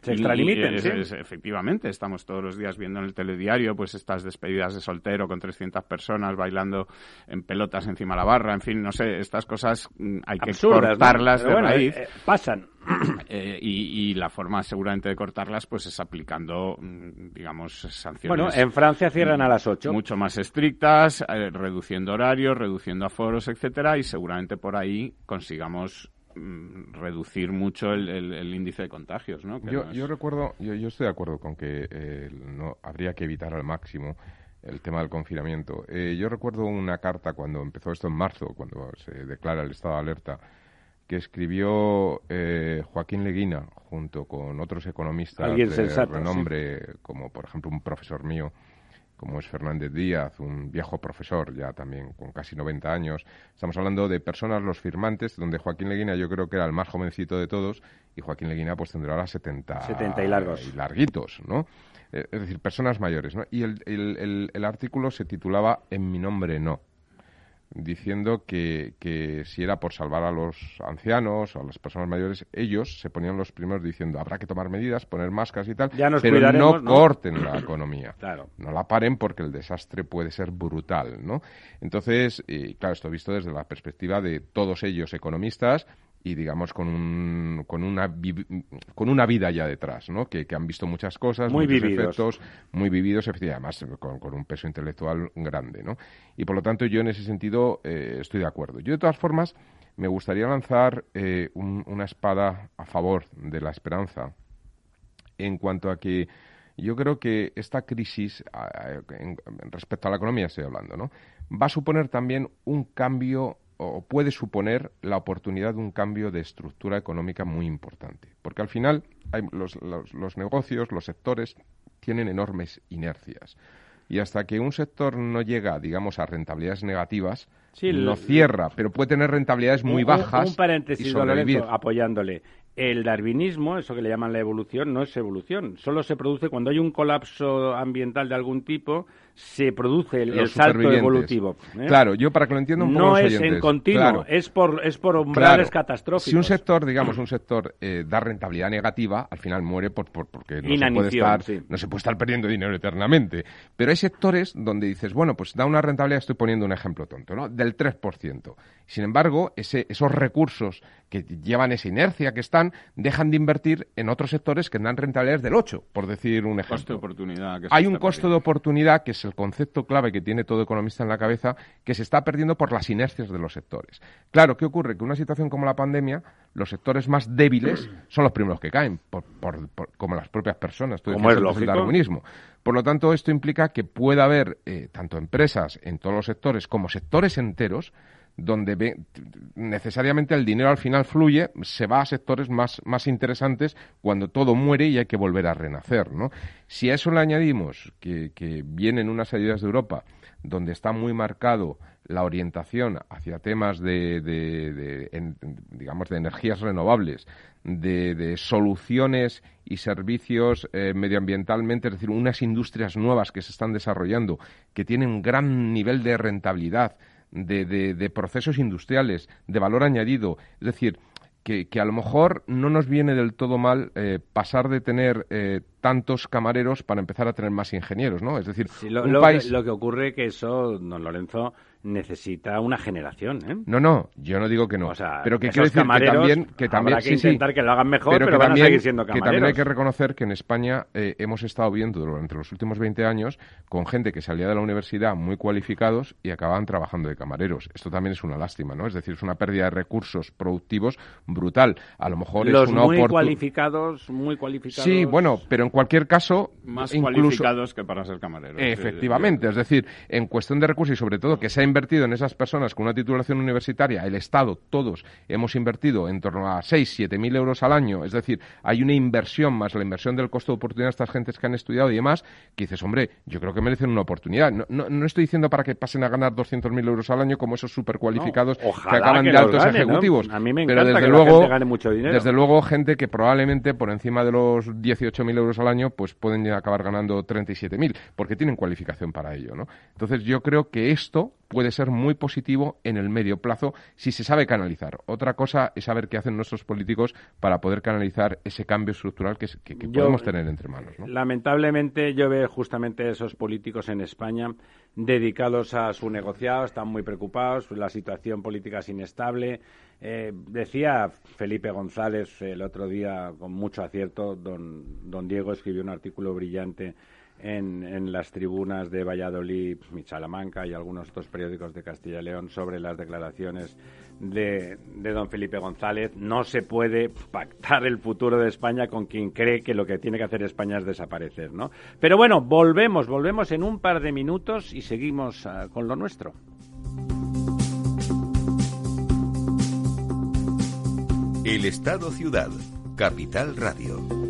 Se 0.00 0.12
extralimiten, 0.12 0.78
sí. 0.78 0.88
efectivamente 1.18 1.49
efectivamente, 1.50 1.88
estamos 1.88 2.24
todos 2.24 2.44
los 2.44 2.56
días 2.56 2.78
viendo 2.78 3.00
en 3.00 3.06
el 3.06 3.14
telediario 3.14 3.74
pues 3.74 3.94
estas 3.96 4.22
despedidas 4.22 4.72
de 4.74 4.80
soltero 4.80 5.26
con 5.26 5.40
300 5.40 5.82
personas 5.84 6.36
bailando 6.36 6.86
en 7.26 7.42
pelotas 7.42 7.88
encima 7.88 8.14
de 8.14 8.18
la 8.18 8.24
barra, 8.24 8.54
en 8.54 8.60
fin, 8.60 8.80
no 8.80 8.92
sé, 8.92 9.18
estas 9.18 9.46
cosas 9.46 9.88
mm, 9.98 10.18
hay 10.26 10.38
que 10.38 10.52
cortarlas 10.52 11.42
de 11.42 11.54
raíz. 11.54 11.96
Eh, 11.96 12.08
pasan. 12.24 12.68
Eh, 13.32 13.58
y, 13.62 14.14
la 14.14 14.28
forma 14.28 14.60
seguramente 14.64 15.08
de 15.08 15.14
cortarlas 15.14 15.64
pues 15.64 15.86
es 15.86 16.00
aplicando, 16.00 16.76
mm, 16.80 17.32
digamos, 17.32 17.82
sanciones. 17.82 18.28
Bueno, 18.28 18.48
en 18.52 18.72
Francia 18.72 19.08
cierran 19.08 19.40
a 19.40 19.48
las 19.48 19.68
8. 19.68 19.92
Mucho 19.92 20.16
más 20.16 20.36
estrictas, 20.36 21.20
eh, 21.20 21.50
reduciendo 21.50 22.14
horarios, 22.14 22.58
reduciendo 22.58 23.06
aforos, 23.06 23.46
etcétera, 23.46 23.98
y 23.98 24.02
seguramente 24.02 24.56
por 24.56 24.76
ahí 24.76 25.14
consigamos 25.26 26.10
reducir 26.34 27.52
mucho 27.52 27.92
el, 27.92 28.54
índice 28.54 28.82
de 28.82 28.88
contagios, 28.88 29.44
¿no? 29.44 29.60
yo, 29.92 30.06
recuerdo, 30.06 30.54
yo, 30.58 30.74
estoy 30.88 31.04
de 31.04 31.10
acuerdo 31.10 31.38
con 31.38 31.56
que 31.56 31.88
eh, 31.90 32.30
no 32.32 32.78
habría 32.82 33.14
que 33.14 33.24
evitar 33.24 33.52
al 33.54 33.64
máximo 33.64 34.16
el 34.62 34.80
tema 34.80 35.00
del 35.00 35.08
confinamiento. 35.08 35.84
Eh, 35.88 36.16
yo 36.18 36.28
recuerdo 36.28 36.66
una 36.66 36.98
carta 36.98 37.32
cuando 37.32 37.62
empezó 37.62 37.92
esto 37.92 38.08
en 38.08 38.14
marzo, 38.14 38.48
cuando 38.54 38.90
se 38.96 39.24
declara 39.24 39.62
el 39.62 39.70
estado 39.70 39.94
de 39.94 40.00
alerta, 40.00 40.38
que 41.06 41.16
escribió 41.16 42.22
eh, 42.28 42.82
Joaquín 42.92 43.24
Leguina 43.24 43.66
junto 43.74 44.26
con 44.26 44.60
otros 44.60 44.86
economistas 44.86 45.56
de 45.56 46.06
renombre, 46.06 46.96
como 47.02 47.30
por 47.30 47.46
ejemplo 47.46 47.70
un 47.70 47.80
profesor 47.80 48.22
mío, 48.22 48.52
como 49.20 49.38
es 49.38 49.46
Fernández 49.46 49.92
Díaz, 49.92 50.40
un 50.40 50.70
viejo 50.70 50.96
profesor 50.96 51.54
ya 51.54 51.74
también 51.74 52.14
con 52.14 52.32
casi 52.32 52.56
90 52.56 52.90
años. 52.90 53.26
Estamos 53.52 53.76
hablando 53.76 54.08
de 54.08 54.18
personas, 54.18 54.62
los 54.62 54.80
firmantes, 54.80 55.36
donde 55.36 55.58
Joaquín 55.58 55.90
Leguina 55.90 56.14
yo 56.14 56.26
creo 56.30 56.48
que 56.48 56.56
era 56.56 56.64
el 56.64 56.72
más 56.72 56.88
jovencito 56.88 57.38
de 57.38 57.46
todos 57.46 57.82
y 58.16 58.22
Joaquín 58.22 58.48
Leguina 58.48 58.76
pues 58.76 58.92
tendrá 58.92 59.12
ahora 59.12 59.26
70, 59.26 59.82
70 59.82 60.24
y 60.24 60.26
largos. 60.26 60.66
Y 60.66 60.74
larguitos, 60.74 61.42
¿no? 61.46 61.66
Eh, 62.12 62.28
es 62.32 62.40
decir, 62.40 62.60
personas 62.60 62.98
mayores, 62.98 63.36
¿no? 63.36 63.44
Y 63.50 63.62
el, 63.62 63.82
el, 63.84 64.50
el 64.54 64.64
artículo 64.64 65.10
se 65.10 65.26
titulaba 65.26 65.80
En 65.90 66.10
mi 66.10 66.18
nombre 66.18 66.58
no 66.58 66.80
diciendo 67.72 68.44
que, 68.46 68.94
que, 68.98 69.44
si 69.44 69.62
era 69.62 69.78
por 69.78 69.92
salvar 69.92 70.24
a 70.24 70.32
los 70.32 70.56
ancianos 70.84 71.54
o 71.54 71.60
a 71.60 71.64
las 71.64 71.78
personas 71.78 72.08
mayores, 72.08 72.44
ellos 72.52 72.98
se 73.00 73.10
ponían 73.10 73.36
los 73.36 73.52
primeros 73.52 73.82
diciendo 73.82 74.18
habrá 74.18 74.38
que 74.38 74.46
tomar 74.46 74.68
medidas, 74.68 75.06
poner 75.06 75.30
máscaras 75.30 75.68
y 75.68 75.74
tal, 75.74 75.90
pero 76.20 76.52
no, 76.52 76.84
corten 76.84 77.44
la 77.44 77.58
economía. 77.58 78.14
No 78.58 78.72
la 78.72 78.84
paren 78.84 79.16
porque 79.16 79.42
el 79.42 79.52
desastre 79.52 80.04
puede 80.04 80.30
ser 80.30 80.50
brutal, 80.50 81.24
¿no? 81.24 81.42
Entonces, 81.80 82.42
y 82.46 82.74
claro, 82.74 82.92
esto 82.92 83.10
visto 83.10 83.32
desde 83.32 83.52
la 83.52 83.64
perspectiva 83.64 84.20
de 84.20 84.40
todos 84.40 84.82
ellos 84.82 85.12
economistas 85.14 85.86
y 86.22 86.34
digamos 86.34 86.72
con 86.72 86.88
un, 86.88 87.64
con 87.66 87.82
una 87.82 88.12
con 88.94 89.08
una 89.08 89.26
vida 89.26 89.50
ya 89.50 89.66
detrás 89.66 90.10
no 90.10 90.26
que, 90.26 90.46
han 90.54 90.66
visto 90.66 90.86
muchas 90.86 91.18
cosas 91.18 91.50
muy 91.52 91.66
muchos 91.66 91.82
vividos. 91.82 92.04
efectos 92.04 92.40
muy 92.72 92.90
vividos 92.90 93.28
además 93.28 93.84
con, 93.98 94.18
con, 94.18 94.34
un 94.34 94.44
peso 94.44 94.66
intelectual 94.66 95.30
grande 95.34 95.82
no 95.82 95.96
y 96.36 96.44
por 96.44 96.56
lo 96.56 96.62
tanto 96.62 96.84
yo 96.86 97.00
en 97.00 97.08
ese 97.08 97.22
sentido 97.22 97.80
eh, 97.84 98.18
estoy 98.20 98.40
de 98.40 98.46
acuerdo 98.46 98.80
yo 98.80 98.92
de 98.92 98.98
todas 98.98 99.16
formas 99.16 99.54
me 99.96 100.08
gustaría 100.08 100.46
lanzar 100.46 101.04
eh, 101.14 101.50
una 101.54 102.04
espada 102.04 102.70
a 102.76 102.86
favor 102.86 103.24
de 103.36 103.60
la 103.60 103.70
esperanza 103.70 104.34
en 105.36 105.58
cuanto 105.58 105.90
a 105.90 105.98
que 105.98 106.28
Yo 106.76 106.96
creo 106.96 107.18
que 107.18 107.52
esta 107.56 107.82
crisis, 107.82 108.42
respecto 109.70 110.08
a 110.08 110.10
la 110.10 110.16
economía 110.16 110.46
estoy 110.46 110.64
hablando, 110.64 110.96
¿no? 110.96 111.10
va 111.50 111.66
a 111.66 111.68
suponer 111.68 112.08
también 112.08 112.48
un 112.64 112.84
cambio 112.84 113.58
o 113.82 114.02
puede 114.02 114.30
suponer 114.30 114.92
la 115.00 115.16
oportunidad 115.16 115.72
de 115.72 115.80
un 115.80 115.90
cambio 115.90 116.30
de 116.30 116.40
estructura 116.40 116.98
económica 116.98 117.46
muy 117.46 117.64
importante. 117.64 118.28
Porque 118.42 118.60
al 118.60 118.68
final 118.68 119.04
los, 119.52 120.36
negocios, 120.36 120.92
los 120.92 121.06
sectores, 121.06 121.56
tienen 121.98 122.28
enormes 122.28 122.82
inercias. 122.90 123.56
Y 124.06 124.18
hasta 124.18 124.44
que 124.44 124.60
un 124.60 124.72
sector 124.72 125.16
no 125.16 125.40
llega, 125.40 125.78
digamos, 125.78 126.18
a 126.18 126.26
rentabilidades 126.26 126.84
negativas, 126.84 127.48
no 127.80 128.16
cierra, 128.16 128.68
pero 128.68 128.90
puede 128.90 129.08
tener 129.08 129.30
rentabilidades 129.30 129.82
muy 129.82 130.04
bajas. 130.04 130.50
Un, 130.50 130.56
paréntesis, 130.56 131.14
apoyándole. 131.66 132.42
El 132.76 133.02
darwinismo, 133.02 133.78
eso 133.78 133.94
que 133.94 134.02
le 134.02 134.08
llaman 134.08 134.32
la 134.32 134.38
evolución, 134.38 134.92
no 134.92 135.02
es 135.02 135.16
evolución. 135.16 135.76
Solo 135.76 136.02
se 136.02 136.16
produce 136.16 136.48
cuando 136.48 136.70
hay 136.70 136.78
un 136.78 136.92
colapso 136.92 137.74
ambiental 137.74 138.28
de 138.28 138.34
algún 138.34 138.64
tipo 138.64 139.06
se 139.40 139.72
produce 139.72 140.22
el, 140.22 140.48
salto 140.48 140.92
evolutivo. 140.92 141.56
¿eh? 141.78 141.86
Claro, 141.86 142.14
yo 142.14 142.30
para 142.30 142.46
que 142.46 142.54
lo 142.54 142.60
entienda 142.60 142.84
un 142.84 142.92
poco 142.92 143.06
No 143.06 143.18
es 143.18 143.40
en 143.40 143.58
continuo, 143.58 144.24
es 144.28 144.48
por, 144.50 144.84
es 144.84 144.98
por 144.98 145.16
umbrales 145.16 145.70
catastróficos. 145.70 146.30
Si 146.30 146.36
un 146.36 146.44
sector, 146.44 146.84
digamos, 146.84 147.16
un 147.16 147.26
sector 147.26 147.74
eh, 147.80 148.04
da 148.06 148.20
rentabilidad 148.20 148.68
negativa, 148.70 149.28
al 149.30 149.38
final 149.38 149.62
muere 149.62 149.90
por, 149.90 150.10
porque 150.10 150.60
no 150.60 150.76
se, 150.76 150.92
puede 150.92 151.08
estar, 151.08 151.40
no 151.68 151.78
se 151.78 151.88
puede 151.88 151.98
estar 151.98 152.18
perdiendo 152.18 152.48
dinero 152.48 152.74
eternamente. 152.74 153.44
Pero 153.76 153.90
hay 153.90 153.96
sectores 153.96 154.52
donde 154.54 154.86
dices, 154.86 155.14
bueno, 155.14 155.34
pues 155.34 155.54
da 155.54 155.64
una 155.64 155.80
rentabilidad, 155.80 156.18
estoy 156.18 156.36
poniendo 156.36 156.66
un 156.66 156.72
ejemplo 156.72 157.06
tonto, 157.06 157.34
¿no? 157.34 157.48
Del 157.48 157.76
3%. 157.76 158.54
Sin 158.86 159.04
embargo, 159.04 159.52
ese, 159.56 159.86
esos 159.88 160.12
recursos 160.12 160.82
que 161.08 161.22
llevan 161.22 161.72
esa 161.72 161.88
inercia 161.88 162.32
que 162.32 162.40
están, 162.60 162.72
dejan 162.96 163.30
de 163.30 163.36
invertir 163.36 163.88
en 163.96 164.08
otros 164.08 164.30
sectores 164.30 164.70
que 164.70 164.78
dan 164.78 164.96
rentabilidades 164.96 165.42
del 165.42 165.54
8, 165.54 165.84
por 165.92 166.06
decir 166.06 166.44
un 166.44 166.60
ejemplo. 166.60 166.76
Costo 166.76 166.92
de 166.92 166.98
oportunidad. 166.98 167.60
Hay 167.70 167.86
un 167.86 167.96
costo 167.96 168.28
de 168.28 168.34
oportunidad 168.34 169.02
que 169.02 169.12
es 169.12 169.24
el 169.24 169.34
concepto 169.34 169.86
clave 169.86 170.12
que 170.12 170.20
tiene 170.20 170.44
todo 170.44 170.62
economista 170.62 171.02
en 171.02 171.08
la 171.08 171.18
cabeza, 171.18 171.56
que 171.84 171.94
se 171.94 172.02
está 172.02 172.22
perdiendo 172.22 172.56
por 172.56 172.72
las 172.72 172.90
inercias 172.90 173.28
de 173.30 173.38
los 173.38 173.52
sectores. 173.52 174.00
Claro, 174.30 174.56
¿qué 174.56 174.64
ocurre? 174.64 174.96
Que 174.96 175.04
una 175.04 175.16
situación 175.16 175.48
como 175.48 175.64
la 175.64 175.74
pandemia, 175.74 176.22
los 176.54 176.68
sectores 176.68 177.08
más 177.08 177.34
débiles 177.36 177.88
son 178.08 178.24
los 178.24 178.32
primeros 178.32 178.60
que 178.60 178.70
caen, 178.70 179.00
por, 179.10 179.24
como 179.96 180.14
las 180.14 180.28
propias 180.28 180.56
personas. 180.56 181.00
como 181.02 181.30
es 181.30 181.40
lógico. 181.40 181.66
darwinismo. 181.66 182.22
Por 182.62 182.74
lo 182.74 182.82
tanto, 182.82 183.14
esto 183.14 183.30
implica 183.30 183.70
que 183.70 183.84
pueda 183.84 184.24
haber 184.24 184.58
eh, 184.66 184.88
tanto 184.92 185.16
empresas 185.16 185.80
en 185.82 185.98
todos 185.98 186.14
los 186.14 186.26
sectores 186.26 186.68
como 186.68 186.88
sectores 186.90 187.38
enteros 187.38 187.94
donde 188.40 188.96
necesariamente 189.54 190.34
el 190.34 190.44
dinero 190.44 190.70
al 190.70 190.78
final 190.78 191.04
fluye, 191.04 191.50
se 191.62 191.86
va 191.86 192.00
a 192.00 192.06
sectores 192.06 192.48
más, 192.48 192.80
más 192.84 193.06
interesantes 193.06 193.76
cuando 194.00 194.28
todo 194.28 194.54
muere 194.54 194.86
y 194.86 194.98
hay 194.98 195.06
que 195.06 195.16
volver 195.16 195.46
a 195.46 195.54
renacer. 195.54 196.12
¿no? 196.12 196.30
Si 196.66 196.90
a 196.90 196.94
eso 196.94 197.10
le 197.10 197.20
añadimos 197.20 197.92
que, 198.00 198.30
vienen 198.64 199.08
unas 199.08 199.34
ayudas 199.34 199.60
de 199.60 199.66
Europa 199.66 200.04
donde 200.42 200.72
está 200.72 200.92
muy 200.92 201.12
marcado 201.12 201.78
la 202.06 202.24
orientación 202.24 202.98
hacia 203.08 203.38
temas 203.38 203.78
de, 203.78 205.10
digamos 205.70 206.08
de 206.08 206.16
energías 206.16 206.60
renovables, 206.60 207.26
de, 207.62 208.34
soluciones 208.36 209.42
y 209.64 209.76
servicios 209.76 210.68
eh, 210.72 210.92
medioambientalmente, 210.94 211.88
es 211.88 211.94
decir, 211.94 212.10
unas 212.10 212.42
industrias 212.42 212.96
nuevas 212.96 213.30
que 213.30 213.42
se 213.42 213.52
están 213.52 213.72
desarrollando, 213.72 214.38
que 214.72 214.84
tienen 214.84 215.10
un 215.10 215.22
gran 215.22 215.72
nivel 215.72 216.02
de 216.02 216.16
rentabilidad, 216.16 216.96
de, 217.30 217.64
de, 217.64 218.10
procesos 218.10 218.58
industriales, 218.58 219.28
de 219.46 219.58
valor 219.58 219.84
añadido. 219.84 220.38
Es 220.60 220.66
decir, 220.66 220.98
que, 221.42 221.68
que, 221.68 221.80
a 221.80 221.84
lo 221.84 221.92
mejor 221.92 222.42
no 222.46 222.70
nos 222.70 222.86
viene 222.88 223.14
del 223.14 223.34
todo 223.34 223.58
mal 223.58 223.92
eh, 223.94 224.18
pasar 224.32 224.68
de 224.68 224.80
tener 224.80 225.26
eh, 225.30 225.60
tantos 225.80 226.28
camareros 226.28 226.82
para 226.82 227.00
empezar 227.00 227.28
a 227.28 227.32
tener 227.32 227.50
más 227.50 227.72
ingenieros, 227.72 228.22
¿no? 228.22 228.38
Es 228.38 228.46
decir, 228.46 228.68
lo, 228.88 229.04
un 229.04 229.20
país... 229.20 229.44
que, 229.44 229.50
lo 229.50 229.64
que 229.64 229.70
ocurre 229.70 230.14
que 230.14 230.26
eso, 230.26 230.78
don 230.78 231.02
Lorenzo, 231.02 231.54
necesita 231.82 232.60
una 232.60 232.76
generación, 232.76 233.38
¿eh? 233.48 233.56
No, 233.66 233.80
no, 233.80 234.10
yo 234.16 234.38
no 234.38 234.48
digo 234.48 234.68
que 234.68 234.76
no. 234.76 234.92
pero 235.24 235.38
que 235.38 235.48
quiero 235.48 235.64
decir 235.64 235.82
que 235.82 235.88
también, 235.88 236.44
que 236.56 236.68
también 236.68 236.94
habrá 236.94 237.08
que 237.08 237.14
intentar 237.14 237.54
que 237.54 237.62
lo 237.62 237.72
hagan 237.72 237.88
mejor, 237.88 238.18
pero, 238.18 238.38
van 238.38 238.52
a 238.52 238.56
seguir 238.56 238.80
siendo 238.80 239.06
camareros. 239.06 239.22
Que 239.22 239.24
también 239.24 239.44
hay 239.44 239.54
que 239.54 239.64
reconocer 239.64 240.14
que 240.14 240.24
en 240.24 240.32
España 240.32 240.86
eh, 240.92 241.14
hemos 241.18 241.42
estado 241.42 241.70
viendo 241.70 242.00
durante 242.00 242.34
los 242.34 242.52
últimos 242.52 242.78
20 242.78 243.04
años 243.04 243.38
con 243.68 243.86
gente 243.86 244.12
que 244.12 244.20
salía 244.20 244.46
de 244.46 244.54
la 244.54 244.60
universidad 244.60 245.14
muy 245.14 245.36
cualificados 245.36 246.14
y 246.22 246.30
acababan 246.30 246.66
trabajando 246.66 247.08
de 247.08 247.16
camareros. 247.16 247.70
Esto 247.74 247.90
también 247.90 248.12
es 248.12 248.22
una 248.24 248.36
lástima, 248.36 248.74
¿no? 248.74 248.86
Es 248.86 248.94
decir, 248.94 249.14
es 249.14 249.22
una 249.22 249.36
pérdida 249.36 249.64
de 249.64 249.70
recursos 249.70 250.30
productivos 250.30 250.98
brutal. 251.26 251.76
A 251.98 252.10
lo 252.10 252.16
mejor 252.16 252.46
los 252.46 252.64
es 252.64 252.70
una 252.70 252.84
muy 252.84 253.06
cualificados, 253.06 254.10
muy 254.10 254.36
cualificados. 254.36 254.84
Sí, 254.84 255.06
bueno, 255.06 255.40
pero 255.48 255.64
en 255.64 255.70
cualquier 255.70 256.06
caso 256.06 256.52
más 256.64 256.92
cualificados 256.92 257.72
que 257.72 257.84
para 257.84 258.04
ser 258.04 258.20
camareros. 258.20 258.60
Efectivamente, 258.60 259.48
es 259.48 259.56
decir, 259.56 259.86
en 260.08 260.26
cuestión 260.26 260.60
de 260.60 260.66
recursos 260.66 260.94
y 260.94 260.96
sobre 260.96 261.18
todo 261.18 261.38
que 261.38 261.48
se 261.48 261.60
ha 261.60 261.69
invertido 261.70 262.04
en 262.04 262.12
esas 262.12 262.34
personas 262.34 262.74
con 262.74 262.84
una 262.84 262.94
titulación 262.94 263.38
universitaria, 263.38 264.04
el 264.04 264.14
Estado, 264.14 264.58
todos, 264.70 265.04
hemos 265.28 265.54
invertido 265.54 266.08
en 266.08 266.20
torno 266.20 266.48
a 266.48 266.62
6, 266.62 266.92
7 266.96 267.18
mil 267.18 267.34
euros 267.34 267.62
al 267.62 267.72
año, 267.72 268.04
es 268.04 268.12
decir, 268.12 268.40
hay 268.62 268.82
una 268.82 268.92
inversión 268.92 269.54
más 269.54 269.74
la 269.74 269.82
inversión 269.82 270.16
del 270.16 270.30
costo 270.30 270.52
de 270.52 270.56
oportunidad 270.56 270.86
de 270.86 270.90
estas 270.90 271.10
gentes 271.10 271.38
que 271.38 271.46
han 271.46 271.54
estudiado 271.54 271.90
y 271.90 271.94
demás, 271.94 272.24
que 272.54 272.64
dices, 272.64 272.82
hombre, 272.82 273.10
yo 273.26 273.40
creo 273.40 273.54
que 273.54 273.60
merecen 273.60 273.90
una 273.90 274.02
oportunidad. 274.02 274.52
No, 274.52 274.66
no, 274.68 275.06
estoy 275.06 275.24
diciendo 275.24 275.48
para 275.48 275.64
que 275.64 275.74
pasen 275.74 276.04
a 276.04 276.08
ganar 276.08 276.34
200 276.34 276.70
mil 276.72 276.86
euros 276.86 277.08
al 277.10 277.20
año 277.20 277.38
como 277.38 277.54
esos 277.54 277.72
super 277.72 277.98
cualificados 277.98 278.58
que 278.58 278.96
acaban 278.96 279.24
de 279.24 279.36
altos 279.36 279.64
ejecutivos. 279.64 280.28
A 280.30 280.40
mí 280.40 280.52
me 280.52 280.66
pero 280.66 280.84
desde 280.84 281.00
que 281.00 281.08
luego, 281.08 281.48
gane 281.48 281.64
mucho 281.64 281.90
dinero. 281.90 282.14
Desde 282.14 282.32
luego, 282.32 282.60
gente 282.62 282.96
que 282.96 283.08
probablemente 283.08 283.74
por 283.74 283.90
encima 283.90 284.24
de 284.24 284.32
los 284.32 284.80
18 284.80 285.24
mil 285.24 285.38
euros 285.38 285.58
al 285.58 285.68
año, 285.68 285.90
pues 285.90 286.14
pueden 286.14 286.46
acabar 286.52 286.82
ganando 286.82 287.22
37 287.22 287.78
mil, 287.78 287.96
porque 288.16 288.36
tienen 288.36 288.56
cualificación 288.56 289.12
para 289.12 289.34
ello, 289.34 289.54
¿no? 289.54 289.66
Entonces 289.92 290.24
yo 290.24 290.42
creo 290.42 290.70
que 290.70 290.90
esto 290.90 291.32
puede 291.50 291.72
ser 291.72 291.90
muy 291.90 292.14
positivo 292.14 292.78
en 292.84 292.96
el 292.96 293.10
medio 293.10 293.38
plazo 293.38 293.74
si 293.96 294.12
se 294.12 294.22
sabe 294.22 294.46
canalizar. 294.46 295.00
Otra 295.06 295.34
cosa 295.34 295.72
es 295.74 295.84
saber 295.84 296.08
qué 296.08 296.16
hacen 296.16 296.36
nuestros 296.36 296.62
políticos 296.62 297.12
para 297.40 297.60
poder 297.60 297.82
canalizar 297.82 298.38
ese 298.44 298.64
cambio 298.64 298.92
estructural 298.92 299.36
que, 299.36 299.48
podemos 299.74 300.22
tener 300.22 300.46
entre 300.46 300.68
manos. 300.68 300.94
Lamentablemente 301.04 302.14
yo 302.14 302.28
veo 302.28 302.48
justamente 302.48 303.10
esos 303.10 303.34
políticos 303.34 303.88
en 303.88 304.00
España 304.00 304.54
dedicados 304.94 305.74
a 305.74 305.92
su 305.92 306.08
negociado, 306.08 306.64
están 306.64 306.86
muy 306.86 307.02
preocupados, 307.02 307.68
la 307.72 307.88
situación 307.88 308.42
política 308.42 308.78
es 308.78 308.88
inestable. 308.88 309.60
Eh, 310.00 310.32
decía 310.32 311.08
Felipe 311.08 311.72
González 311.72 312.40
el 312.42 312.62
otro 312.62 312.86
día, 312.86 313.32
con 313.36 313.52
mucho 313.52 313.82
acierto, 313.82 314.36
don, 314.36 315.10
don 315.10 315.26
Diego 315.26 315.52
escribió 315.52 315.82
un 315.82 315.88
artículo 315.88 316.32
brillante 316.32 316.94
en, 317.42 318.12
las 318.12 318.30
tribunas 318.30 318.90
de 318.90 319.04
Valladolid 319.04 319.78
Salamanca 320.04 320.66
y 320.66 320.74
algunos 320.74 321.08
otros 321.10 321.26
periódicos 321.28 321.72
de 321.74 321.82
Castilla 321.82 322.20
y 322.20 322.24
León 322.24 322.48
sobre 322.48 322.80
las 322.80 322.96
declaraciones 322.96 323.76
de, 324.18 324.76
de, 324.96 325.12
don 325.12 325.28
Felipe 325.28 325.58
González. 325.58 326.12
No 326.16 326.44
se 326.44 326.62
puede 326.62 327.08
pactar 327.08 327.86
el 327.86 327.98
futuro 327.98 328.38
de 328.38 328.48
España 328.48 328.88
con 328.88 329.06
quien 329.06 329.30
cree 329.30 329.62
que 329.62 329.74
lo 329.74 329.86
que 329.86 329.98
tiene 329.98 330.18
que 330.18 330.24
hacer 330.24 330.42
España 330.42 330.78
es 330.78 330.84
desaparecer, 330.84 331.52
¿no? 331.52 331.70
Pero 331.98 332.16
bueno, 332.16 332.40
volvemos, 332.40 333.06
volvemos 333.06 333.52
en 333.52 333.62
un 333.62 333.78
par 333.78 334.00
de 334.00 334.12
minutos 334.12 334.72
y 334.72 334.82
seguimos 334.82 335.46
ah, 335.46 335.68
con 335.72 335.88
lo 335.88 335.96
nuestro. 335.96 336.32
El 341.44 341.64
Estado 341.64 342.10
Ciudad, 342.10 342.50
Capital 342.96 343.56
Radio. 343.56 344.29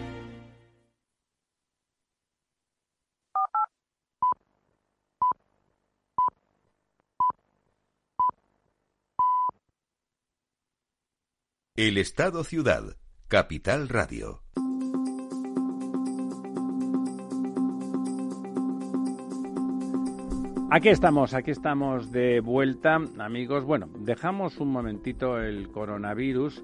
El 11.83 11.97
Estado 11.97 12.43
Ciudad, 12.43 12.95
Capital 13.27 13.89
Radio. 13.89 14.43
Aquí 20.69 20.89
estamos, 20.89 21.33
aquí 21.33 21.49
estamos 21.49 22.11
de 22.11 22.39
vuelta, 22.39 22.99
amigos. 23.17 23.65
Bueno, 23.65 23.89
dejamos 23.97 24.59
un 24.59 24.71
momentito 24.71 25.39
el 25.41 25.71
coronavirus 25.71 26.63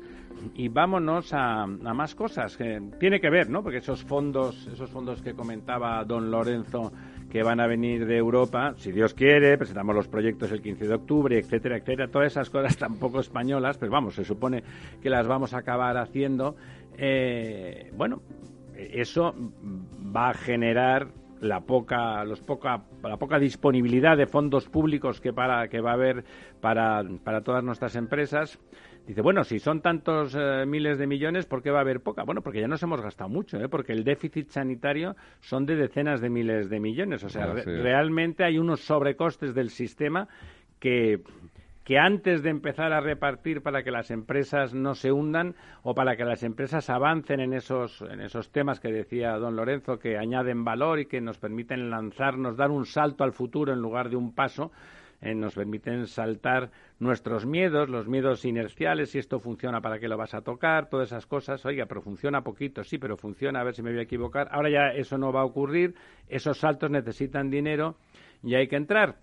y 0.53 0.67
vámonos 0.69 1.33
a, 1.33 1.65
más 1.65 2.13
cosas. 2.13 2.55
que 2.55 2.79
tiene 2.99 3.19
que 3.19 3.31
ver, 3.31 3.49
¿no? 3.49 3.63
Porque 3.63 3.79
esos 3.79 4.03
fondos, 4.03 4.67
esos 4.71 4.91
fondos 4.91 5.23
que 5.23 5.33
comentaba 5.33 6.05
don 6.05 6.29
Lorenzo 6.29 6.93
que 7.29 7.43
van 7.43 7.59
a 7.59 7.67
venir 7.67 8.05
de 8.05 8.17
Europa, 8.17 8.73
si 8.77 8.91
Dios 8.91 9.13
quiere, 9.13 9.57
presentamos 9.57 9.95
los 9.95 10.07
proyectos 10.07 10.51
el 10.51 10.61
15 10.61 10.87
de 10.87 10.93
octubre, 10.93 11.37
etcétera, 11.37 11.77
etcétera, 11.77 12.07
todas 12.07 12.31
esas 12.31 12.49
cosas 12.49 12.77
tampoco 12.77 13.19
españolas, 13.19 13.77
pero 13.77 13.91
vamos, 13.91 14.15
se 14.15 14.23
supone 14.23 14.63
que 15.01 15.09
las 15.09 15.27
vamos 15.27 15.53
a 15.53 15.59
acabar 15.59 15.97
haciendo. 15.97 16.55
Eh, 16.97 17.91
bueno, 17.95 18.21
eso 18.75 19.33
va 20.15 20.29
a 20.29 20.33
generar 20.33 21.07
la 21.41 21.61
poca, 21.61 22.23
los 22.23 22.41
poca, 22.41 22.83
la 23.03 23.17
poca 23.17 23.39
disponibilidad 23.39 24.17
de 24.17 24.25
fondos 24.25 24.67
públicos 24.67 25.21
que, 25.21 25.33
para, 25.33 25.67
que 25.67 25.81
va 25.81 25.91
a 25.91 25.93
haber 25.93 26.23
para, 26.61 27.03
para 27.23 27.41
todas 27.41 27.63
nuestras 27.63 27.95
empresas. 27.95 28.59
Dice, 29.07 29.21
bueno, 29.21 29.45
si 29.45 29.59
son 29.59 29.79
tantos 29.79 30.35
eh, 30.37 30.65
miles 30.67 30.97
de 30.97 31.07
millones, 31.07 31.45
¿por 31.45 31.63
qué 31.63 31.71
va 31.71 31.77
a 31.77 31.81
haber 31.81 32.01
poca? 32.01 32.23
Bueno, 32.23 32.41
porque 32.41 32.59
ya 32.59 32.67
nos 32.67 32.83
hemos 32.83 32.99
gastado 32.99 33.29
mucho, 33.29 33.57
¿eh? 33.57 33.69
porque 33.69 33.93
el 33.93 34.03
déficit 34.03 34.49
sanitario 34.49 35.15
son 35.39 35.65
de 35.65 35.77
decenas 35.77 36.19
de 36.19 36.29
miles 36.29 36.69
de 36.69 36.81
millones. 36.81 37.23
O 37.23 37.29
sea, 37.29 37.45
realmente 37.53 38.43
hay 38.43 38.59
unos 38.59 38.81
sobrecostes 38.81 39.55
del 39.55 39.69
sistema 39.69 40.27
que, 40.81 41.21
que 41.85 41.97
antes 41.97 42.43
de 42.43 42.49
empezar 42.49 42.91
a 42.91 42.99
repartir 42.99 43.61
para 43.61 43.81
que 43.81 43.91
las 43.91 44.11
empresas 44.11 44.73
no 44.73 44.93
se 44.93 45.09
hundan 45.09 45.55
o 45.83 45.95
para 45.95 46.17
que 46.17 46.25
las 46.25 46.43
empresas 46.43 46.89
avancen 46.89 47.39
en 47.39 47.53
esos, 47.53 48.01
en 48.01 48.19
esos 48.19 48.51
temas 48.51 48.81
que 48.81 48.91
decía 48.91 49.37
don 49.37 49.55
Lorenzo, 49.55 49.99
que 49.99 50.17
añaden 50.17 50.65
valor 50.65 50.99
y 50.99 51.05
que 51.05 51.21
nos 51.21 51.37
permiten 51.37 51.89
lanzarnos, 51.89 52.57
dar 52.57 52.71
un 52.71 52.85
salto 52.85 53.23
al 53.23 53.31
futuro 53.31 53.71
en 53.71 53.79
lugar 53.79 54.09
de 54.09 54.17
un 54.17 54.35
paso, 54.35 54.73
eh, 55.21 55.33
nos 55.33 55.55
permiten 55.55 56.07
saltar 56.07 56.71
nuestros 56.99 57.45
miedos, 57.45 57.89
los 57.89 58.07
miedos 58.07 58.45
inerciales, 58.45 59.11
si 59.11 59.19
esto 59.19 59.39
funciona, 59.39 59.81
¿para 59.81 59.99
qué 59.99 60.07
lo 60.07 60.17
vas 60.17 60.33
a 60.33 60.41
tocar? 60.41 60.89
Todas 60.89 61.09
esas 61.09 61.25
cosas, 61.25 61.65
oiga, 61.65 61.85
pero 61.87 62.01
funciona 62.01 62.43
poquito, 62.43 62.83
sí, 62.83 62.97
pero 62.97 63.17
funciona, 63.17 63.61
a 63.61 63.63
ver 63.63 63.73
si 63.73 63.81
me 63.81 63.91
voy 63.91 63.99
a 63.99 64.03
equivocar. 64.03 64.47
Ahora 64.51 64.69
ya 64.69 64.87
eso 64.95 65.17
no 65.17 65.31
va 65.31 65.41
a 65.41 65.45
ocurrir, 65.45 65.95
esos 66.27 66.59
saltos 66.59 66.91
necesitan 66.91 67.49
dinero 67.49 67.97
y 68.43 68.55
hay 68.55 68.67
que 68.67 68.75
entrar. 68.75 69.17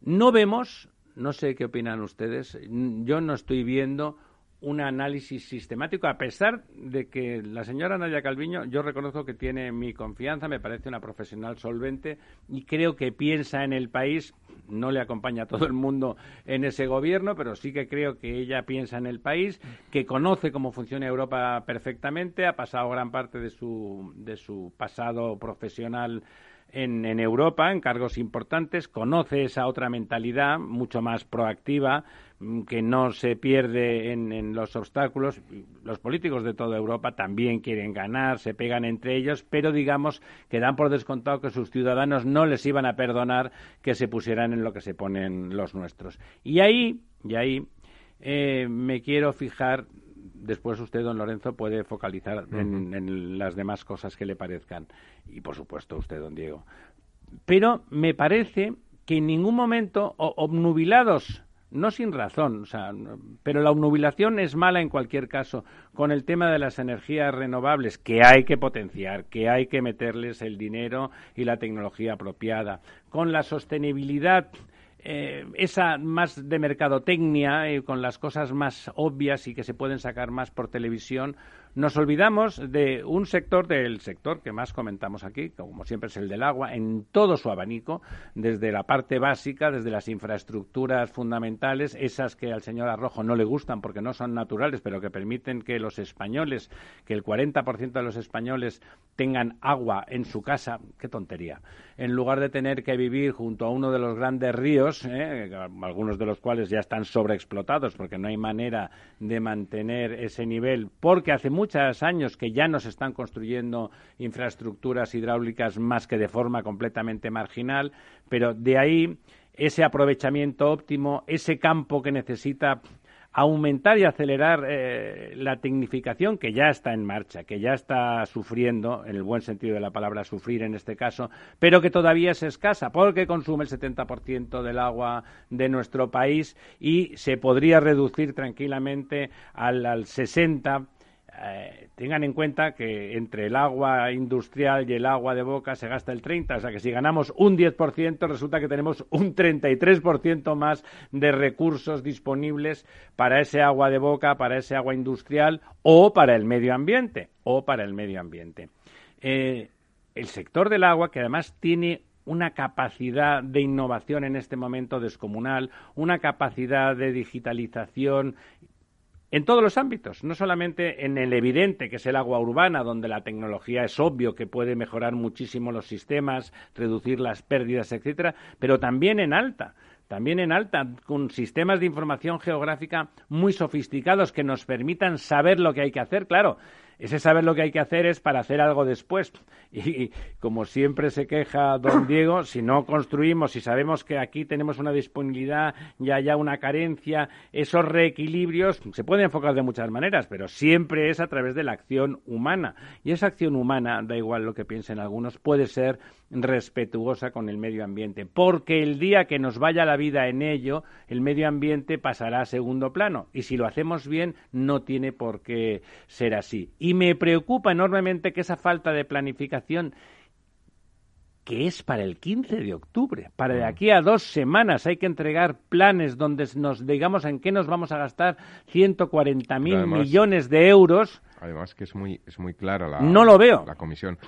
No 0.00 0.32
vemos, 0.32 0.88
no 1.16 1.32
sé 1.32 1.54
qué 1.54 1.64
opinan 1.64 2.00
ustedes, 2.00 2.58
yo 2.68 3.20
no 3.20 3.34
estoy 3.34 3.64
viendo 3.64 4.18
un 4.64 4.80
análisis 4.80 5.46
sistemático, 5.46 6.06
a 6.06 6.16
pesar 6.16 6.64
de 6.74 7.08
que 7.08 7.42
la 7.42 7.64
señora 7.64 7.98
Nadia 7.98 8.22
Calviño, 8.22 8.64
yo 8.64 8.82
reconozco 8.82 9.24
que 9.24 9.34
tiene 9.34 9.70
mi 9.72 9.92
confianza, 9.92 10.48
me 10.48 10.58
parece 10.58 10.88
una 10.88 11.00
profesional 11.00 11.58
solvente 11.58 12.18
y 12.48 12.64
creo 12.64 12.96
que 12.96 13.12
piensa 13.12 13.62
en 13.62 13.72
el 13.72 13.90
país. 13.90 14.34
No 14.68 14.90
le 14.90 15.00
acompaña 15.00 15.44
a 15.44 15.46
todo 15.46 15.66
el 15.66 15.72
mundo 15.72 16.16
en 16.46 16.64
ese 16.64 16.86
gobierno, 16.86 17.34
pero 17.34 17.54
sí 17.56 17.72
que 17.72 17.88
creo 17.88 18.18
que 18.18 18.38
ella 18.38 18.62
piensa 18.62 18.98
en 18.98 19.06
el 19.06 19.20
país, 19.20 19.60
que 19.90 20.06
conoce 20.06 20.52
cómo 20.52 20.72
funciona 20.72 21.06
Europa 21.06 21.62
perfectamente, 21.66 22.46
ha 22.46 22.56
pasado 22.56 22.88
gran 22.90 23.10
parte 23.10 23.38
de 23.38 23.50
su, 23.50 24.12
de 24.16 24.36
su 24.36 24.72
pasado 24.76 25.38
profesional 25.38 26.22
en, 26.70 27.04
en, 27.04 27.20
Europa, 27.20 27.70
en 27.70 27.80
cargos 27.80 28.18
importantes, 28.18 28.88
conoce 28.88 29.44
esa 29.44 29.66
otra 29.66 29.88
mentalidad 29.88 30.58
mucho 30.58 31.02
más 31.02 31.24
proactiva, 31.24 32.04
que 32.66 32.82
no 32.82 33.12
se 33.12 33.36
pierde 33.36 34.12
en, 34.12 34.32
en, 34.32 34.54
los 34.54 34.76
obstáculos. 34.76 35.40
Los 35.82 35.98
políticos 35.98 36.44
de 36.44 36.54
toda 36.54 36.76
Europa 36.76 37.12
también 37.12 37.60
quieren 37.60 37.92
ganar, 37.92 38.38
se 38.38 38.54
pegan 38.54 38.84
entre 38.84 39.16
ellos, 39.16 39.44
pero 39.48 39.72
digamos 39.72 40.20
que 40.48 40.60
dan 40.60 40.76
por 40.76 40.90
descontado 40.90 41.40
que 41.40 41.50
sus 41.50 41.70
ciudadanos 41.70 42.26
no 42.26 42.44
les 42.44 42.66
iban 42.66 42.86
a 42.86 42.96
perdonar 42.96 43.52
que 43.82 43.94
se 43.94 44.08
pusieran 44.08 44.52
en 44.52 44.64
lo 44.64 44.72
que 44.72 44.80
se 44.80 44.94
ponen 44.94 45.56
los 45.56 45.74
nuestros. 45.74 46.18
Y 46.42 46.60
ahí, 46.60 47.00
y 47.24 47.36
ahí 47.36 47.66
eh, 48.20 48.66
me 48.68 49.00
quiero 49.00 49.32
fijar 49.32 49.86
después 50.44 50.80
usted, 50.80 51.02
don 51.02 51.18
Lorenzo, 51.18 51.54
puede 51.54 51.84
focalizar 51.84 52.46
en, 52.52 53.38
las 53.38 53.54
demás 53.54 53.84
cosas 53.84 54.16
que 54.16 54.26
le 54.26 54.36
parezcan. 54.36 54.86
Y, 55.28 55.40
por 55.40 55.54
supuesto, 55.54 55.96
usted, 55.96 56.20
don 56.20 56.34
Diego. 56.34 56.64
Pero 57.44 57.84
me 57.90 58.14
parece 58.14 58.74
que 59.06 59.18
en 59.18 59.26
ningún 59.26 59.54
momento, 59.54 60.14
obnubilados, 60.16 61.44
no 61.74 61.90
sin 61.90 62.12
razón, 62.12 62.62
o 62.62 62.66
sea, 62.66 62.92
pero 63.42 63.60
la 63.60 63.70
obnubilación 63.70 64.38
es 64.38 64.54
mala 64.54 64.80
en 64.80 64.88
cualquier 64.88 65.28
caso, 65.28 65.64
con 65.92 66.12
el 66.12 66.24
tema 66.24 66.50
de 66.50 66.60
las 66.60 66.78
energías 66.78 67.34
renovables, 67.34 67.98
que 67.98 68.24
hay 68.24 68.44
que 68.44 68.56
potenciar, 68.56 69.24
que 69.24 69.50
hay 69.50 69.66
que 69.66 69.82
meterles 69.82 70.40
el 70.40 70.56
dinero 70.56 71.10
y 71.34 71.44
la 71.44 71.58
tecnología 71.58 72.14
apropiada, 72.14 72.80
con 73.10 73.32
la 73.32 73.42
sostenibilidad 73.42 74.48
eh, 75.06 75.44
esa 75.54 75.98
más 75.98 76.48
de 76.48 76.58
mercadotecnia, 76.58 77.68
eh, 77.68 77.82
con 77.82 78.00
las 78.00 78.18
cosas 78.18 78.52
más 78.54 78.90
obvias 78.94 79.46
y 79.46 79.54
que 79.54 79.62
se 79.62 79.74
pueden 79.74 79.98
sacar 79.98 80.30
más 80.30 80.50
por 80.50 80.68
televisión, 80.68 81.36
nos 81.74 81.96
olvidamos 81.96 82.60
de 82.70 83.02
un 83.04 83.26
sector, 83.26 83.66
del 83.66 84.00
sector 84.00 84.42
que 84.42 84.52
más 84.52 84.72
comentamos 84.72 85.24
aquí, 85.24 85.50
como 85.50 85.84
siempre 85.84 86.06
es 86.06 86.16
el 86.16 86.28
del 86.28 86.42
agua, 86.42 86.74
en 86.74 87.04
todo 87.10 87.36
su 87.36 87.50
abanico, 87.50 88.00
desde 88.34 88.70
la 88.70 88.84
parte 88.84 89.18
básica, 89.18 89.72
desde 89.72 89.90
las 89.90 90.08
infraestructuras 90.08 91.10
fundamentales, 91.10 91.96
esas 91.98 92.36
que 92.36 92.52
al 92.52 92.62
señor 92.62 92.88
Arrojo 92.88 93.24
no 93.24 93.34
le 93.34 93.44
gustan 93.44 93.80
porque 93.80 94.02
no 94.02 94.12
son 94.12 94.34
naturales, 94.34 94.80
pero 94.82 95.00
que 95.00 95.10
permiten 95.10 95.62
que 95.62 95.80
los 95.80 95.98
españoles, 95.98 96.70
que 97.04 97.14
el 97.14 97.24
40% 97.24 97.92
de 97.92 98.02
los 98.02 98.16
españoles 98.16 98.80
tengan 99.16 99.58
agua 99.60 100.04
en 100.08 100.24
su 100.24 100.42
casa, 100.42 100.78
qué 100.98 101.08
tontería, 101.08 101.60
en 101.96 102.12
lugar 102.12 102.38
de 102.38 102.50
tener 102.50 102.84
que 102.84 102.96
vivir 102.96 103.32
junto 103.32 103.66
a 103.66 103.70
uno 103.70 103.90
de 103.90 103.98
los 103.98 104.16
grandes 104.16 104.54
ríos, 104.54 105.04
¿eh? 105.04 105.50
algunos 105.82 106.18
de 106.18 106.26
los 106.26 106.40
cuales 106.40 106.70
ya 106.70 106.78
están 106.78 107.04
sobreexplotados 107.04 107.96
porque 107.96 108.18
no 108.18 108.28
hay 108.28 108.36
manera 108.36 108.90
de 109.18 109.40
mantener 109.40 110.12
ese 110.12 110.46
nivel, 110.46 110.88
porque 111.00 111.32
hace 111.32 111.50
muchos 111.64 112.02
años 112.02 112.36
que 112.36 112.52
ya 112.52 112.68
no 112.68 112.78
se 112.78 112.90
están 112.90 113.14
construyendo 113.14 113.90
infraestructuras 114.18 115.14
hidráulicas 115.14 115.78
más 115.78 116.06
que 116.06 116.18
de 116.18 116.28
forma 116.28 116.62
completamente 116.62 117.30
marginal, 117.30 117.92
pero 118.28 118.52
de 118.52 118.76
ahí 118.76 119.16
ese 119.54 119.82
aprovechamiento 119.82 120.70
óptimo, 120.70 121.24
ese 121.26 121.58
campo 121.58 122.02
que 122.02 122.12
necesita 122.12 122.82
aumentar 123.32 123.96
y 123.98 124.04
acelerar 124.04 124.64
eh, 124.68 125.32
la 125.36 125.56
tecnificación 125.56 126.36
que 126.36 126.52
ya 126.52 126.68
está 126.68 126.92
en 126.92 127.02
marcha, 127.02 127.44
que 127.44 127.60
ya 127.60 127.72
está 127.72 128.26
sufriendo, 128.26 129.06
en 129.06 129.16
el 129.16 129.22
buen 129.22 129.40
sentido 129.40 129.72
de 129.74 129.80
la 129.80 129.90
palabra 129.90 130.22
sufrir 130.22 130.62
en 130.62 130.74
este 130.74 130.96
caso, 130.96 131.30
pero 131.58 131.80
que 131.80 131.90
todavía 131.90 132.32
es 132.32 132.42
escasa 132.42 132.90
porque 132.90 133.26
consume 133.26 133.64
el 133.64 133.70
70% 133.70 134.62
del 134.62 134.78
agua 134.78 135.24
de 135.48 135.70
nuestro 135.70 136.10
país 136.10 136.56
y 136.78 137.16
se 137.16 137.38
podría 137.38 137.80
reducir 137.80 138.34
tranquilamente 138.34 139.30
al, 139.54 139.86
al 139.86 140.04
60% 140.04 140.86
eh, 141.42 141.88
tengan 141.96 142.22
en 142.22 142.32
cuenta 142.32 142.72
que 142.72 143.16
entre 143.16 143.46
el 143.46 143.56
agua 143.56 144.12
industrial 144.12 144.88
y 144.88 144.94
el 144.94 145.04
agua 145.04 145.34
de 145.34 145.42
boca 145.42 145.74
se 145.74 145.88
gasta 145.88 146.12
el 146.12 146.22
30, 146.22 146.56
o 146.56 146.60
sea 146.60 146.70
que 146.70 146.78
si 146.78 146.90
ganamos 146.90 147.32
un 147.36 147.56
10%, 147.58 148.28
resulta 148.28 148.60
que 148.60 148.68
tenemos 148.68 149.04
un 149.10 149.34
33% 149.34 150.54
más 150.54 150.84
de 151.10 151.32
recursos 151.32 152.02
disponibles 152.02 152.86
para 153.16 153.40
ese 153.40 153.62
agua 153.62 153.90
de 153.90 153.98
boca, 153.98 154.36
para 154.36 154.58
ese 154.58 154.76
agua 154.76 154.94
industrial 154.94 155.60
o 155.82 156.12
para 156.12 156.36
el 156.36 156.44
medio 156.44 156.72
ambiente, 156.72 157.30
o 157.42 157.64
para 157.64 157.84
el 157.84 157.94
medio 157.94 158.20
ambiente. 158.20 158.68
Eh, 159.20 159.70
el 160.14 160.26
sector 160.26 160.68
del 160.68 160.84
agua, 160.84 161.10
que 161.10 161.20
además 161.20 161.56
tiene 161.58 162.02
una 162.26 162.50
capacidad 162.50 163.42
de 163.42 163.60
innovación 163.60 164.24
en 164.24 164.36
este 164.36 164.56
momento 164.56 165.00
descomunal, 165.00 165.70
una 165.94 166.20
capacidad 166.20 166.96
de 166.96 167.12
digitalización 167.12 168.36
en 169.30 169.44
todos 169.44 169.62
los 169.62 169.78
ámbitos, 169.78 170.22
no 170.22 170.34
solamente 170.34 171.04
en 171.04 171.18
el 171.18 171.32
evidente, 171.32 171.88
que 171.88 171.96
es 171.96 172.06
el 172.06 172.16
agua 172.16 172.38
urbana, 172.38 172.82
donde 172.82 173.08
la 173.08 173.22
tecnología 173.22 173.84
es 173.84 173.98
obvio 173.98 174.34
que 174.34 174.46
puede 174.46 174.76
mejorar 174.76 175.14
muchísimo 175.14 175.72
los 175.72 175.86
sistemas, 175.86 176.52
reducir 176.74 177.20
las 177.20 177.42
pérdidas, 177.42 177.92
etcétera, 177.92 178.34
pero 178.58 178.78
también 178.78 179.20
en 179.20 179.32
alta 179.32 179.74
también 180.08 180.38
en 180.38 180.52
alta, 180.52 180.86
con 181.06 181.30
sistemas 181.30 181.80
de 181.80 181.86
información 181.86 182.38
geográfica 182.38 183.08
muy 183.28 183.52
sofisticados 183.52 184.32
que 184.32 184.44
nos 184.44 184.64
permitan 184.64 185.18
saber 185.18 185.58
lo 185.58 185.72
que 185.72 185.80
hay 185.80 185.90
que 185.90 186.00
hacer. 186.00 186.26
Claro, 186.26 186.58
ese 186.98 187.18
saber 187.18 187.44
lo 187.44 187.54
que 187.54 187.62
hay 187.62 187.70
que 187.70 187.80
hacer 187.80 188.06
es 188.06 188.20
para 188.20 188.40
hacer 188.40 188.60
algo 188.60 188.84
después. 188.84 189.32
Y, 189.72 190.12
como 190.38 190.64
siempre 190.64 191.10
se 191.10 191.26
queja 191.26 191.78
don 191.78 192.06
Diego, 192.08 192.44
si 192.44 192.62
no 192.62 192.86
construimos, 192.86 193.52
si 193.52 193.60
sabemos 193.60 194.04
que 194.04 194.18
aquí 194.18 194.44
tenemos 194.44 194.78
una 194.78 194.92
disponibilidad 194.92 195.74
y 195.98 196.10
haya 196.10 196.36
una 196.36 196.58
carencia, 196.58 197.28
esos 197.52 197.84
reequilibrios 197.84 198.80
se 198.92 199.04
pueden 199.04 199.24
enfocar 199.24 199.54
de 199.54 199.62
muchas 199.62 199.90
maneras, 199.90 200.26
pero 200.28 200.46
siempre 200.48 201.10
es 201.10 201.20
a 201.20 201.26
través 201.26 201.54
de 201.54 201.64
la 201.64 201.72
acción 201.72 202.20
humana. 202.26 202.76
Y 203.02 203.12
esa 203.12 203.26
acción 203.26 203.56
humana, 203.56 204.00
da 204.02 204.16
igual 204.16 204.44
lo 204.44 204.54
que 204.54 204.64
piensen 204.64 205.00
algunos, 205.00 205.38
puede 205.38 205.66
ser 205.66 205.98
respetuosa 206.30 207.30
con 207.30 207.48
el 207.48 207.58
medio 207.58 207.84
ambiente, 207.84 208.26
porque 208.26 208.82
el 208.82 208.98
día 208.98 209.26
que 209.26 209.38
nos 209.38 209.58
vaya 209.58 209.84
la 209.84 209.96
vida 209.96 210.28
en 210.28 210.42
ello, 210.42 210.82
el 211.08 211.20
medio 211.20 211.48
ambiente 211.48 211.98
pasará 211.98 212.40
a 212.40 212.46
segundo 212.46 212.92
plano. 212.92 213.28
Y 213.32 213.42
si 213.42 213.56
lo 213.56 213.66
hacemos 213.66 214.08
bien, 214.08 214.34
no 214.52 214.82
tiene 214.82 215.12
por 215.12 215.42
qué 215.42 215.82
ser 216.06 216.34
así. 216.34 216.70
Y 216.84 216.92
me 216.92 217.14
preocupa 217.14 217.72
enormemente 217.72 218.34
que 218.34 218.42
esa 218.42 218.58
falta 218.58 218.92
de 218.92 219.06
planificación 219.06 219.94
que 221.42 221.66
es 221.66 221.82
para 221.82 222.02
el 222.02 222.18
15 222.18 222.56
de 222.56 222.74
octubre. 222.74 223.30
Para 223.36 223.54
de 223.54 223.62
mm. 223.62 223.68
aquí 223.68 223.90
a 223.90 224.02
dos 224.02 224.22
semanas 224.22 224.86
hay 224.86 224.98
que 224.98 225.06
entregar 225.06 225.56
planes 225.70 226.18
donde 226.18 226.46
nos 226.56 226.86
digamos 226.86 227.24
en 227.24 227.40
qué 227.40 227.52
nos 227.52 227.66
vamos 227.66 227.90
a 227.90 227.96
gastar 227.96 228.36
140.000 228.70 229.60
mil 229.60 229.86
millones 229.86 230.50
de 230.50 230.68
euros. 230.68 231.22
Además 231.40 231.74
que 231.74 231.84
es 231.84 231.94
muy, 231.94 232.20
es 232.26 232.38
muy 232.38 232.52
clara 232.52 232.86
la, 232.86 233.00
no 233.00 233.24
lo 233.24 233.38
veo. 233.38 233.64
la 233.66 233.76
comisión. 233.76 234.18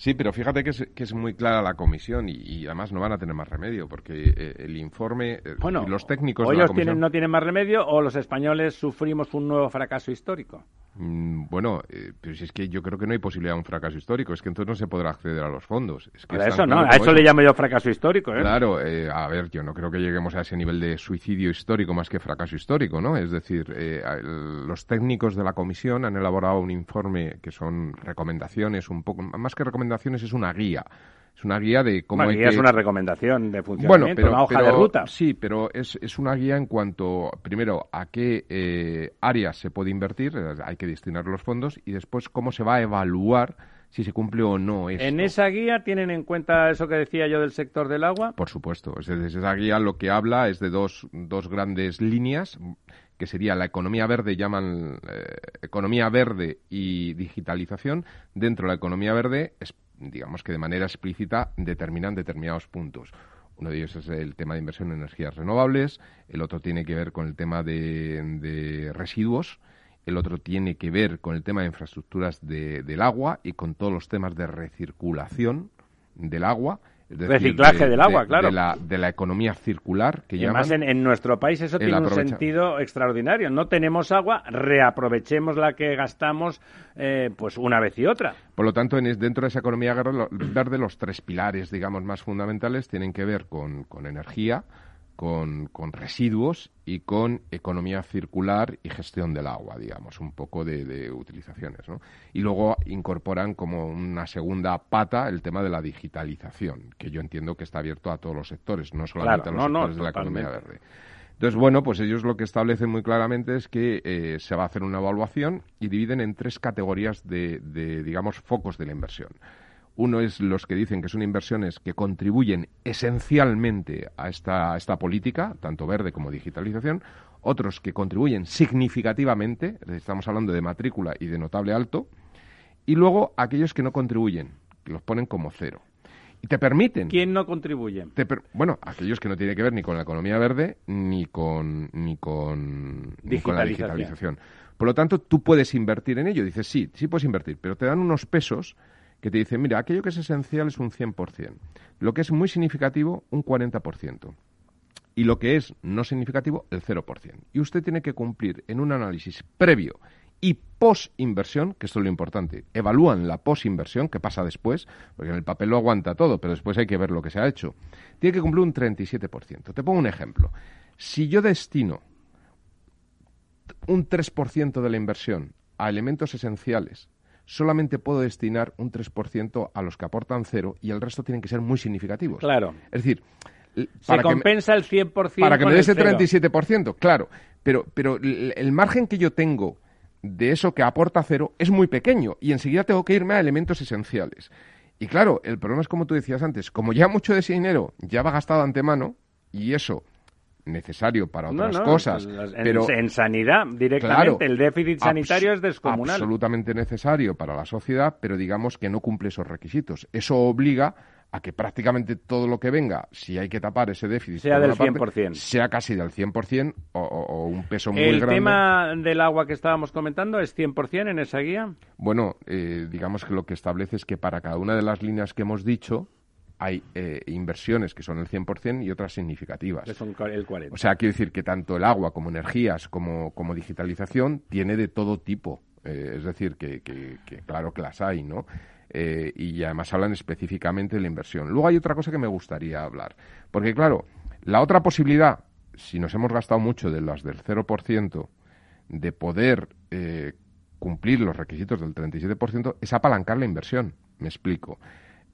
Sí, 0.00 0.14
pero 0.14 0.32
fíjate 0.32 0.64
que 0.64 0.70
es, 0.70 0.88
que 0.94 1.02
es 1.02 1.12
muy 1.12 1.34
clara 1.34 1.60
la 1.60 1.74
comisión 1.74 2.26
y, 2.26 2.64
además 2.64 2.90
no 2.90 3.00
van 3.00 3.12
a 3.12 3.18
tener 3.18 3.34
más 3.34 3.46
remedio 3.46 3.86
porque 3.86 4.32
eh, 4.34 4.54
el 4.56 4.78
informe, 4.78 5.42
eh, 5.44 5.56
bueno, 5.58 5.86
los 5.86 6.06
técnicos 6.06 6.48
o 6.48 6.52
ellos 6.54 6.72
tienen, 6.72 6.98
no 6.98 7.10
tienen 7.10 7.30
más 7.30 7.42
remedio 7.42 7.86
o 7.86 8.00
los 8.00 8.16
españoles 8.16 8.74
sufrimos 8.74 9.34
un 9.34 9.46
nuevo 9.46 9.68
fracaso 9.68 10.10
histórico. 10.10 10.64
Mm, 10.96 11.46
bueno, 11.48 11.82
eh, 11.88 12.12
pero 12.20 12.34
si 12.34 12.44
es 12.44 12.52
que 12.52 12.68
yo 12.68 12.82
creo 12.82 12.98
que 12.98 13.06
no 13.06 13.12
hay 13.12 13.18
posibilidad 13.18 13.54
de 13.54 13.58
un 13.58 13.64
fracaso 13.64 13.96
histórico, 13.96 14.32
es 14.32 14.42
que 14.42 14.48
entonces 14.48 14.68
no 14.68 14.74
se 14.74 14.88
podrá 14.88 15.10
acceder 15.10 15.42
a 15.42 15.48
los 15.48 15.64
fondos. 15.64 16.10
Es 16.14 16.26
que 16.26 16.36
eso 16.36 16.66
no, 16.66 16.80
a 16.80 16.88
eso, 16.90 17.12
le 17.12 17.22
llamo 17.22 17.42
yo 17.42 17.54
fracaso 17.54 17.90
histórico. 17.90 18.34
¿eh? 18.34 18.40
Claro, 18.40 18.80
eh, 18.80 19.08
a 19.08 19.28
ver, 19.28 19.50
yo 19.50 19.62
no 19.62 19.72
creo 19.72 19.90
que 19.90 19.98
lleguemos 19.98 20.34
a 20.34 20.40
ese 20.40 20.56
nivel 20.56 20.80
de 20.80 20.98
suicidio 20.98 21.50
histórico 21.50 21.94
más 21.94 22.08
que 22.08 22.18
fracaso 22.18 22.56
histórico, 22.56 23.00
¿no? 23.00 23.16
Es 23.16 23.30
decir, 23.30 23.72
los 24.66 24.86
técnicos 24.86 25.36
de 25.36 25.44
la 25.44 25.52
comisión 25.52 26.04
han 26.04 26.16
elaborado 26.16 26.58
un 26.58 26.70
informe 26.70 27.38
que 27.40 27.52
son 27.52 27.94
recomendaciones, 27.94 28.90
un 28.90 29.02
poco 29.02 29.22
más 29.22 29.54
que 29.54 29.64
recomendaciones, 29.64 29.89
es 29.94 30.32
una 30.32 30.52
guía 30.52 30.84
es 31.40 31.44
una 31.44 31.58
guía 31.58 31.82
de 31.82 32.02
cómo 32.02 32.22
una 32.22 32.32
guía 32.32 32.48
es 32.50 32.58
una 32.58 32.70
recomendación 32.70 33.50
de 33.50 33.62
funcionamiento, 33.62 34.28
una 34.28 34.42
hoja 34.42 34.62
de 34.62 34.72
ruta. 34.72 35.06
Sí, 35.06 35.32
pero 35.32 35.70
es, 35.72 35.98
es, 36.02 36.18
una 36.18 36.34
guía 36.34 36.56
en 36.56 36.66
cuanto, 36.66 37.30
primero, 37.40 37.88
a 37.92 38.06
qué 38.06 38.44
eh, 38.50 39.14
áreas 39.22 39.56
se 39.56 39.70
puede 39.70 39.90
invertir, 39.90 40.34
hay 40.62 40.76
que 40.76 40.86
destinar 40.86 41.24
los 41.24 41.42
fondos, 41.42 41.80
y 41.86 41.92
después 41.92 42.28
cómo 42.28 42.52
se 42.52 42.62
va 42.62 42.76
a 42.76 42.82
evaluar 42.82 43.56
si 43.88 44.04
se 44.04 44.12
cumple 44.12 44.42
o 44.42 44.58
no 44.58 44.90
esto. 44.90 45.02
¿En 45.02 45.18
esa 45.18 45.46
guía 45.46 45.82
tienen 45.82 46.10
en 46.10 46.24
cuenta 46.24 46.68
eso 46.68 46.86
que 46.86 46.96
decía 46.96 47.26
yo 47.26 47.40
del 47.40 47.52
sector 47.52 47.88
del 47.88 48.04
agua? 48.04 48.32
Por 48.32 48.50
supuesto. 48.50 48.94
Es 49.00 49.08
esa 49.08 49.54
guía 49.54 49.78
lo 49.78 49.96
que 49.96 50.10
habla 50.10 50.48
es 50.48 50.60
de 50.60 50.68
dos, 50.68 51.08
dos 51.12 51.48
grandes 51.48 52.02
líneas 52.02 52.58
que 53.20 53.26
sería 53.26 53.54
la 53.54 53.66
economía 53.66 54.06
verde, 54.06 54.34
llaman 54.34 54.98
eh, 55.06 55.36
economía 55.60 56.08
verde 56.08 56.60
y 56.70 57.12
digitalización. 57.12 58.06
Dentro 58.34 58.64
de 58.64 58.68
la 58.68 58.76
economía 58.76 59.12
verde, 59.12 59.52
es, 59.60 59.74
digamos 59.98 60.42
que 60.42 60.52
de 60.52 60.58
manera 60.58 60.86
explícita 60.86 61.52
determinan 61.58 62.14
determinados 62.14 62.66
puntos. 62.66 63.12
Uno 63.58 63.68
de 63.68 63.76
ellos 63.76 63.94
es 63.94 64.08
el 64.08 64.36
tema 64.36 64.54
de 64.54 64.60
inversión 64.60 64.88
en 64.90 65.00
energías 65.00 65.36
renovables, 65.36 66.00
el 66.30 66.40
otro 66.40 66.60
tiene 66.60 66.86
que 66.86 66.94
ver 66.94 67.12
con 67.12 67.26
el 67.26 67.36
tema 67.36 67.62
de, 67.62 68.90
residuos, 68.94 69.60
el 70.06 70.16
otro 70.16 70.38
tiene 70.38 70.76
que 70.76 70.90
ver 70.90 71.20
con 71.20 71.36
el 71.36 71.42
tema 71.42 71.60
de 71.60 71.66
infraestructuras 71.66 72.40
del 72.40 73.02
agua 73.02 73.40
y 73.42 73.52
con 73.52 73.74
todos 73.74 73.92
los 73.92 74.08
temas 74.08 74.34
de 74.34 74.46
recirculación 74.46 75.68
del 76.14 76.44
agua 76.44 76.80
Reciclaje 77.10 77.88
del 77.88 78.00
agua, 78.00 78.24
claro. 78.24 78.48
De 78.48 78.54
la, 78.54 78.76
de 78.80 78.96
la, 78.96 79.08
economía 79.08 79.52
circular 79.54 80.22
que 80.28 80.36
y 80.36 80.44
Además, 80.44 80.70
en, 80.70 81.02
nuestro 81.02 81.40
país 81.40 81.60
eso 81.60 81.78
tiene 81.78 81.98
un 81.98 82.08
sentido 82.10 82.78
extraordinario. 82.78 83.50
No 83.50 83.66
tenemos 83.66 84.12
agua, 84.12 84.44
reaprovechemos 84.48 85.56
la 85.56 85.72
que 85.72 85.96
gastamos 85.96 86.60
eh, 86.94 87.30
pues 87.36 87.58
una 87.58 87.80
vez 87.80 87.98
y 87.98 88.06
otra. 88.06 88.34
Por 88.54 88.64
lo 88.64 88.72
tanto, 88.72 88.96
en, 88.96 89.18
dentro 89.18 89.42
de 89.42 89.48
esa 89.48 89.58
economía 89.58 89.92
verde, 90.30 90.78
los 90.78 90.98
tres 90.98 91.20
pilares, 91.20 91.70
digamos, 91.72 92.04
más 92.04 92.22
fundamentales 92.22 92.88
tienen 92.88 93.12
que 93.12 93.24
ver 93.24 93.46
con, 93.46 93.82
con 93.84 94.06
energía, 94.06 94.62
con, 95.20 95.66
con, 95.66 95.92
residuos 95.92 96.70
y 96.86 97.00
con 97.00 97.42
economía 97.50 98.02
circular 98.02 98.78
y 98.82 98.88
gestión 98.88 99.34
del 99.34 99.48
agua, 99.48 99.76
digamos, 99.78 100.18
un 100.18 100.32
poco 100.32 100.64
de, 100.64 101.12
utilizaciones. 101.12 101.86
¿no? 101.90 102.00
Y 102.32 102.40
luego 102.40 102.78
incorporan 102.86 103.52
como 103.52 103.86
una 103.86 104.26
segunda 104.26 104.78
pata 104.78 105.28
el 105.28 105.42
tema 105.42 105.62
de 105.62 105.68
la 105.68 105.82
digitalización, 105.82 106.94
que 106.96 107.10
yo 107.10 107.20
entiendo 107.20 107.54
que 107.54 107.64
está 107.64 107.80
abierto 107.80 108.10
a 108.10 108.16
todos 108.16 108.34
los 108.34 108.48
sectores, 108.48 108.94
no 108.94 109.06
solamente 109.06 109.50
a 109.50 109.52
los 109.52 109.62
sectores 109.62 109.96
de 109.96 110.02
la 110.02 110.08
economía 110.08 110.48
verde. 110.48 110.80
Entonces, 111.34 111.60
bueno, 111.60 111.82
pues 111.82 112.00
ellos 112.00 112.24
lo 112.24 112.38
que 112.38 112.44
establecen 112.44 112.88
muy 112.88 113.02
claramente 113.02 113.56
es 113.56 113.68
que 113.68 114.00
eh, 114.02 114.38
se 114.38 114.56
va 114.56 114.62
a 114.62 114.66
hacer 114.66 114.82
una 114.82 115.00
evaluación 115.00 115.64
y 115.80 115.88
dividen 115.88 116.22
en 116.22 116.34
tres 116.34 116.58
categorías 116.58 117.28
de, 117.28 117.58
de 117.60 118.02
digamos, 118.02 118.40
focos 118.40 118.78
de 118.78 118.86
la 118.86 118.92
inversión. 118.92 119.28
Uno 120.00 120.20
es 120.20 120.40
los 120.40 120.66
que 120.66 120.74
dicen 120.74 121.02
que 121.02 121.10
son 121.10 121.20
inversiones 121.20 121.78
que 121.78 121.92
contribuyen 121.92 122.70
esencialmente 122.84 124.08
a 124.16 124.30
esta, 124.30 124.74
esta 124.74 124.98
política, 124.98 125.54
tanto 125.60 125.86
verde 125.86 126.10
como 126.10 126.30
digitalización. 126.30 127.02
Otros 127.42 127.82
que 127.82 127.92
contribuyen 127.92 128.46
significativamente, 128.46 129.76
estamos 129.88 130.26
hablando 130.26 130.54
de 130.54 130.62
matrícula 130.62 131.12
y 131.20 131.26
de 131.26 131.38
notable 131.38 131.74
alto. 131.74 132.08
Y 132.86 132.94
luego 132.94 133.34
aquellos 133.36 133.74
que 133.74 133.82
no 133.82 133.92
contribuyen, 133.92 134.52
que 134.84 134.92
los 134.94 135.02
ponen 135.02 135.26
como 135.26 135.50
cero. 135.50 135.82
Y 136.40 136.46
te 136.46 136.58
permiten. 136.58 137.08
¿Quién 137.08 137.34
no 137.34 137.44
contribuye? 137.44 138.06
bueno, 138.54 138.78
aquellos 138.80 139.20
que 139.20 139.28
no 139.28 139.36
tienen 139.36 139.54
que 139.54 139.62
ver 139.62 139.74
ni 139.74 139.82
con 139.82 139.96
la 139.96 140.02
economía 140.04 140.38
verde 140.38 140.78
ni 140.86 141.26
con, 141.26 141.90
ni 141.92 142.16
con, 142.16 143.16
ni 143.22 143.38
con 143.42 143.54
la 143.54 143.66
digitalización. 143.66 144.38
Por 144.78 144.86
lo 144.88 144.94
tanto, 144.94 145.18
tú 145.18 145.42
puedes 145.42 145.74
invertir 145.74 146.18
en 146.18 146.26
ello. 146.26 146.42
Dices, 146.42 146.66
sí, 146.66 146.90
sí 146.94 147.06
puedes 147.06 147.24
invertir, 147.24 147.58
pero 147.60 147.76
te 147.76 147.84
dan 147.84 147.98
unos 147.98 148.24
pesos 148.24 148.76
que 149.20 149.30
te 149.30 149.38
dice, 149.38 149.58
mira, 149.58 149.78
aquello 149.78 150.02
que 150.02 150.08
es 150.08 150.16
esencial 150.16 150.68
es 150.68 150.78
un 150.78 150.90
100%, 150.90 151.52
lo 152.00 152.14
que 152.14 152.20
es 152.22 152.30
muy 152.32 152.48
significativo, 152.48 153.24
un 153.30 153.44
40%, 153.44 154.34
y 155.14 155.24
lo 155.24 155.38
que 155.38 155.56
es 155.56 155.74
no 155.82 156.04
significativo, 156.04 156.66
el 156.70 156.82
0%. 156.82 157.34
Y 157.52 157.60
usted 157.60 157.82
tiene 157.82 158.02
que 158.02 158.14
cumplir 158.14 158.64
en 158.68 158.80
un 158.80 158.92
análisis 158.92 159.44
previo 159.58 160.00
y 160.40 160.54
post-inversión, 160.54 161.74
que 161.74 161.86
esto 161.86 161.98
es 161.98 162.04
lo 162.04 162.08
importante, 162.08 162.64
evalúan 162.72 163.28
la 163.28 163.38
post-inversión, 163.38 164.08
que 164.08 164.20
pasa 164.20 164.42
después, 164.42 164.88
porque 165.14 165.30
en 165.30 165.36
el 165.36 165.44
papel 165.44 165.68
lo 165.68 165.76
aguanta 165.76 166.14
todo, 166.14 166.40
pero 166.40 166.52
después 166.52 166.78
hay 166.78 166.86
que 166.86 166.96
ver 166.96 167.10
lo 167.10 167.20
que 167.20 167.30
se 167.30 167.38
ha 167.38 167.46
hecho. 167.46 167.74
Tiene 168.18 168.32
que 168.32 168.40
cumplir 168.40 168.62
un 168.62 168.72
37%. 168.72 169.74
Te 169.74 169.82
pongo 169.82 169.98
un 169.98 170.06
ejemplo. 170.06 170.50
Si 170.96 171.28
yo 171.28 171.42
destino 171.42 172.00
un 173.86 174.08
3% 174.08 174.80
de 174.80 174.90
la 174.90 174.96
inversión 174.96 175.52
a 175.76 175.88
elementos 175.88 176.34
esenciales 176.34 177.08
solamente 177.50 177.98
puedo 177.98 178.20
destinar 178.20 178.72
un 178.76 178.92
3% 178.92 179.70
a 179.74 179.82
los 179.82 179.96
que 179.96 180.04
aportan 180.04 180.44
cero 180.44 180.76
y 180.80 180.92
el 180.92 181.00
resto 181.00 181.24
tienen 181.24 181.40
que 181.40 181.48
ser 181.48 181.60
muy 181.60 181.78
significativos. 181.78 182.38
Claro. 182.38 182.74
Es 182.92 183.02
decir, 183.02 183.24
se 184.00 184.22
compensa 184.22 184.72
el 184.74 184.84
100% 184.84 185.40
para 185.40 185.58
que 185.58 185.66
me 185.66 185.72
dé 185.72 185.80
ese 185.80 185.96
37%, 185.96 186.94
claro, 186.96 187.28
pero 187.64 187.86
pero 187.92 188.18
el 188.22 188.70
margen 188.70 189.08
que 189.08 189.18
yo 189.18 189.32
tengo 189.32 189.78
de 190.22 190.52
eso 190.52 190.74
que 190.74 190.84
aporta 190.84 191.24
cero 191.24 191.52
es 191.58 191.70
muy 191.70 191.88
pequeño 191.88 192.36
y 192.40 192.52
enseguida 192.52 192.84
tengo 192.84 193.04
que 193.04 193.14
irme 193.14 193.34
a 193.34 193.40
elementos 193.40 193.80
esenciales. 193.80 194.52
Y 195.00 195.08
claro, 195.08 195.40
el 195.42 195.58
problema 195.58 195.82
es 195.82 195.88
como 195.88 196.06
tú 196.06 196.14
decías 196.14 196.44
antes, 196.44 196.70
como 196.70 196.92
ya 196.92 197.08
mucho 197.08 197.32
de 197.32 197.40
ese 197.40 197.54
dinero 197.54 197.94
ya 197.98 198.22
va 198.22 198.30
gastado 198.30 198.62
antemano 198.62 199.16
y 199.50 199.74
eso 199.74 200.04
necesario 200.70 201.26
para 201.26 201.50
otras 201.50 201.78
no, 201.78 201.84
cosas, 201.84 202.26
en, 202.26 202.52
pero 202.62 202.86
en 202.90 203.08
sanidad 203.08 203.66
directamente 203.66 204.00
Claro, 204.00 204.38
el 204.40 204.56
déficit 204.56 204.98
sanitario 205.00 205.52
es 205.52 205.60
descomunal. 205.60 206.14
Absolutamente 206.16 206.72
necesario 206.74 207.34
para 207.34 207.54
la 207.54 207.64
sociedad, 207.64 208.16
pero 208.20 208.36
digamos 208.36 208.78
que 208.78 208.88
no 208.88 209.00
cumple 209.00 209.28
esos 209.28 209.46
requisitos. 209.46 210.08
Eso 210.12 210.36
obliga 210.36 210.94
a 211.32 211.40
que 211.40 211.52
prácticamente 211.52 212.16
todo 212.16 212.48
lo 212.48 212.58
que 212.58 212.72
venga, 212.72 213.06
si 213.12 213.38
hay 213.38 213.48
que 213.48 213.60
tapar 213.60 213.88
ese 213.88 214.08
déficit, 214.08 214.40
Sea 214.42 214.58
del 214.58 214.72
una 214.72 214.76
parte, 214.94 215.28
100%. 215.30 215.34
sea 215.34 215.68
casi 215.68 215.94
del 215.94 216.10
100% 216.10 216.74
o, 216.92 217.00
o- 217.00 217.26
o 217.26 217.46
un 217.46 217.62
peso 217.68 217.92
muy 217.92 218.02
el 218.02 218.16
grande. 218.18 218.34
tema 218.34 218.94
del 218.96 219.20
agua 219.20 219.46
que 219.46 219.52
estábamos 219.52 219.92
comentando 219.92 220.40
es 220.40 220.56
100% 220.56 221.08
en 221.08 221.20
esa 221.20 221.38
guía. 221.38 221.72
Bueno, 221.98 222.34
eh, 222.46 222.88
digamos 222.90 223.24
que 223.24 223.32
lo 223.32 223.44
que 223.44 223.54
establece 223.54 223.94
es 223.94 224.04
que 224.04 224.16
para 224.16 224.40
cada 224.40 224.56
una 224.56 224.74
de 224.74 224.82
las 224.82 225.02
líneas 225.04 225.32
que 225.32 225.42
hemos 225.42 225.64
dicho 225.64 226.08
hay 226.62 226.82
eh, 226.94 227.22
inversiones 227.26 227.94
que 227.94 228.02
son 228.02 228.18
el 228.18 228.28
100% 228.28 228.84
y 228.84 228.90
otras 228.90 229.14
significativas. 229.14 229.84
Que 229.84 229.94
son 229.94 230.14
el 230.30 230.44
40. 230.46 230.74
O 230.74 230.76
sea, 230.76 230.94
quiero 230.96 231.12
decir 231.12 231.32
que 231.32 231.42
tanto 231.42 231.76
el 231.78 231.84
agua 231.84 232.12
como 232.12 232.28
energías 232.28 232.86
como, 232.88 233.32
como 233.32 233.54
digitalización 233.54 234.40
tiene 234.48 234.76
de 234.76 234.86
todo 234.88 235.18
tipo. 235.18 235.62
Eh, 235.84 236.16
es 236.18 236.24
decir, 236.24 236.56
que, 236.56 236.82
que- 236.82 237.16
que 237.24 237.38
claro 237.38 237.72
que 237.72 237.80
las 237.80 238.02
hay, 238.02 238.22
¿no? 238.22 238.46
Eh, 238.90 239.32
y 239.36 239.62
además 239.64 239.92
hablan 239.94 240.12
específicamente 240.12 240.96
de 240.96 241.00
la 241.02 241.08
inversión. 241.08 241.48
Luego 241.48 241.66
hay 241.66 241.76
otra 241.78 241.94
cosa 241.94 242.10
que 242.10 242.18
me 242.18 242.26
gustaría 242.26 242.82
hablar. 242.84 243.16
Porque, 243.50 243.74
claro, 243.74 244.04
la 244.44 244.60
otra 244.60 244.82
posibilidad, 244.82 245.40
si 245.74 245.98
nos 245.98 246.12
hemos 246.12 246.30
gastado 246.30 246.60
mucho 246.60 246.90
de 246.90 247.00
las 247.00 247.22
del 247.22 247.42
0%, 247.42 248.28
de 248.90 249.12
poder 249.12 249.68
eh, 249.90 250.34
cumplir 250.78 251.20
los 251.20 251.34
requisitos 251.36 251.80
del 251.80 251.94
37%, 251.94 252.76
es 252.82 252.92
apalancar 252.92 253.38
la 253.38 253.44
inversión. 253.46 253.94
Me 254.18 254.28
explico. 254.28 254.78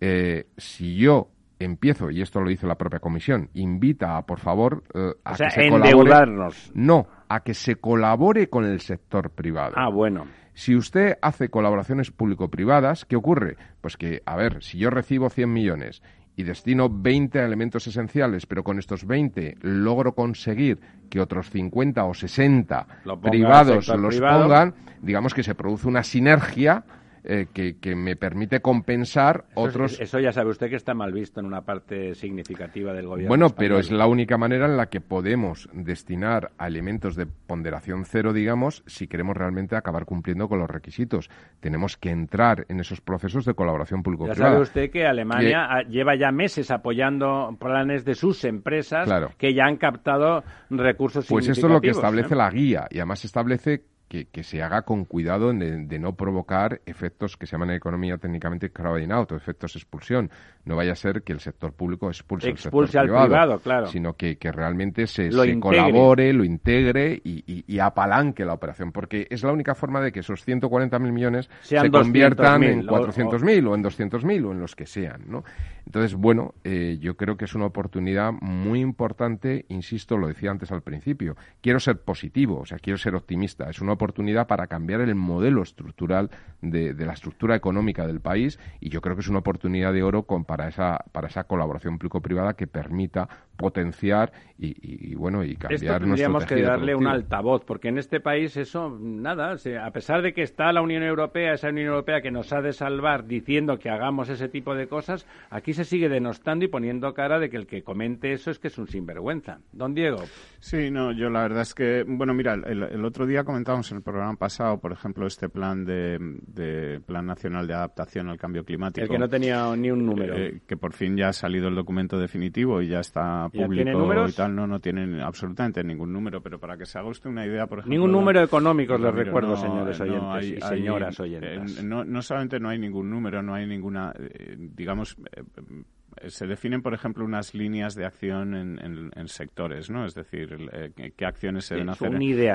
Eh, 0.00 0.46
si 0.56 0.96
yo 0.96 1.28
empiezo, 1.58 2.10
y 2.10 2.20
esto 2.20 2.40
lo 2.40 2.50
dice 2.50 2.66
la 2.66 2.76
propia 2.76 2.98
comisión, 2.98 3.48
invita 3.54 4.16
a, 4.16 4.26
por 4.26 4.40
favor, 4.40 4.82
eh, 4.94 5.12
a 5.24 5.32
o 5.32 5.36
sea, 5.36 5.48
que 5.48 5.62
se 5.62 5.68
colabore. 5.68 5.90
endeudarnos. 5.90 6.70
No, 6.74 7.06
a 7.28 7.40
que 7.40 7.54
se 7.54 7.76
colabore 7.76 8.48
con 8.48 8.64
el 8.64 8.80
sector 8.80 9.30
privado. 9.30 9.72
Ah, 9.76 9.88
bueno. 9.88 10.26
Si 10.54 10.74
usted 10.74 11.18
hace 11.20 11.50
colaboraciones 11.50 12.10
público-privadas, 12.10 13.04
¿qué 13.04 13.16
ocurre? 13.16 13.56
Pues 13.80 13.96
que, 13.96 14.22
a 14.24 14.36
ver, 14.36 14.62
si 14.62 14.78
yo 14.78 14.90
recibo 14.90 15.28
100 15.28 15.52
millones 15.52 16.02
y 16.34 16.44
destino 16.44 16.88
20 16.90 17.40
a 17.40 17.44
elementos 17.46 17.86
esenciales, 17.86 18.46
pero 18.46 18.62
con 18.62 18.78
estos 18.78 19.06
20 19.06 19.56
logro 19.62 20.14
conseguir 20.14 20.78
que 21.10 21.20
otros 21.20 21.50
50 21.50 22.04
o 22.04 22.14
60 22.14 22.86
Lo 23.04 23.16
ponga 23.16 23.26
el 23.26 23.30
privados 23.30 23.88
los 23.88 24.16
privado. 24.16 24.42
pongan, 24.42 24.74
digamos 25.00 25.34
que 25.34 25.42
se 25.42 25.54
produce 25.54 25.88
una 25.88 26.02
sinergia 26.02 26.84
eh, 27.26 27.46
que, 27.52 27.78
que 27.78 27.94
me 27.96 28.16
permite 28.16 28.60
compensar 28.60 29.44
Eso, 29.50 29.60
es- 29.60 29.68
otros 29.74 30.00
eso 30.00 30.18
ya 30.20 30.32
sabe 30.32 30.50
usted 30.50 30.70
que 30.70 30.76
está 30.76 30.94
mal 30.94 31.12
visto 31.12 31.40
en 31.40 31.46
una 31.46 31.62
parte 31.62 32.14
significativa 32.14 32.92
del 32.92 33.06
gobierno. 33.06 33.28
bueno, 33.28 33.50
pero 33.50 33.78
es 33.78 33.90
la 33.90 34.06
única 34.06 34.38
manera 34.38 34.66
en 34.66 34.76
la 34.76 34.86
que 34.86 35.00
podemos 35.00 35.68
destinar 35.72 36.52
a 36.58 36.66
elementos 36.68 37.16
de 37.16 37.26
ponderación 37.26 38.04
cero, 38.04 38.32
digamos, 38.32 38.82
si 38.86 39.06
queremos 39.08 39.36
realmente 39.36 39.76
acabar 39.76 40.04
cumpliendo 40.04 40.48
con 40.48 40.58
los 40.58 40.70
requisitos. 40.70 41.28
Tenemos 41.60 41.96
que 41.96 42.10
entrar 42.10 42.64
en 42.68 42.80
esos 42.80 43.00
procesos 43.00 43.44
de 43.44 43.54
colaboración 43.54 44.00
Ya 44.00 44.04
público-privada. 44.04 44.50
sabe 44.52 44.62
usted 44.62 44.90
que 44.90 45.06
Alemania 45.06 45.66
ah, 45.68 45.82
lleva 45.82 46.14
ya 46.16 46.30
meses 46.30 46.70
apoyando 46.70 47.56
planes 47.58 48.04
de 48.04 48.14
sus 48.14 48.44
empresas 48.44 49.04
Claro. 49.06 49.30
que 49.38 49.52
ya 49.54 49.64
han 49.64 49.76
captado 49.76 50.44
recursos 50.70 51.26
Pues 51.28 51.48
esto 51.48 51.66
es 51.66 51.72
lo 51.72 51.80
que 51.80 51.88
significativos, 51.92 51.96
establece 52.28 52.34
¿eh? 52.34 52.36
la 52.36 52.50
guía 52.50 52.86
y 52.90 52.98
además 52.98 53.24
establece 53.24 53.82
que, 54.08 54.26
que 54.26 54.44
se 54.44 54.62
haga 54.62 54.82
con 54.82 55.04
cuidado 55.04 55.52
de, 55.52 55.84
de 55.84 55.98
no 55.98 56.14
provocar 56.14 56.80
efectos 56.86 57.36
que 57.36 57.46
se 57.46 57.52
llaman 57.52 57.70
en 57.70 57.76
economía 57.76 58.18
técnicamente 58.18 58.70
crowding 58.70 59.10
out, 59.12 59.32
o 59.32 59.36
efectos 59.36 59.74
expulsión. 59.76 60.30
No 60.64 60.76
vaya 60.76 60.92
a 60.92 60.96
ser 60.96 61.22
que 61.22 61.32
el 61.32 61.40
sector 61.40 61.72
público 61.72 62.08
expulse, 62.08 62.48
Expulse 62.50 62.98
al 62.98 63.06
al 63.06 63.08
sector 63.10 63.26
privado, 63.28 63.58
claro. 63.60 63.86
sino 63.88 64.14
que, 64.14 64.36
que 64.36 64.52
realmente 64.52 65.06
se, 65.06 65.30
Lo 65.30 65.42
se 65.44 65.58
colabore, 65.60 66.32
lo 66.32 66.44
integre 66.44 67.20
y, 67.24 67.42
y- 67.46 67.64
y 67.66 67.78
apalanque 67.78 68.44
la 68.44 68.52
operación, 68.52 68.92
porque 68.92 69.26
es 69.30 69.42
la 69.42 69.52
única 69.52 69.74
forma 69.74 70.00
de 70.00 70.12
que 70.12 70.20
esos 70.20 70.46
140.000 70.46 71.00
millones 71.12 71.50
Sean 71.62 71.84
se 71.86 71.90
conviertan 71.90 72.62
200.000 72.62 72.68
en 72.72 72.88
o- 72.88 72.92
400.000 72.92 73.66
o 73.68 73.74
en 73.74 73.82
200.000 73.84 74.44
o 74.46 74.52
en 74.52 74.60
los 74.60 74.76
que 74.76 74.86
sean, 74.86 75.22
¿no? 75.26 75.44
Entonces, 75.86 76.14
bueno, 76.14 76.54
eh, 76.64 76.98
yo 77.00 77.16
creo 77.16 77.36
que 77.36 77.44
es 77.44 77.54
una 77.54 77.66
oportunidad 77.66 78.32
muy 78.32 78.80
importante, 78.80 79.66
insisto, 79.68 80.16
lo 80.16 80.26
decía 80.26 80.50
antes 80.50 80.72
al 80.72 80.82
principio, 80.82 81.36
quiero 81.60 81.78
ser 81.78 82.00
positivo, 82.00 82.58
o 82.58 82.66
sea, 82.66 82.78
quiero 82.78 82.98
ser 82.98 83.14
optimista, 83.14 83.70
es 83.70 83.80
una 83.80 83.92
oportunidad 83.92 84.48
para 84.48 84.66
cambiar 84.66 85.00
el 85.00 85.14
modelo 85.14 85.62
estructural 85.62 86.30
de, 86.60 86.92
la 86.92 87.12
estructura 87.12 87.54
económica 87.54 88.04
del 88.04 88.20
país 88.20 88.58
y 88.80 88.88
yo 88.88 89.00
creo 89.00 89.14
que 89.14 89.20
es 89.20 89.28
una 89.28 89.38
oportunidad 89.38 89.92
de 89.92 90.02
oro 90.02 90.24
con, 90.24 90.44
para, 90.44 90.66
esa, 90.66 91.04
para 91.12 91.28
esa 91.28 91.44
colaboración 91.44 91.98
público-privada 91.98 92.54
que 92.54 92.66
permita 92.66 93.28
potenciar 93.56 94.32
y, 94.58 94.68
y- 94.68 95.12
y, 95.12 95.14
bueno, 95.14 95.44
y 95.44 95.54
cambiar 95.56 95.74
Esto 95.74 95.86
nuestro 96.06 96.06
tendríamos 96.08 96.46
que 96.46 96.62
darle 96.62 96.94
un 96.94 97.06
altavoz, 97.06 97.64
porque 97.64 97.88
en 97.88 97.98
este 97.98 98.20
país 98.20 98.56
eso, 98.56 98.96
nada, 99.00 99.52
o 99.52 99.58
sea, 99.58 99.86
a 99.86 99.90
pesar 99.90 100.22
de 100.22 100.32
que 100.32 100.42
está 100.42 100.72
la 100.72 100.80
Unión 100.82 101.02
Europea, 101.02 101.52
esa 101.54 101.68
Unión 101.68 101.88
Europea 101.88 102.20
que 102.22 102.30
nos 102.30 102.52
ha 102.52 102.60
de 102.62 102.72
salvar 102.72 103.26
diciendo 103.26 103.78
que 103.78 103.90
hagamos 103.90 104.28
ese 104.28 104.48
tipo 104.48 104.74
de 104.74 104.86
cosas, 104.88 105.26
aquí 105.50 105.72
se 105.74 105.84
sigue 105.84 106.08
denostando 106.08 106.64
y 106.64 106.68
poniendo 106.68 107.12
cara 107.14 107.38
de 107.38 107.50
que 107.50 107.56
el 107.56 107.66
que 107.66 107.82
comente 107.82 108.32
eso 108.32 108.50
es 108.50 108.58
que 108.58 108.68
es 108.68 108.78
un 108.78 108.88
sinvergüenza. 108.88 109.58
Don 109.72 109.94
Diego, 109.94 110.22
Sí, 110.58 110.90
no, 110.90 111.12
yo 111.12 111.28
la 111.30 111.42
verdad 111.42 111.62
es 111.62 111.74
que, 111.74 112.04
bueno, 112.06 112.34
mira, 112.34 112.54
el, 112.54 112.82
el 112.82 113.04
otro 113.04 113.26
día 113.26 113.44
comentábamos 113.44 113.90
en 113.90 113.98
el 113.98 114.02
programa 114.02 114.36
pasado, 114.36 114.78
por 114.78 114.92
ejemplo, 114.92 115.26
este 115.26 115.48
plan 115.48 115.84
de, 115.84 116.18
de 116.46 117.00
Plan 117.00 117.26
Nacional 117.26 117.66
de 117.66 117.74
Adaptación 117.74 118.28
al 118.28 118.38
Cambio 118.38 118.64
Climático. 118.64 119.04
el 119.04 119.10
que 119.10 119.18
no 119.18 119.28
tenía 119.28 119.74
ni 119.76 119.90
un 119.90 120.04
número. 120.04 120.34
eh, 120.36 120.60
que 120.66 120.76
por 120.76 120.92
fin 120.92 121.16
ya 121.16 121.28
ha 121.28 121.32
salido 121.32 121.68
el 121.68 121.74
documento 121.74 122.18
definitivo 122.18 122.80
y 122.82 122.88
ya 122.88 123.00
está 123.00 123.45
¿Ya 123.52 123.64
público 123.66 123.82
y 124.30 124.32
tal. 124.32 124.54
No, 124.54 124.66
no 124.66 124.80
tienen 124.80 125.20
absolutamente 125.20 125.82
ningún 125.84 126.12
número, 126.12 126.42
pero 126.42 126.58
para 126.58 126.76
que 126.76 126.86
se 126.86 126.98
haga 126.98 127.08
usted 127.08 127.28
una 127.30 127.44
idea, 127.46 127.66
por 127.66 127.78
ejemplo... 127.80 127.94
Ningún 127.96 128.12
número 128.12 128.42
económico, 128.42 128.96
les 128.98 129.14
recuerdo, 129.14 129.50
no, 129.50 129.56
señores 129.56 130.00
no 130.00 130.04
oyentes 130.06 130.30
hay- 130.32 130.50
y 130.50 130.54
hay- 130.54 130.78
señoras 130.80 131.20
oyentas. 131.20 131.78
eh, 131.78 131.82
no, 131.82 132.04
no 132.04 132.22
solamente 132.22 132.60
no 132.60 132.68
hay 132.68 132.78
ningún 132.78 133.10
número, 133.10 133.42
no 133.42 133.54
hay 133.54 133.66
ninguna, 133.66 134.12
eh, 134.18 134.56
digamos, 134.58 135.16
eh, 135.32 136.30
se 136.30 136.46
definen, 136.46 136.80
por 136.82 136.94
ejemplo, 136.94 137.24
unas 137.24 137.54
líneas 137.54 137.94
de 137.94 138.06
acción 138.06 138.54
en, 138.54 138.78
en- 138.84 139.10
en 139.14 139.28
sectores, 139.28 139.90
¿no? 139.90 140.04
Es 140.06 140.14
decir, 140.14 140.56
eh, 140.72 140.90
qué- 141.14 141.26
acciones 141.26 141.66
se 141.66 141.74
deben 141.74 141.88
hacer 141.90 142.08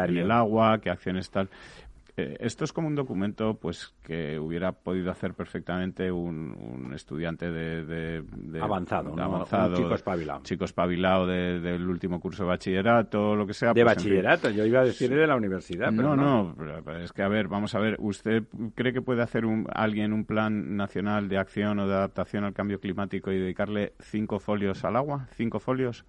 en 0.06 0.18
el 0.18 0.32
agua, 0.32 0.80
qué 0.80 0.90
acciones 0.90 1.30
tal. 1.30 1.50
Eh, 2.18 2.38
esto 2.42 2.66
es 2.66 2.74
como 2.74 2.88
un 2.88 2.96
documento 2.96 3.56
pues 3.56 3.94
que 4.04 4.38
hubiera 4.38 4.74
podido 4.74 5.12
hacer 5.12 5.34
perfectamente 5.34 6.12
un, 6.12 6.52
un 6.86 6.94
estudiante 6.94 7.50
de, 7.50 7.86
de- 7.86 8.22
de- 8.24 8.62
Avanzado, 8.62 9.12
de 9.12 9.16
¿no? 9.16 9.24
avanzado, 9.24 9.78
Un 9.78 9.84
chico 9.84 9.96
espabilado. 9.96 10.42
chico 10.44 10.66
espabilado 10.66 11.26
de- 11.26 11.60
del 11.62 11.88
último 11.88 12.20
curso 12.20 12.44
de 12.44 12.50
bachillerato, 12.50 13.36
lo 13.36 13.48
que 13.48 13.54
sea. 13.54 13.74
de 13.74 13.84
pues, 13.84 13.96
en 13.98 14.04
fin. 14.04 14.12
bachillerato, 14.12 14.50
yo 14.50 14.66
iba 14.66 14.82
a 14.82 14.86
decir 14.86 15.10
de 15.10 15.26
la 15.26 15.36
universidad. 15.36 15.92
pero 15.96 16.16
No, 16.16 16.54
no, 16.54 16.56
pero 16.84 16.98
es 17.00 17.14
que 17.14 17.22
a 17.24 17.28
ver, 17.30 17.48
vamos 17.48 17.76
a 17.76 17.80
ver, 17.80 17.96
¿usted 18.00 18.44
cree 18.76 18.92
que 18.94 19.02
puede 19.02 19.22
hacer 19.22 19.46
un, 19.46 19.66
alguien 19.74 20.12
un 20.12 20.26
plan 20.26 20.76
nacional 20.76 21.30
de 21.30 21.38
acción 21.38 21.80
o 21.80 21.88
de 21.88 21.94
adaptación 21.94 22.44
al 22.44 22.54
cambio 22.54 22.80
climático 22.80 23.32
y 23.32 23.40
dedicarle 23.40 23.94
cinco 24.00 24.40
folios 24.40 24.84
al 24.84 24.96
agua? 24.98 25.28
¿Cinco 25.36 25.60
folios? 25.60 26.04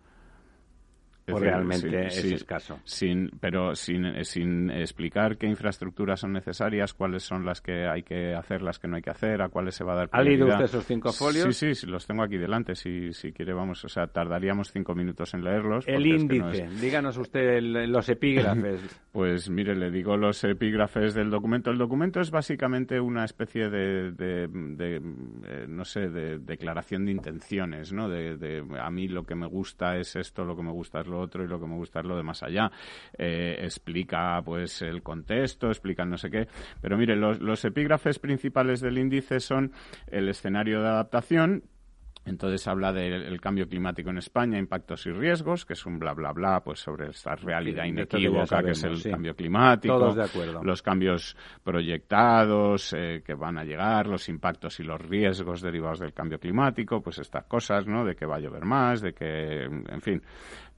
Realmente 1.26 2.10
sí, 2.10 2.18
es 2.20 2.28
sí, 2.28 2.34
escaso. 2.34 2.80
Sin, 2.84 3.30
pero 3.40 3.74
sin, 3.74 4.24
sin 4.24 4.70
explicar 4.70 5.36
qué 5.36 5.46
infraestructuras 5.46 6.20
son 6.20 6.32
necesarias, 6.32 6.94
cuáles 6.94 7.22
son 7.22 7.44
las 7.44 7.60
que 7.60 7.86
hay 7.86 8.02
que 8.02 8.34
hacer, 8.34 8.62
las 8.62 8.78
que 8.78 8.88
no 8.88 8.96
hay 8.96 9.02
que 9.02 9.10
hacer, 9.10 9.40
a 9.42 9.48
cuáles 9.48 9.74
se 9.74 9.84
va 9.84 9.92
a 9.92 9.96
dar 9.96 10.08
¿Ha 10.12 10.22
leído 10.22 10.46
prioridad. 10.46 10.64
usted 10.64 10.76
esos 10.78 10.86
cinco 10.86 11.12
folios? 11.12 11.56
Sí, 11.56 11.74
sí, 11.74 11.86
los 11.86 12.06
tengo 12.06 12.22
aquí 12.22 12.36
delante, 12.38 12.74
si, 12.74 13.12
si 13.12 13.32
quiere, 13.32 13.52
vamos, 13.52 13.84
o 13.84 13.88
sea, 13.88 14.06
tardaríamos 14.08 14.72
cinco 14.72 14.94
minutos 14.94 15.32
en 15.34 15.44
leerlos. 15.44 15.86
El 15.86 15.94
porque 15.94 16.14
es 16.16 16.24
que 16.24 16.38
no 16.38 16.48
índice, 16.50 16.64
es- 16.64 16.80
díganos 16.80 17.16
usted 17.16 17.56
el- 17.58 17.90
los 17.92 18.08
epígrafes. 18.08 18.80
pues 19.12 19.48
mire, 19.50 19.74
le 19.76 19.90
digo 19.90 20.16
los 20.16 20.42
epígrafes 20.44 21.14
del 21.14 21.30
documento. 21.30 21.70
El 21.70 21.78
documento 21.78 22.20
es 22.20 22.30
básicamente 22.30 22.98
una 23.00 23.24
especie 23.24 23.68
de, 23.70 24.12
de- 24.12 24.48
de, 24.48 24.96
eh, 24.96 25.66
no 25.68 25.84
sé, 25.84 26.08
de 26.08 26.38
declaración 26.38 27.04
de 27.06 27.12
intenciones, 27.12 27.92
¿no? 27.92 28.08
De, 28.08 28.36
de, 28.36 28.64
a 28.80 28.90
mí 28.90 29.08
lo 29.08 29.24
que 29.24 29.34
me 29.34 29.46
gusta 29.46 29.96
es 29.98 30.16
esto, 30.16 30.44
lo 30.44 30.56
que 30.56 30.62
me 30.62 30.72
gusta 30.72 31.00
es 31.00 31.06
lo 31.12 31.20
otro 31.20 31.44
y 31.44 31.48
lo 31.48 31.60
que 31.60 31.66
me 31.66 31.76
gusta 31.76 32.00
es 32.00 32.06
lo 32.06 32.16
de 32.16 32.22
más 32.22 32.42
allá. 32.42 32.70
Eh, 33.16 33.56
explica, 33.60 34.40
pues, 34.44 34.82
el 34.82 35.02
contexto, 35.02 35.68
explica 35.68 36.04
no 36.04 36.16
sé 36.16 36.30
qué. 36.30 36.48
Pero 36.80 36.98
mire, 36.98 37.14
los, 37.14 37.40
los 37.40 37.64
epígrafes 37.64 38.18
principales 38.18 38.80
del 38.80 38.98
índice 38.98 39.38
son 39.38 39.72
el 40.08 40.28
escenario 40.28 40.82
de 40.82 40.88
adaptación, 40.88 41.62
entonces 42.24 42.68
habla 42.68 42.92
del 42.92 43.24
el 43.24 43.40
cambio 43.40 43.68
climático 43.68 44.10
en 44.10 44.18
España, 44.18 44.58
impactos 44.58 45.06
y 45.06 45.10
riesgos, 45.10 45.66
que 45.66 45.72
es 45.72 45.84
un 45.86 45.98
bla 45.98 46.14
bla 46.14 46.32
bla, 46.32 46.60
pues 46.60 46.78
sobre 46.78 47.08
esta 47.08 47.34
realidad 47.34 47.82
que 47.82 47.88
inequívoca 47.88 48.62
que 48.62 48.70
es 48.70 48.84
el 48.84 48.96
sí. 48.96 49.10
cambio 49.10 49.34
climático, 49.34 49.98
Todos 49.98 50.16
de 50.16 50.24
acuerdo. 50.24 50.62
los 50.62 50.82
cambios 50.82 51.36
proyectados 51.64 52.94
eh, 52.96 53.22
que 53.26 53.34
van 53.34 53.58
a 53.58 53.64
llegar, 53.64 54.06
los 54.06 54.28
impactos 54.28 54.78
y 54.78 54.84
los 54.84 55.00
riesgos 55.00 55.62
derivados 55.62 55.98
del 55.98 56.12
cambio 56.12 56.38
climático, 56.38 57.02
pues 57.02 57.18
estas 57.18 57.44
cosas, 57.46 57.86
¿no? 57.86 58.04
De 58.04 58.14
que 58.14 58.24
va 58.24 58.36
a 58.36 58.40
llover 58.40 58.64
más, 58.64 59.00
de 59.00 59.12
que, 59.14 59.64
en 59.64 60.00
fin. 60.00 60.22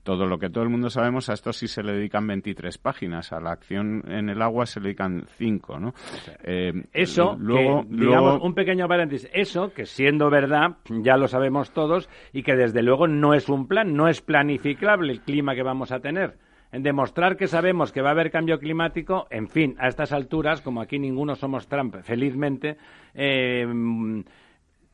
Todo 0.04 0.26
lo 0.26 0.38
que 0.38 0.50
todo 0.50 0.62
el 0.62 0.70
mundo 0.70 0.90
sabemos, 0.90 1.28
a 1.28 1.32
esto 1.32 1.52
sí 1.52 1.66
se 1.66 1.82
le 1.82 1.94
dedican 1.94 2.26
23 2.26 2.78
páginas, 2.78 3.32
a 3.32 3.40
la 3.40 3.50
acción 3.50 4.04
en 4.06 4.28
el 4.28 4.40
agua 4.42 4.66
se 4.66 4.78
le 4.78 4.84
dedican 4.84 5.24
5, 5.38 5.80
¿no? 5.80 5.94
Eh, 6.44 6.72
eso, 6.92 7.34
luego, 7.38 7.84
digamos, 7.88 8.40
un 8.42 8.54
pequeño 8.54 8.86
paréntesis, 8.86 9.28
eso 9.32 9.72
que 9.72 9.86
siendo 9.86 10.30
verdad, 10.30 10.76
ya 10.88 11.16
lo 11.16 11.26
sabemos 11.26 11.72
todos, 11.72 12.08
y 12.32 12.42
que 12.42 12.54
desde 12.54 12.82
luego 12.82 13.08
no 13.08 13.34
es 13.34 13.48
un 13.48 13.66
plan, 13.66 13.94
no 13.94 14.06
es 14.06 14.20
planificable 14.20 15.12
el 15.12 15.22
clima 15.22 15.54
que 15.54 15.62
vamos 15.62 15.90
a 15.90 16.00
tener 16.00 16.36
en 16.74 16.82
demostrar 16.82 17.36
que 17.36 17.46
sabemos 17.46 17.92
que 17.92 18.02
va 18.02 18.08
a 18.08 18.12
haber 18.12 18.32
cambio 18.32 18.58
climático, 18.58 19.28
en 19.30 19.46
fin, 19.46 19.76
a 19.78 19.86
estas 19.86 20.12
alturas, 20.12 20.60
como 20.60 20.80
aquí 20.80 20.98
ninguno 20.98 21.36
somos 21.36 21.68
Trump, 21.68 21.98
felizmente, 22.02 22.76
eh, 23.14 23.64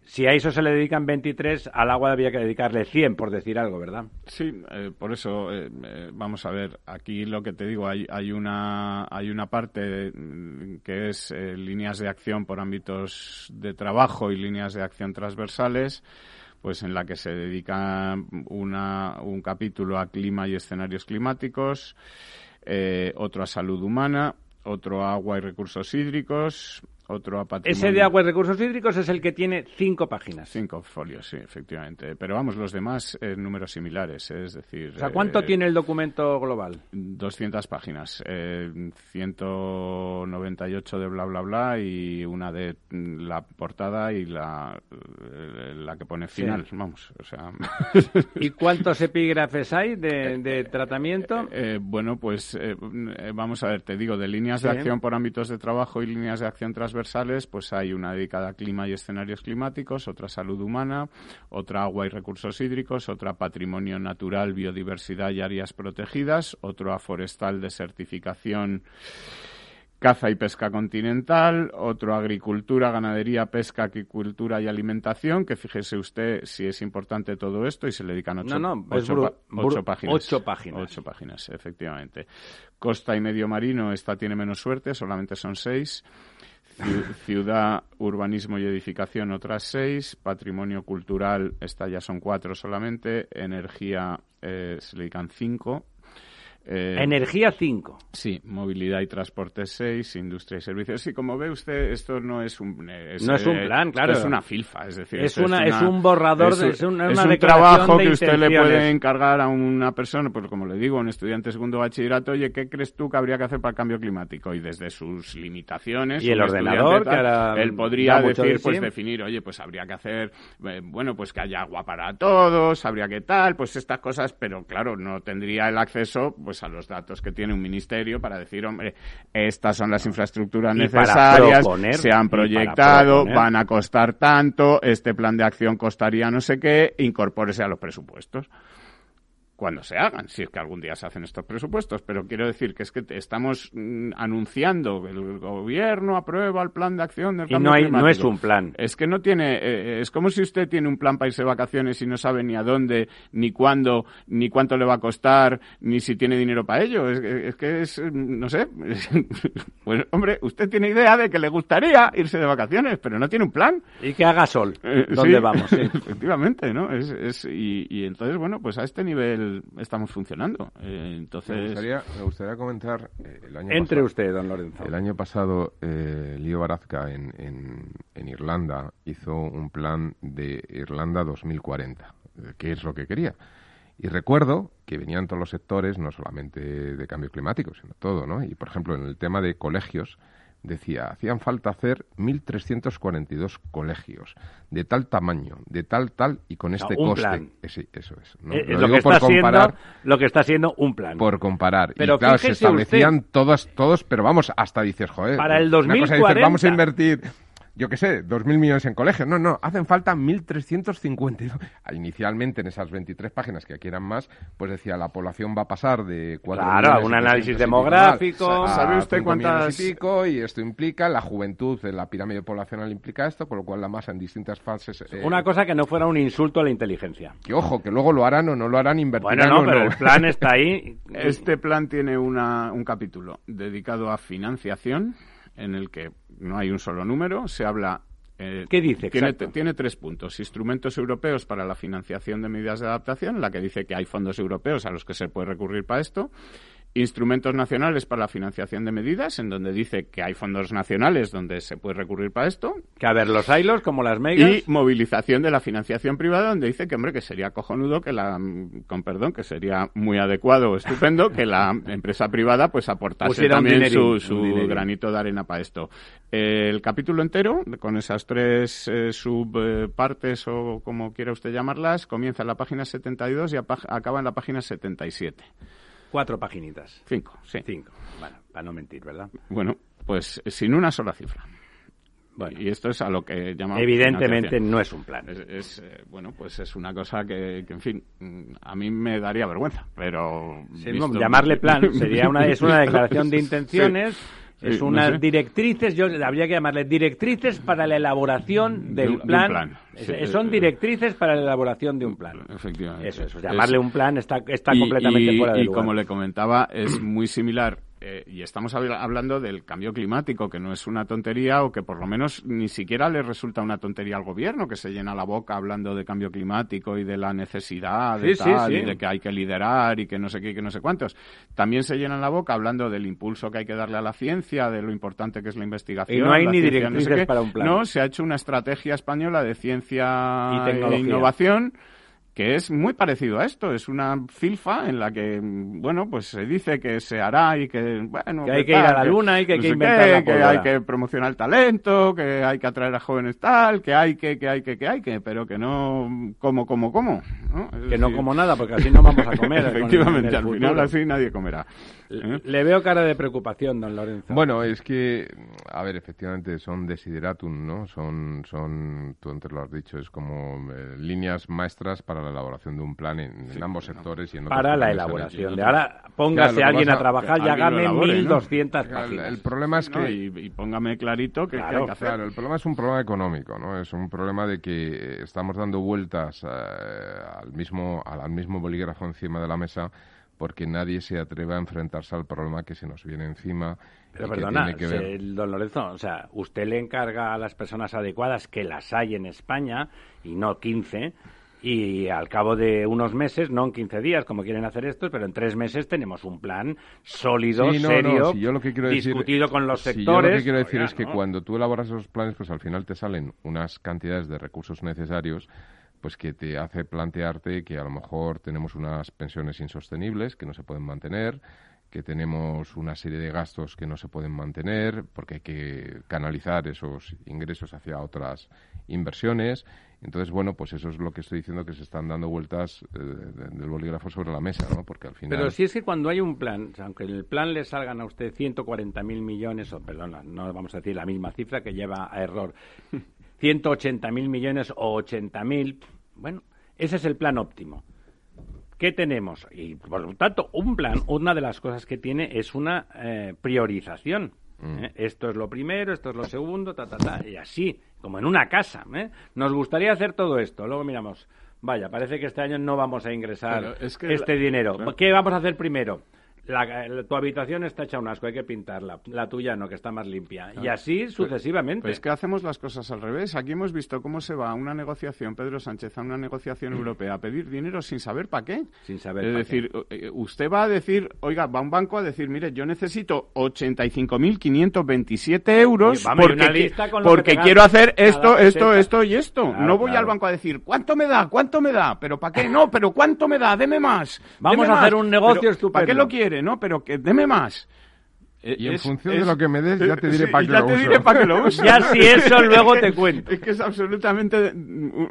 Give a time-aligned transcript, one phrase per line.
[0.04, 3.58] si a eso se le dedican 23, al agua había que dedicarle 100, por decir
[3.58, 4.06] algo, ¿verdad?
[4.26, 5.70] Sí, eh, por eso, eh,
[6.12, 10.78] vamos a ver, aquí lo que te digo, hay, hay, una, hay una parte mm,
[10.82, 16.02] que es líneas de acción por ámbitos de trabajo y líneas de acción transversales
[16.60, 21.96] pues en la que se dedica una, un capítulo a clima y escenarios climáticos,
[22.62, 24.34] eh, otro a salud humana,
[24.64, 29.20] otro a agua y recursos hídricos, otro Ese de agua y recursos hídricos es el
[29.20, 30.48] que tiene cinco páginas.
[30.48, 32.14] Cinco folios, sí, efectivamente.
[32.16, 34.92] Pero vamos, los demás eh, números similares, es decir...
[34.94, 36.80] O sea, ¿cuánto eh, tiene el documento global?
[36.92, 38.70] 200 páginas, eh,
[39.10, 46.06] 198 de bla, bla, bla y una de la portada y la, eh, la que
[46.06, 47.50] pone final, vamos, o sea...
[48.36, 51.48] ¿Y cuántos epígrafes hay de, tratamiento?
[51.80, 52.58] bueno, pues
[53.34, 56.40] vamos a ver, te digo, de líneas de acción por ámbitos de trabajo y líneas
[56.40, 56.99] de acción transversal
[57.46, 61.08] pues hay una dedicada a clima y escenarios climáticos, otra salud humana,
[61.48, 67.60] otra agua y recursos hídricos, otra patrimonio natural, biodiversidad y áreas protegidas, otro a forestal
[67.60, 68.82] de certificación
[70.00, 76.66] caza y pesca continental, otro agricultura, ganadería, pesca, aquicultura y alimentación, que fíjese usted si
[76.66, 78.58] es importante todo esto y se le dedican ocho,
[79.54, 80.14] ocho, páginas.
[80.14, 80.82] Ocho páginas.
[80.82, 82.26] Ocho páginas, efectivamente.
[82.78, 86.02] Costa y medio marino, esta tiene menos suerte, solamente son seis.
[87.24, 90.16] Ciudad, urbanismo y edificación, otras seis.
[90.16, 93.28] Patrimonio cultural, esta ya son cuatro solamente.
[93.30, 95.84] Energía, eh, se le dedican cinco.
[96.72, 97.98] Eh, Energía 5.
[98.12, 101.02] Sí, movilidad y transporte 6, industria y servicios.
[101.02, 102.76] Sí, como ve usted, esto no es un...
[102.76, 104.12] no es un eh, plan, claro.
[104.12, 105.18] es una filfa, es decir...
[105.18, 108.88] Es, una, es, un borrador, es, es, una, es un trabajo que usted le puede
[108.88, 112.68] encargar a una persona, pues como le digo, un estudiante de segundo bachillerato, oye, ¿qué
[112.68, 114.54] crees tú que habría que hacer para el cambio climático?
[114.54, 116.22] Y desde sus limitaciones...
[116.22, 117.04] Y el ordenador,
[117.58, 120.30] Él podría decir, pues definir, oye, pues habría que hacer,
[120.64, 124.62] eh, bueno, pues que haya agua para todos, habría que tal, pues estas cosas, pero
[124.62, 128.64] claro, no tendría el acceso pues a los datos que tiene un ministerio para decir,
[128.66, 128.94] hombre,
[129.32, 135.44] estas son las infraestructuras necesarias, se han proyectado, van a costar tanto, este plan de
[135.44, 138.48] acción costaría no sé qué, incorpórese a los presupuestos
[139.60, 142.00] cuando se hagan, si es que algún día se hacen estos presupuestos.
[142.00, 146.96] Pero quiero decir que es que estamos mm, anunciando que el gobierno aprueba el plan
[146.96, 148.72] de acción del cambio y no, no es un plan.
[148.78, 151.42] Es que no tiene, eh, eh, es como si usted tiene un plan para irse
[151.42, 154.98] de vacaciones y no sabe ni a dónde, ni cuándo, ni cuánto le va a
[154.98, 157.10] costar, ni si tiene dinero para ello.
[157.10, 158.66] Es, que es, no sé,
[159.84, 163.44] pues hombre, usted tiene idea de que le gustaría irse de vacaciones, pero no tiene
[163.44, 163.82] un plan.
[164.00, 164.72] Y que haga sol.
[164.82, 165.70] Eh, ¿Dónde vamos?
[165.74, 166.90] Efectivamente, ¿no?
[166.90, 170.72] Es, es, y, y entonces, bueno, pues a este nivel estamos funcionando.
[170.80, 171.56] Eh, entonces...
[171.56, 173.10] Me gustaría, comentar...
[173.24, 174.84] Eh, el año Entre usted, don Lorenzo.
[174.84, 182.14] El año pasado, eh, Lío Barazca en, en, Irlanda hizo un plan de Irlanda 2040,
[182.58, 183.34] que es lo que quería.
[183.98, 188.44] Y recuerdo que venían todos los sectores, no solamente de cambio climático, sino todo, ¿no?
[188.44, 190.18] Y, por ejemplo, en el tema de colegios,
[190.62, 194.34] decía, hacían falta hacer 1.342 colegios
[194.70, 197.50] de tal tamaño, de tal, tal y con este coste.
[197.62, 198.36] Eh, sí, eso es.
[198.50, 199.74] Eh, lo, digo por comparar.
[200.04, 201.18] lo que está haciendo un plan.
[201.18, 201.94] Por comparar.
[201.96, 205.36] Pero y claro, se establecían todos, todos, pero vamos, hasta dices, joder.
[205.36, 206.40] Para el 2040.
[206.40, 207.20] vamos a invertir
[207.80, 209.26] yo qué sé, dos mil millones en colegios.
[209.26, 211.58] No, no, hacen falta 1.352.
[211.94, 214.28] Inicialmente, en esas 23 páginas que aquí eran más,
[214.58, 218.68] pues decía, la población va a pasar de cuatro Claro, un análisis demográfico.
[218.68, 219.80] ¿Sabe usted cuántas...?
[219.80, 223.64] Y, pico, y esto implica, la juventud de la pirámide poblacional implica esto, con lo
[223.64, 225.00] cual la masa en distintas fases...
[225.10, 227.32] Eh, Una cosa que no fuera un insulto a la inteligencia.
[227.42, 229.96] Que ojo, que luego lo harán o no lo harán, invertirán Bueno, no, pero el
[229.96, 230.98] plan está ahí.
[231.14, 235.14] Este plan tiene una, un capítulo dedicado a financiación
[235.60, 238.02] en el que no hay un solo número, se habla
[238.42, 239.10] eh, ¿Qué dice?
[239.10, 240.40] Tiene, tiene, tres puntos.
[240.40, 244.38] Instrumentos europeos para la financiación de medidas de adaptación, la que dice que hay fondos
[244.38, 246.30] europeos a los que se puede recurrir para esto.
[246.94, 251.60] Instrumentos nacionales para la financiación de medidas, en donde dice que hay fondos nacionales donde
[251.60, 252.74] se puede recurrir para esto.
[252.98, 254.50] Que a ver, los hilos como las megas.
[254.50, 258.38] Y movilización de la financiación privada, donde dice que, hombre, que sería cojonudo, que la,
[258.86, 264.18] con perdón, que sería muy adecuado, estupendo, que la empresa privada pues aportase también su,
[264.18, 265.90] su granito de arena para esto.
[266.32, 272.48] el capítulo entero, con esas tres eh, subpartes o como quiera usted llamarlas, comienza en
[272.48, 275.44] la página 72 y acaba en la página 77.
[276.10, 277.02] Cuatro paginitas.
[277.06, 277.60] Cinco, sí.
[277.64, 277.92] Cinco.
[278.18, 279.30] Bueno, para no mentir, ¿verdad?
[279.48, 281.44] Bueno, pues sin una sola cifra.
[282.36, 283.82] Bueno, y esto es a lo que llamamos.
[283.82, 285.26] Evidentemente no es un plan.
[285.28, 288.02] Es, eh, bueno, pues es una cosa que, en fin,
[288.62, 290.64] a mí me daría vergüenza, pero.
[291.18, 294.18] llamarle plan sería una, es una declaración de intenciones.
[294.62, 299.78] Es unas directrices, yo habría que llamarle directrices para la elaboración del plan.
[300.26, 302.40] son directrices para la elaboración de un plan.
[302.48, 303.08] Efectivamente.
[303.08, 305.78] Eso, eso llamarle un plan está, está completamente fuera de lugar.
[305.78, 310.58] Y como le comentaba, es muy similar eh, y estamos hablando del cambio climático, que
[310.58, 314.16] no es una tontería o que por lo menos ni siquiera le resulta una tontería
[314.16, 318.18] al gobierno, que se llena la boca hablando de cambio climático y de la necesidad
[318.18, 320.62] de tal, y de que hay que liderar y que no sé qué y que
[320.62, 321.14] no sé cuántos.
[321.54, 324.70] También se llena la boca hablando del impulso que hay que darle a la ciencia,
[324.70, 326.18] de lo importante que es la investigación.
[326.18, 327.66] Y no hay ni directrices para un plan.
[327.66, 331.74] No, se ha hecho una estrategia española de ciencia y e innovación
[332.40, 333.74] que es muy parecido a esto.
[333.74, 338.00] Es una filfa en la que, bueno, pues se dice que se hará y que,
[338.08, 338.46] bueno...
[338.46, 340.80] Que hay que, ir a la luna y que hay que inventar Que hay que
[340.80, 344.62] promocionar el talento, que hay que atraer a jóvenes tal, que hay que, que hay
[344.62, 347.20] que, que hay que, pero que no como, como, como.
[347.90, 349.66] Que no como nada, porque así no vamos a comer.
[349.76, 351.66] Efectivamente, al final así nadie comerá.
[352.08, 352.40] ¿Eh?
[352.42, 354.32] Le veo cara de preocupación, don Lorenzo.
[354.32, 355.28] Bueno, es que,
[355.70, 357.86] a ver, efectivamente son desideratum, ¿no?
[357.86, 362.76] Son, son tú antes lo has dicho, es como eh, líneas maestras para la elaboración
[362.76, 366.90] de un plan en, ambos sectores y en Para la elaboración de ahora, póngase alguien
[366.90, 369.28] a, trabajar y hágame 1.200 páginas.
[369.28, 370.10] El, problema es que...
[370.10, 372.08] y, póngame clarito que, hay que hacer.
[372.08, 373.78] Claro, el problema es un problema económico, ¿no?
[373.80, 379.40] Es un problema de que estamos dando vueltas eh, al, mismo, al mismo bolígrafo encima
[379.40, 379.90] de la mesa
[380.40, 383.76] porque nadie se atreve a enfrentarse al problema que se nos viene encima.
[384.10, 384.74] Pero perdona,
[385.20, 389.26] don Lorenzo, o sea, usted le encarga a las personas adecuadas, que las hay en
[389.26, 389.90] España,
[390.24, 391.12] y no 15,
[391.62, 395.24] y al cabo de unos meses, no en 15 días como quieren hacer estos, pero
[395.24, 398.32] en tres meses tenemos un plan sólido, serio,
[398.90, 400.04] discutido con los sectores.
[400.04, 402.84] Yo lo que quiero decir es que cuando tú elaboras esos planes, pues al final
[402.84, 405.48] te salen unas cantidades de recursos necesarios
[406.00, 410.54] pues que te hace plantearte que a lo mejor tenemos unas pensiones insostenibles que no
[410.54, 411.40] se pueden mantener,
[411.90, 416.68] que tenemos una serie de gastos que no se pueden mantener porque hay que canalizar
[416.68, 418.48] esos ingresos hacia otras
[418.86, 419.66] inversiones.
[420.02, 422.98] Entonces, bueno, pues eso es lo que estoy diciendo que se están dando vueltas eh,
[422.98, 424.82] del bolígrafo sobre la mesa, ¿no?
[424.82, 425.36] Porque al final...
[425.36, 428.06] Pero si es que cuando hay un plan, aunque en el plan le salgan a
[428.06, 432.22] usted 140.000 millones, o perdón, no vamos a decir la misma cifra que lleva a
[432.22, 432.54] error,
[433.40, 435.78] 180.000 millones o 80.000,
[436.14, 436.44] bueno,
[436.78, 437.84] ese es el plan óptimo.
[438.80, 439.46] ¿Qué tenemos?
[439.50, 443.34] Y por lo tanto, un plan, una de las cosas que tiene es una eh,
[443.38, 444.32] priorización.
[444.58, 444.84] Mm.
[444.84, 444.92] ¿eh?
[444.94, 448.24] Esto es lo primero, esto es lo segundo, ta, ta, ta, y así, como en
[448.24, 448.86] una casa.
[448.94, 449.10] ¿eh?
[449.34, 450.66] Nos gustaría hacer todo esto.
[450.66, 451.28] Luego miramos,
[451.60, 454.78] vaya, parece que este año no vamos a ingresar este dinero.
[454.96, 456.00] ¿Qué vamos a hacer primero?
[456.50, 458.98] La, tu habitación está hecha un asco, hay que pintarla.
[459.06, 460.52] La tuya no, que está más limpia.
[460.60, 461.82] Y así sucesivamente.
[461.82, 463.36] Pues, es que hacemos las cosas al revés.
[463.36, 467.14] Aquí hemos visto cómo se va a una negociación, Pedro Sánchez, a una negociación europea
[467.14, 468.64] a pedir dinero sin saber para qué.
[468.82, 472.02] Sin saber Es decir, eh, usted va a decir, oiga, va a un banco a
[472.02, 476.72] decir, mire, yo necesito 85.527 euros porque,
[477.02, 479.54] porque quiero hacer esto, esto, esto y esto.
[479.54, 481.28] no voy al banco a decir, ¿cuánto me da?
[481.28, 482.00] ¿Cuánto me da?
[482.00, 482.48] ¿Pero para qué?
[482.48, 483.54] No, pero ¿cuánto me da?
[483.56, 484.22] Deme más.
[484.40, 485.72] Vamos a hacer un negocio estupendo.
[485.72, 486.39] ¿Para qué lo quiere?
[486.42, 486.58] ¿No?
[486.58, 487.68] Pero que deme más.
[488.42, 491.62] Y en función de lo que me des, ya te diré para qué lo uso.
[491.62, 493.30] ya si eso luego te cuento.
[493.32, 494.50] Es que es absolutamente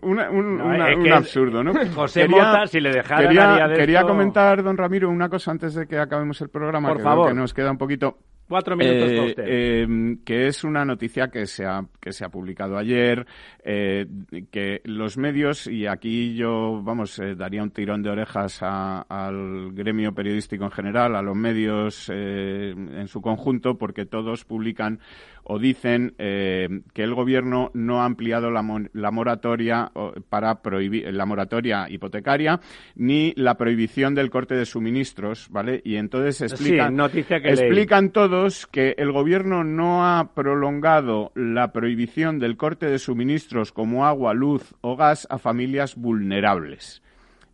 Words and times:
un, 0.02 1.12
absurdo, 1.12 1.64
¿no? 1.64 1.74
José 1.96 2.28
Mota, 2.28 2.66
si 2.66 2.80
le 2.80 2.92
dejara 2.92 3.28
quería, 3.28 3.70
quería 3.76 4.02
comentar, 4.02 4.64
don 4.64 4.78
Ramiro, 4.78 5.10
una 5.10 5.30
cosa 5.30 5.52
antes 5.52 5.76
de 5.76 5.86
que 5.86 6.00
acabemos 6.00 6.42
el 6.42 6.50
programa, 6.50 6.90
Por 6.90 6.98
que, 6.98 7.04
favor. 7.04 7.28
que 7.28 7.36
nos 7.36 7.54
queda 7.54 7.70
un 7.70 7.78
poquito. 7.78 8.18
Cuatro 8.50 8.76
minutos 8.76 9.12
eh, 9.12 9.20
usted. 9.28 9.44
Eh, 9.48 10.18
que 10.26 10.48
es 10.48 10.64
una 10.64 10.84
noticia 10.84 11.28
que 11.28 11.46
se 11.46 11.68
ha, 11.68 11.86
que 12.00 12.12
se 12.12 12.26
ha 12.26 12.30
publicado 12.30 12.80
ayer, 12.80 13.28
eh, 13.64 14.08
que 14.50 14.82
los 14.86 15.20
medios, 15.20 15.68
y 15.68 15.86
aquí 15.86 16.34
yo, 16.34 16.82
vamos, 16.82 17.22
daría 17.38 17.62
un 17.62 17.70
tirón 17.70 18.02
de 18.02 18.10
orejas 18.10 18.64
al 18.64 19.72
gremio 19.74 20.16
periodístico 20.16 20.64
en 20.64 20.72
general, 20.72 21.16
a 21.16 21.22
los 21.22 21.36
medios 21.36 22.10
en 22.10 23.08
su 23.08 23.22
conjunto, 23.22 23.78
porque 23.78 24.08
todos 24.08 24.46
publican 24.46 25.00
o 25.52 25.60
dicen 25.60 26.14
que 26.18 27.04
el 27.04 27.14
gobierno 27.14 27.72
no 27.74 28.02
ha 28.02 28.06
ampliado 28.06 28.52
la, 28.52 28.64
la 28.94 29.12
moratoria 29.12 29.92
para 30.30 30.62
prohibir 30.62 31.14
la 31.14 31.26
moratoria 31.26 31.88
hipotecaria 31.90 32.60
ni 32.96 33.34
la 33.36 33.56
prohibición 33.56 34.16
del 34.16 34.30
corte 34.30 34.56
de 34.56 34.66
suministros, 34.66 35.48
¿vale? 35.50 35.82
Y 35.84 35.96
entonces 35.96 36.42
explican, 36.42 36.96
noticia 36.96 37.42
que 37.42 37.50
explican 37.50 38.12
todo 38.12 38.40
que 38.72 38.96
el 38.98 39.12
Gobierno 39.12 39.64
no 39.64 40.06
ha 40.06 40.34
prolongado 40.34 41.32
la 41.36 41.72
prohibición 41.72 42.40
del 42.40 42.58
corte 42.58 42.88
de 42.88 43.00
suministros 43.00 43.72
como 43.72 44.06
agua, 44.06 44.34
luz 44.34 44.76
o 44.82 44.96
gas 44.96 45.28
a 45.30 45.38
familias 45.38 45.96
vulnerables. 45.96 47.02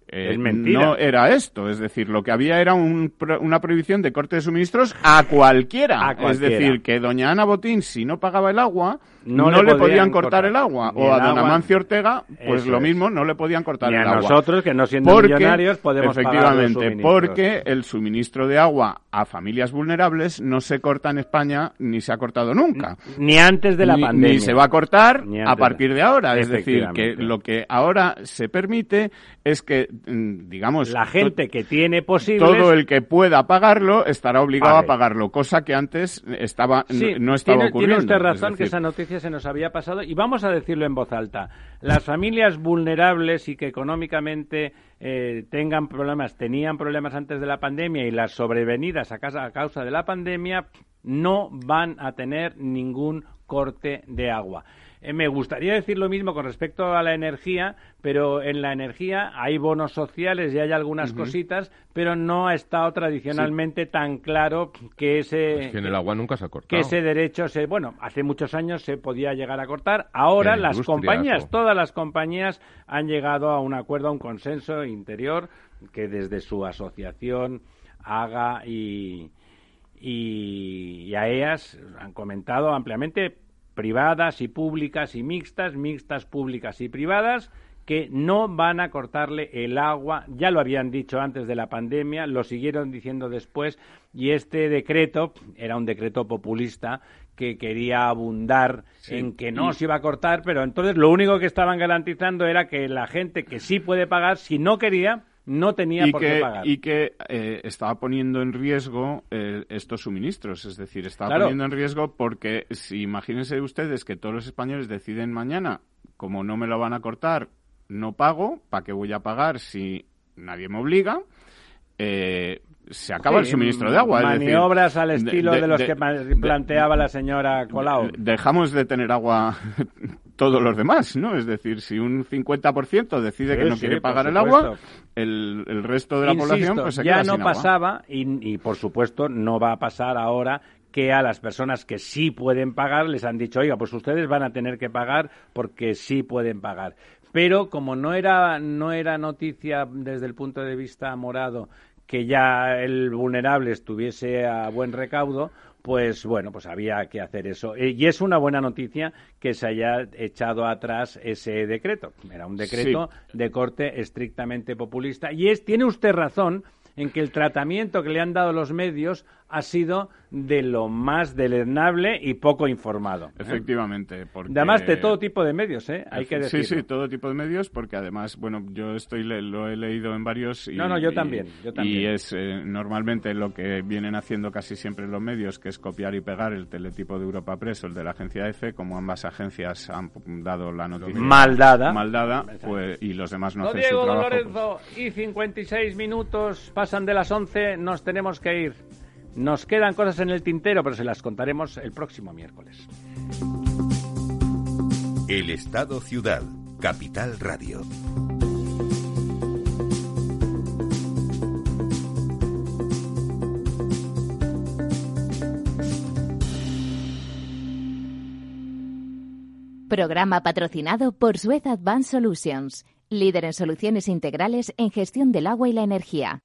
Eh, 0.08 0.38
no 0.38 0.96
era 0.98 1.34
esto. 1.34 1.70
Es 1.70 1.80
decir, 1.80 2.10
lo 2.10 2.24
que 2.24 2.32
había 2.32 2.62
era 2.62 2.74
una 2.74 3.60
prohibición 3.62 4.02
de 4.02 4.12
corte 4.12 4.38
de 4.38 4.42
suministros 4.42 4.96
a 5.04 5.24
cualquiera. 5.24 6.16
Es 6.30 6.40
decir, 6.40 6.82
que 6.82 7.00
doña 7.00 7.32
Ana 7.32 7.46
Botín, 7.46 7.82
si 7.82 8.06
no 8.06 8.20
pagaba 8.20 8.52
el 8.52 8.60
agua, 8.60 9.00
no, 9.26 9.50
le, 9.64 9.76
podían, 9.76 10.10
cortar, 10.12 10.46
el 10.46 10.56
agua. 10.56 10.92
o 10.96 11.14
a 11.14 11.20
don 11.20 11.38
Amancio 11.38 11.78
Ortega, 11.78 12.24
pues 12.46 12.66
lo 12.66 12.80
mismo, 12.80 13.10
no 13.10 13.26
le 13.26 13.36
podían 13.36 13.64
cortar 13.64 13.94
el 13.94 14.00
agua. 14.00 14.12
a 14.12 14.22
nosotros, 14.22 14.64
que 14.64 14.74
no 14.74 14.86
siendo 14.86 15.22
millonarios, 15.22 15.78
podemos 15.80 16.18
Efectivamente, 16.18 16.98
porque 17.02 17.64
el 17.66 17.84
suministro 17.84 18.48
de 18.48 18.58
agua 18.58 19.02
a 19.12 19.26
familias 19.26 19.72
vulnerables 19.72 20.42
no 20.42 20.62
se 20.62 20.80
corta 20.80 21.10
en 21.10 21.20
España 21.20 21.74
ni 21.80 22.02
se 22.02 22.14
ha 22.14 22.18
cortado 22.18 22.54
nunca. 22.54 22.98
Ni 23.18 23.38
antes 23.38 23.78
de 23.78 23.86
la 23.86 23.98
pandemia. 23.98 24.34
Ni 24.34 24.40
se 24.40 24.54
va 24.54 24.66
a 24.66 24.70
cortar 24.70 25.24
a 25.46 25.56
partir 25.56 25.94
de 25.94 26.02
ahora. 26.02 26.38
Es 26.38 26.50
decir, 26.50 26.88
que 26.94 27.16
lo 27.16 27.40
que 27.40 27.66
ahora 27.68 28.16
se 28.24 28.50
permite 28.50 29.12
es 29.44 29.62
que 29.62 29.88
Mm, 30.06 30.50
digamos... 30.50 30.92
La 30.92 31.06
gente 31.06 31.48
que 31.48 31.64
tiene 31.64 32.02
posibles... 32.02 32.48
Todo 32.48 32.72
el 32.74 32.86
que 32.86 33.02
pueda 33.02 33.48
pagarlo 33.48 34.06
estará 34.06 34.42
obligado 34.42 34.78
a 34.78 34.84
pagarlo, 34.84 35.30
cosa 35.30 35.64
que 35.64 35.74
antes 35.74 36.24
estaba 36.40 36.86
no 37.20 37.36
estaba 37.36 37.68
ocurriendo. 37.68 37.98
Tiene 37.98 38.16
usted 38.16 38.18
razón 38.18 38.56
que 38.56 38.64
esa 38.64 38.80
noticia 38.80 39.15
se 39.20 39.30
nos 39.30 39.46
había 39.46 39.72
pasado 39.72 40.02
y 40.04 40.14
vamos 40.14 40.44
a 40.44 40.50
decirlo 40.50 40.86
en 40.86 40.96
voz 40.96 41.12
alta. 41.12 41.50
Las 41.82 42.04
familias 42.04 42.58
vulnerables 42.58 43.48
y 43.50 43.56
que 43.56 43.68
económicamente 43.68 44.74
eh, 45.00 45.46
tengan 45.50 45.88
problemas, 45.88 46.38
tenían 46.38 46.78
problemas 46.78 47.14
antes 47.16 47.40
de 47.40 47.48
la 47.48 47.60
pandemia 47.60 48.06
y 48.06 48.12
las 48.12 48.32
sobrevenidas 48.32 49.12
a 49.12 49.20
causa 49.20 49.84
de 49.84 49.92
la 49.92 50.06
pandemia 50.06 50.68
no 51.04 51.50
van 51.52 51.98
a 52.00 52.14
tener 52.14 52.58
ningún 52.58 53.26
corte 53.46 54.04
de 54.08 54.32
agua. 54.32 54.66
Eh, 55.06 55.14
me 55.14 55.28
gustaría 55.28 55.74
decir 55.76 56.00
lo 56.00 56.10
mismo 56.10 56.34
con 56.34 56.46
respecto 56.46 56.96
a 56.96 57.04
la 57.04 57.14
energía, 57.14 57.76
pero 58.02 58.42
en 58.42 58.64
la 58.64 58.74
energía 58.74 59.32
hay 59.36 59.60
bonos 59.60 59.92
sociales 59.92 60.52
y 60.52 60.58
hay 60.58 60.72
algunas 60.72 61.14
cositas, 61.14 61.72
pero 61.94 62.16
no 62.16 62.48
ha 62.48 62.56
estado 62.56 62.92
tradicionalmente 62.92 63.86
tan 63.86 64.18
claro 64.18 64.72
que 64.98 65.20
ese 65.20 65.54
pues 65.58 65.76
en 65.76 65.86
el 65.86 65.94
agua 65.94 66.16
nunca 66.16 66.38
se 66.38 66.46
ha 66.46 66.50
cortado. 66.50 66.70
que 66.70 66.80
ese 66.80 67.04
derecho 67.04 67.48
se 67.48 67.68
bueno 67.68 67.94
hace 68.00 68.24
muchos 68.24 68.56
años 68.56 68.82
se 68.82 68.98
podía 68.98 69.34
llegar 69.36 69.60
a 69.60 69.68
cortar. 69.68 70.10
Ahora 70.12 70.56
las 70.56 70.82
compañías, 70.82 71.52
todas 71.52 71.76
las 71.76 71.92
compañías 71.92 72.60
han 72.88 73.08
llegado 73.08 73.52
a 73.52 73.60
un 73.60 73.76
acuerdo, 73.76 74.08
a 74.08 74.12
un 74.12 74.20
consenso 74.20 74.86
interior 74.86 75.50
que 75.94 76.08
desde 76.08 76.40
su 76.42 76.66
asociación 76.66 77.62
haga 78.04 78.66
y 78.66 79.30
y, 79.98 81.06
y 81.08 81.16
a 81.16 81.28
ellas 81.28 81.80
han 82.00 82.12
comentado 82.12 82.74
ampliamente 82.74 83.45
privadas 83.76 84.42
y 84.42 84.48
públicas 84.48 85.16
y 85.16 85.22
mixtas, 85.22 85.76
mixtas, 85.76 86.26
públicas 86.26 86.82
y 86.82 86.90
privadas, 86.90 87.52
que 87.86 88.08
no 88.10 88.48
van 88.48 88.80
a 88.80 88.90
cortarle 88.90 89.50
el 89.54 89.78
agua. 89.78 90.26
Ya 90.28 90.50
lo 90.50 90.60
habían 90.60 90.90
dicho 90.90 91.20
antes 91.20 91.46
de 91.46 91.56
la 91.56 91.68
pandemia, 91.68 92.26
lo 92.26 92.44
siguieron 92.44 92.92
diciendo 92.92 93.30
después, 93.30 93.78
y 94.14 94.32
este 94.32 94.70
decreto 94.70 95.34
era 95.56 95.78
un 95.78 95.86
decreto 95.86 96.28
populista 96.28 97.02
que 97.36 97.58
quería 97.58 98.08
abundar 98.08 98.86
en 99.10 99.36
que 99.36 99.52
no 99.52 99.74
se 99.74 99.84
iba 99.84 99.96
a 99.96 100.02
cortar, 100.02 100.42
pero 100.44 100.64
entonces 100.64 100.96
lo 100.96 101.10
único 101.10 101.38
que 101.38 101.46
estaban 101.46 101.78
garantizando 101.78 102.48
era 102.48 102.68
que 102.68 102.88
la 102.88 103.08
gente 103.08 103.44
que 103.44 103.60
sí 103.60 103.80
puede 103.80 104.08
pagar, 104.08 104.38
si 104.38 104.58
no 104.58 104.78
quería, 104.78 105.24
no 105.46 105.76
tenía 105.76 106.08
por 106.08 106.22
qué 106.22 106.40
pagar. 106.42 106.68
Y 106.68 106.78
que 106.78 107.14
eh, 107.30 107.62
estaba 107.64 108.00
poniendo 108.00 108.42
en 108.42 108.54
riesgo 108.54 109.24
eh, 109.32 109.66
estos 109.70 110.02
suministros, 110.02 110.66
es 110.66 110.78
decir, 110.78 111.06
estaba 111.06 111.38
poniendo 111.38 111.66
en 111.66 111.72
riesgo 111.72 112.16
porque 112.16 112.66
si 112.72 113.02
imagínense 113.02 113.62
ustedes 113.62 114.06
que 114.06 114.16
todos 114.16 114.34
los 114.34 114.46
españoles 114.48 114.88
deciden 114.88 115.32
mañana, 115.32 115.82
como 116.18 116.44
no 116.44 116.58
me 116.58 116.68
lo 116.68 116.80
van 116.80 116.94
a 116.94 117.00
cortar, 117.00 117.50
no 117.88 118.14
pago, 118.14 118.62
¿para 118.70 118.84
qué 118.84 118.92
voy 118.92 119.14
a 119.14 119.20
pagar 119.20 119.60
si 119.60 120.06
nadie 120.36 120.70
me 120.70 120.80
obliga? 120.80 121.22
Eh, 121.98 122.62
se 122.90 123.14
acaba 123.14 123.40
el 123.40 123.46
suministro 123.46 123.92
de 123.92 123.98
agua. 123.98 124.22
Maniobras 124.22 124.98
al 124.98 125.12
estilo 125.12 125.54
de, 125.54 125.68
los 125.68 125.82
que 125.82 125.96
planteaba 125.96 126.96
la 126.96 127.08
señora 127.08 127.68
Colau. 127.68 128.10
Dejamos 128.18 128.72
de 128.72 128.86
tener 128.86 129.12
agua 129.12 129.56
todos 130.36 130.62
los 130.62 130.76
demás, 130.78 131.16
¿no? 131.16 131.36
Es 131.36 131.46
decir, 131.46 131.82
si 131.82 132.00
un 132.00 132.24
50% 132.24 133.20
decide 133.22 133.58
que 133.58 133.66
no 133.66 133.78
quiere 133.78 134.02
pagar 134.02 134.28
el 134.28 134.38
agua, 134.38 134.78
el, 135.16 135.84
resto 135.84 136.20
de 136.20 136.28
la 136.28 136.36
población 136.36 136.78
pues 136.78 136.96
se 136.96 137.04
ya 137.04 137.24
no 137.24 137.38
pasaba 137.38 138.04
y, 138.08 138.54
y 138.54 138.58
por 138.58 138.76
supuesto 138.76 139.30
no 139.30 139.60
va 139.60 139.74
a 139.74 139.78
pasar 139.78 140.18
ahora 140.18 140.62
que 140.92 141.12
a 141.12 141.22
las 141.22 141.42
personas 141.42 141.84
que 141.84 141.98
sí 141.98 142.32
pueden 142.32 142.74
pagar 142.74 143.10
les 143.10 143.26
han 143.26 143.38
dicho, 143.38 143.60
oiga, 143.60 143.76
pues 143.76 143.92
ustedes 143.92 144.30
van 144.30 144.44
a 144.44 144.52
tener 144.52 144.78
que 144.78 144.90
pagar 144.90 145.30
porque 145.52 145.94
sí 145.94 146.24
pueden 146.24 146.62
pagar. 146.62 146.96
Pero 147.34 147.70
como 147.70 147.98
no 147.98 148.14
era, 148.14 148.60
no 148.60 148.94
era 148.94 149.18
noticia 149.18 149.86
desde 149.92 150.26
el 150.26 150.36
punto 150.36 150.62
de 150.62 150.78
vista 150.78 151.14
morado 151.18 151.68
que 152.08 152.26
ya 152.26 152.82
el 152.82 153.10
vulnerable 153.10 153.72
estuviese 153.72 154.46
a 154.46 154.70
buen 154.70 154.92
recaudo, 154.92 155.52
pues 155.82 156.26
bueno, 156.26 156.52
pues 156.52 156.66
había 156.66 157.06
que 157.06 157.22
hacer 157.22 157.46
eso. 157.46 157.76
Eh, 157.76 157.92
y 157.92 158.08
es 158.08 158.20
una 158.20 158.38
buena 158.38 158.60
noticia 158.60 159.14
que 159.40 159.54
se 159.54 159.68
haya 159.68 160.08
echado 160.14 160.66
atrás 160.66 161.20
ese 161.24 161.68
decreto. 161.68 162.14
Era 162.32 162.48
un 162.48 162.58
decreto 162.58 163.12
de 163.34 163.52
corte 163.52 164.02
estrictamente 164.02 164.76
populista. 164.76 165.32
Y 165.32 165.50
es, 165.50 165.64
tiene 165.64 165.86
usted 165.86 166.12
razón 166.12 166.64
en 166.96 167.12
que 167.12 167.20
el 167.20 167.32
tratamiento 167.32 168.02
que 168.02 168.10
le 168.10 168.20
han 168.20 168.34
dado 168.34 168.52
los 168.52 168.72
medios 168.72 169.26
ha 169.48 169.62
sido 169.62 170.10
de 170.32 170.62
lo 170.64 170.90
más 170.90 171.36
deleznable 171.36 172.20
y 172.22 172.34
poco 172.34 172.68
informado. 172.68 173.28
¿eh? 173.28 173.40
Efectivamente. 173.40 174.26
Porque... 174.26 174.52
Además 174.52 174.86
de 174.86 174.98
todo 174.98 175.18
tipo 175.18 175.44
de 175.44 175.54
medios, 175.54 175.90
¿eh? 175.90 176.06
Hay 176.12 176.26
que 176.26 176.40
decirlo. 176.40 176.66
Sí, 176.66 176.76
sí, 176.76 176.84
todo 176.84 177.08
tipo 177.08 177.30
de 177.30 177.36
medios, 177.36 177.70
porque 177.70 177.96
además, 177.96 178.36
bueno, 178.38 178.66
yo 178.72 178.96
estoy 178.96 179.24
lo 179.24 179.70
he 179.70 179.78
leído 179.78 180.14
en 180.14 180.24
varios. 180.24 180.68
Y, 180.68 180.76
no, 180.76 180.88
no, 180.88 180.98
yo 180.98 181.14
también, 181.14 181.48
yo 181.64 181.72
también. 181.72 182.02
Y 182.02 182.06
es 182.06 182.34
eh, 182.34 182.62
normalmente 182.66 183.34
lo 183.34 183.54
que 183.54 183.82
vienen 183.82 184.16
haciendo 184.16 184.52
casi 184.52 184.76
siempre 184.76 185.08
los 185.08 185.22
medios, 185.22 185.58
que 185.58 185.70
es 185.70 185.80
copiar 185.80 186.16
y 186.16 186.22
pegar 186.22 186.52
el 186.52 186.68
teletipo 186.68 187.18
de 187.18 187.26
Europa 187.26 187.56
Press 187.58 187.84
o 187.84 187.88
el 187.88 187.94
de 187.94 188.04
la 188.04 188.12
agencia 188.12 188.48
EFE, 188.48 188.74
como 188.74 188.98
ambas 188.98 189.26
agencias 189.26 189.90
han 189.90 190.12
dado 190.44 190.72
la 190.72 190.88
noticia. 190.88 191.22
Maldada. 191.22 191.94
Maldada, 191.94 192.46
pues, 192.62 193.02
y 193.02 193.14
los 193.14 193.30
demás 193.30 193.56
no, 193.56 193.68
hacen 193.68 193.80
Diego, 193.80 194.02
su 194.02 194.06
trabajo. 194.06 194.30
Lorenzo, 194.30 194.80
y 194.98 195.12
56 195.12 195.96
minutos, 195.96 196.72
pasan 196.74 197.06
de 197.06 197.14
las 197.14 197.32
11, 197.32 197.78
nos 197.78 198.04
tenemos 198.04 198.40
que 198.40 198.64
ir. 198.64 198.74
Nos 199.36 199.66
quedan 199.66 199.94
cosas 199.94 200.20
en 200.20 200.30
el 200.30 200.42
tintero, 200.44 200.82
pero 200.82 200.96
se 200.96 201.04
las 201.04 201.22
contaremos 201.22 201.78
el 201.78 201.92
próximo 201.92 202.32
miércoles. 202.32 202.88
El 205.28 205.50
Estado 205.50 206.00
Ciudad, 206.00 206.42
Capital 206.80 207.38
Radio. 207.40 207.82
Programa 219.90 220.44
patrocinado 220.44 221.12
por 221.12 221.38
Suez 221.38 221.66
Advanced 221.66 222.12
Solutions, 222.12 222.86
líder 223.10 223.46
en 223.46 223.54
soluciones 223.54 224.08
integrales 224.08 224.74
en 224.78 224.92
gestión 224.92 225.32
del 225.32 225.48
agua 225.48 225.70
y 225.70 225.74
la 225.74 225.84
energía. 225.84 226.45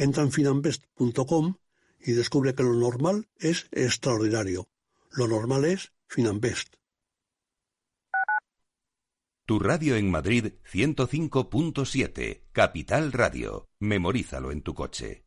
Entra 0.00 0.22
en 0.22 0.32
finambest.com 0.32 1.56
y 1.98 2.12
descubre 2.12 2.54
que 2.54 2.62
lo 2.62 2.72
normal 2.72 3.28
es 3.38 3.68
extraordinario. 3.70 4.66
Lo 5.10 5.28
normal 5.28 5.66
es 5.66 5.92
Finambest. 6.06 6.76
Tu 9.44 9.58
radio 9.58 9.96
en 9.96 10.10
Madrid 10.10 10.54
105.7, 10.72 12.44
Capital 12.50 13.12
Radio. 13.12 13.68
Memorízalo 13.78 14.52
en 14.52 14.62
tu 14.62 14.72
coche. 14.72 15.26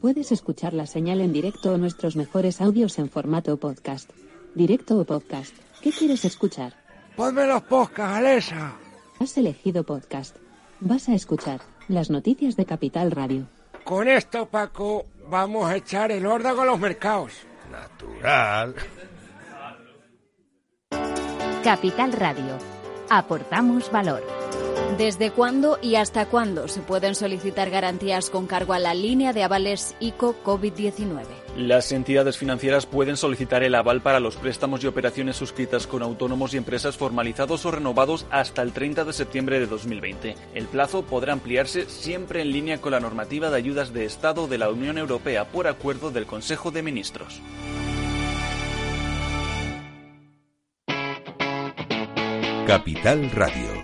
Puedes 0.00 0.32
escuchar 0.32 0.72
la 0.72 0.86
señal 0.86 1.20
en 1.20 1.32
directo 1.32 1.72
o 1.72 1.78
nuestros 1.78 2.16
mejores 2.16 2.60
audios 2.60 2.98
en 2.98 3.10
formato 3.10 3.56
podcast. 3.58 4.10
Directo 4.54 4.98
o 4.98 5.04
podcast. 5.04 5.54
¿Qué 5.82 5.92
quieres 5.92 6.24
escuchar? 6.24 6.74
Ponme 7.16 7.46
los 7.46 7.62
podcasts, 7.62 8.16
Alexa. 8.16 8.72
Has 9.18 9.36
elegido 9.36 9.84
podcast. 9.84 10.36
Vas 10.80 11.08
a 11.10 11.14
escuchar 11.14 11.60
las 11.88 12.08
noticias 12.08 12.56
de 12.56 12.64
Capital 12.64 13.10
Radio. 13.10 13.46
Con 13.84 14.08
esto, 14.08 14.46
Paco, 14.46 15.04
vamos 15.28 15.66
a 15.66 15.76
echar 15.76 16.10
el 16.12 16.24
órdago 16.24 16.62
a 16.62 16.66
los 16.66 16.80
mercados. 16.80 17.32
Natural. 17.70 18.74
Capital 21.62 22.12
Radio. 22.12 22.56
Aportamos 23.10 23.90
valor. 23.92 24.22
¿Desde 24.98 25.30
cuándo 25.30 25.78
y 25.80 25.94
hasta 25.94 26.26
cuándo 26.26 26.68
se 26.68 26.80
pueden 26.80 27.14
solicitar 27.14 27.70
garantías 27.70 28.28
con 28.28 28.46
cargo 28.46 28.72
a 28.72 28.78
la 28.78 28.92
línea 28.92 29.32
de 29.32 29.42
avales 29.42 29.94
ICO 30.00 30.36
COVID-19? 30.44 31.22
Las 31.56 31.92
entidades 31.92 32.36
financieras 32.36 32.86
pueden 32.86 33.16
solicitar 33.16 33.62
el 33.62 33.74
aval 33.74 34.02
para 34.02 34.20
los 34.20 34.36
préstamos 34.36 34.82
y 34.82 34.88
operaciones 34.88 35.36
suscritas 35.36 35.86
con 35.86 36.02
autónomos 36.02 36.54
y 36.54 36.58
empresas 36.58 36.96
formalizados 36.96 37.64
o 37.66 37.70
renovados 37.70 38.26
hasta 38.30 38.62
el 38.62 38.72
30 38.72 39.04
de 39.04 39.12
septiembre 39.12 39.60
de 39.60 39.66
2020. 39.66 40.34
El 40.54 40.66
plazo 40.66 41.02
podrá 41.02 41.32
ampliarse 41.32 41.88
siempre 41.88 42.42
en 42.42 42.52
línea 42.52 42.80
con 42.80 42.92
la 42.92 43.00
normativa 43.00 43.48
de 43.48 43.56
ayudas 43.56 43.92
de 43.92 44.04
Estado 44.04 44.48
de 44.48 44.58
la 44.58 44.70
Unión 44.70 44.98
Europea 44.98 45.46
por 45.46 45.66
acuerdo 45.66 46.10
del 46.10 46.26
Consejo 46.26 46.70
de 46.70 46.82
Ministros. 46.82 47.40
Capital 52.66 53.30
Radio. 53.32 53.79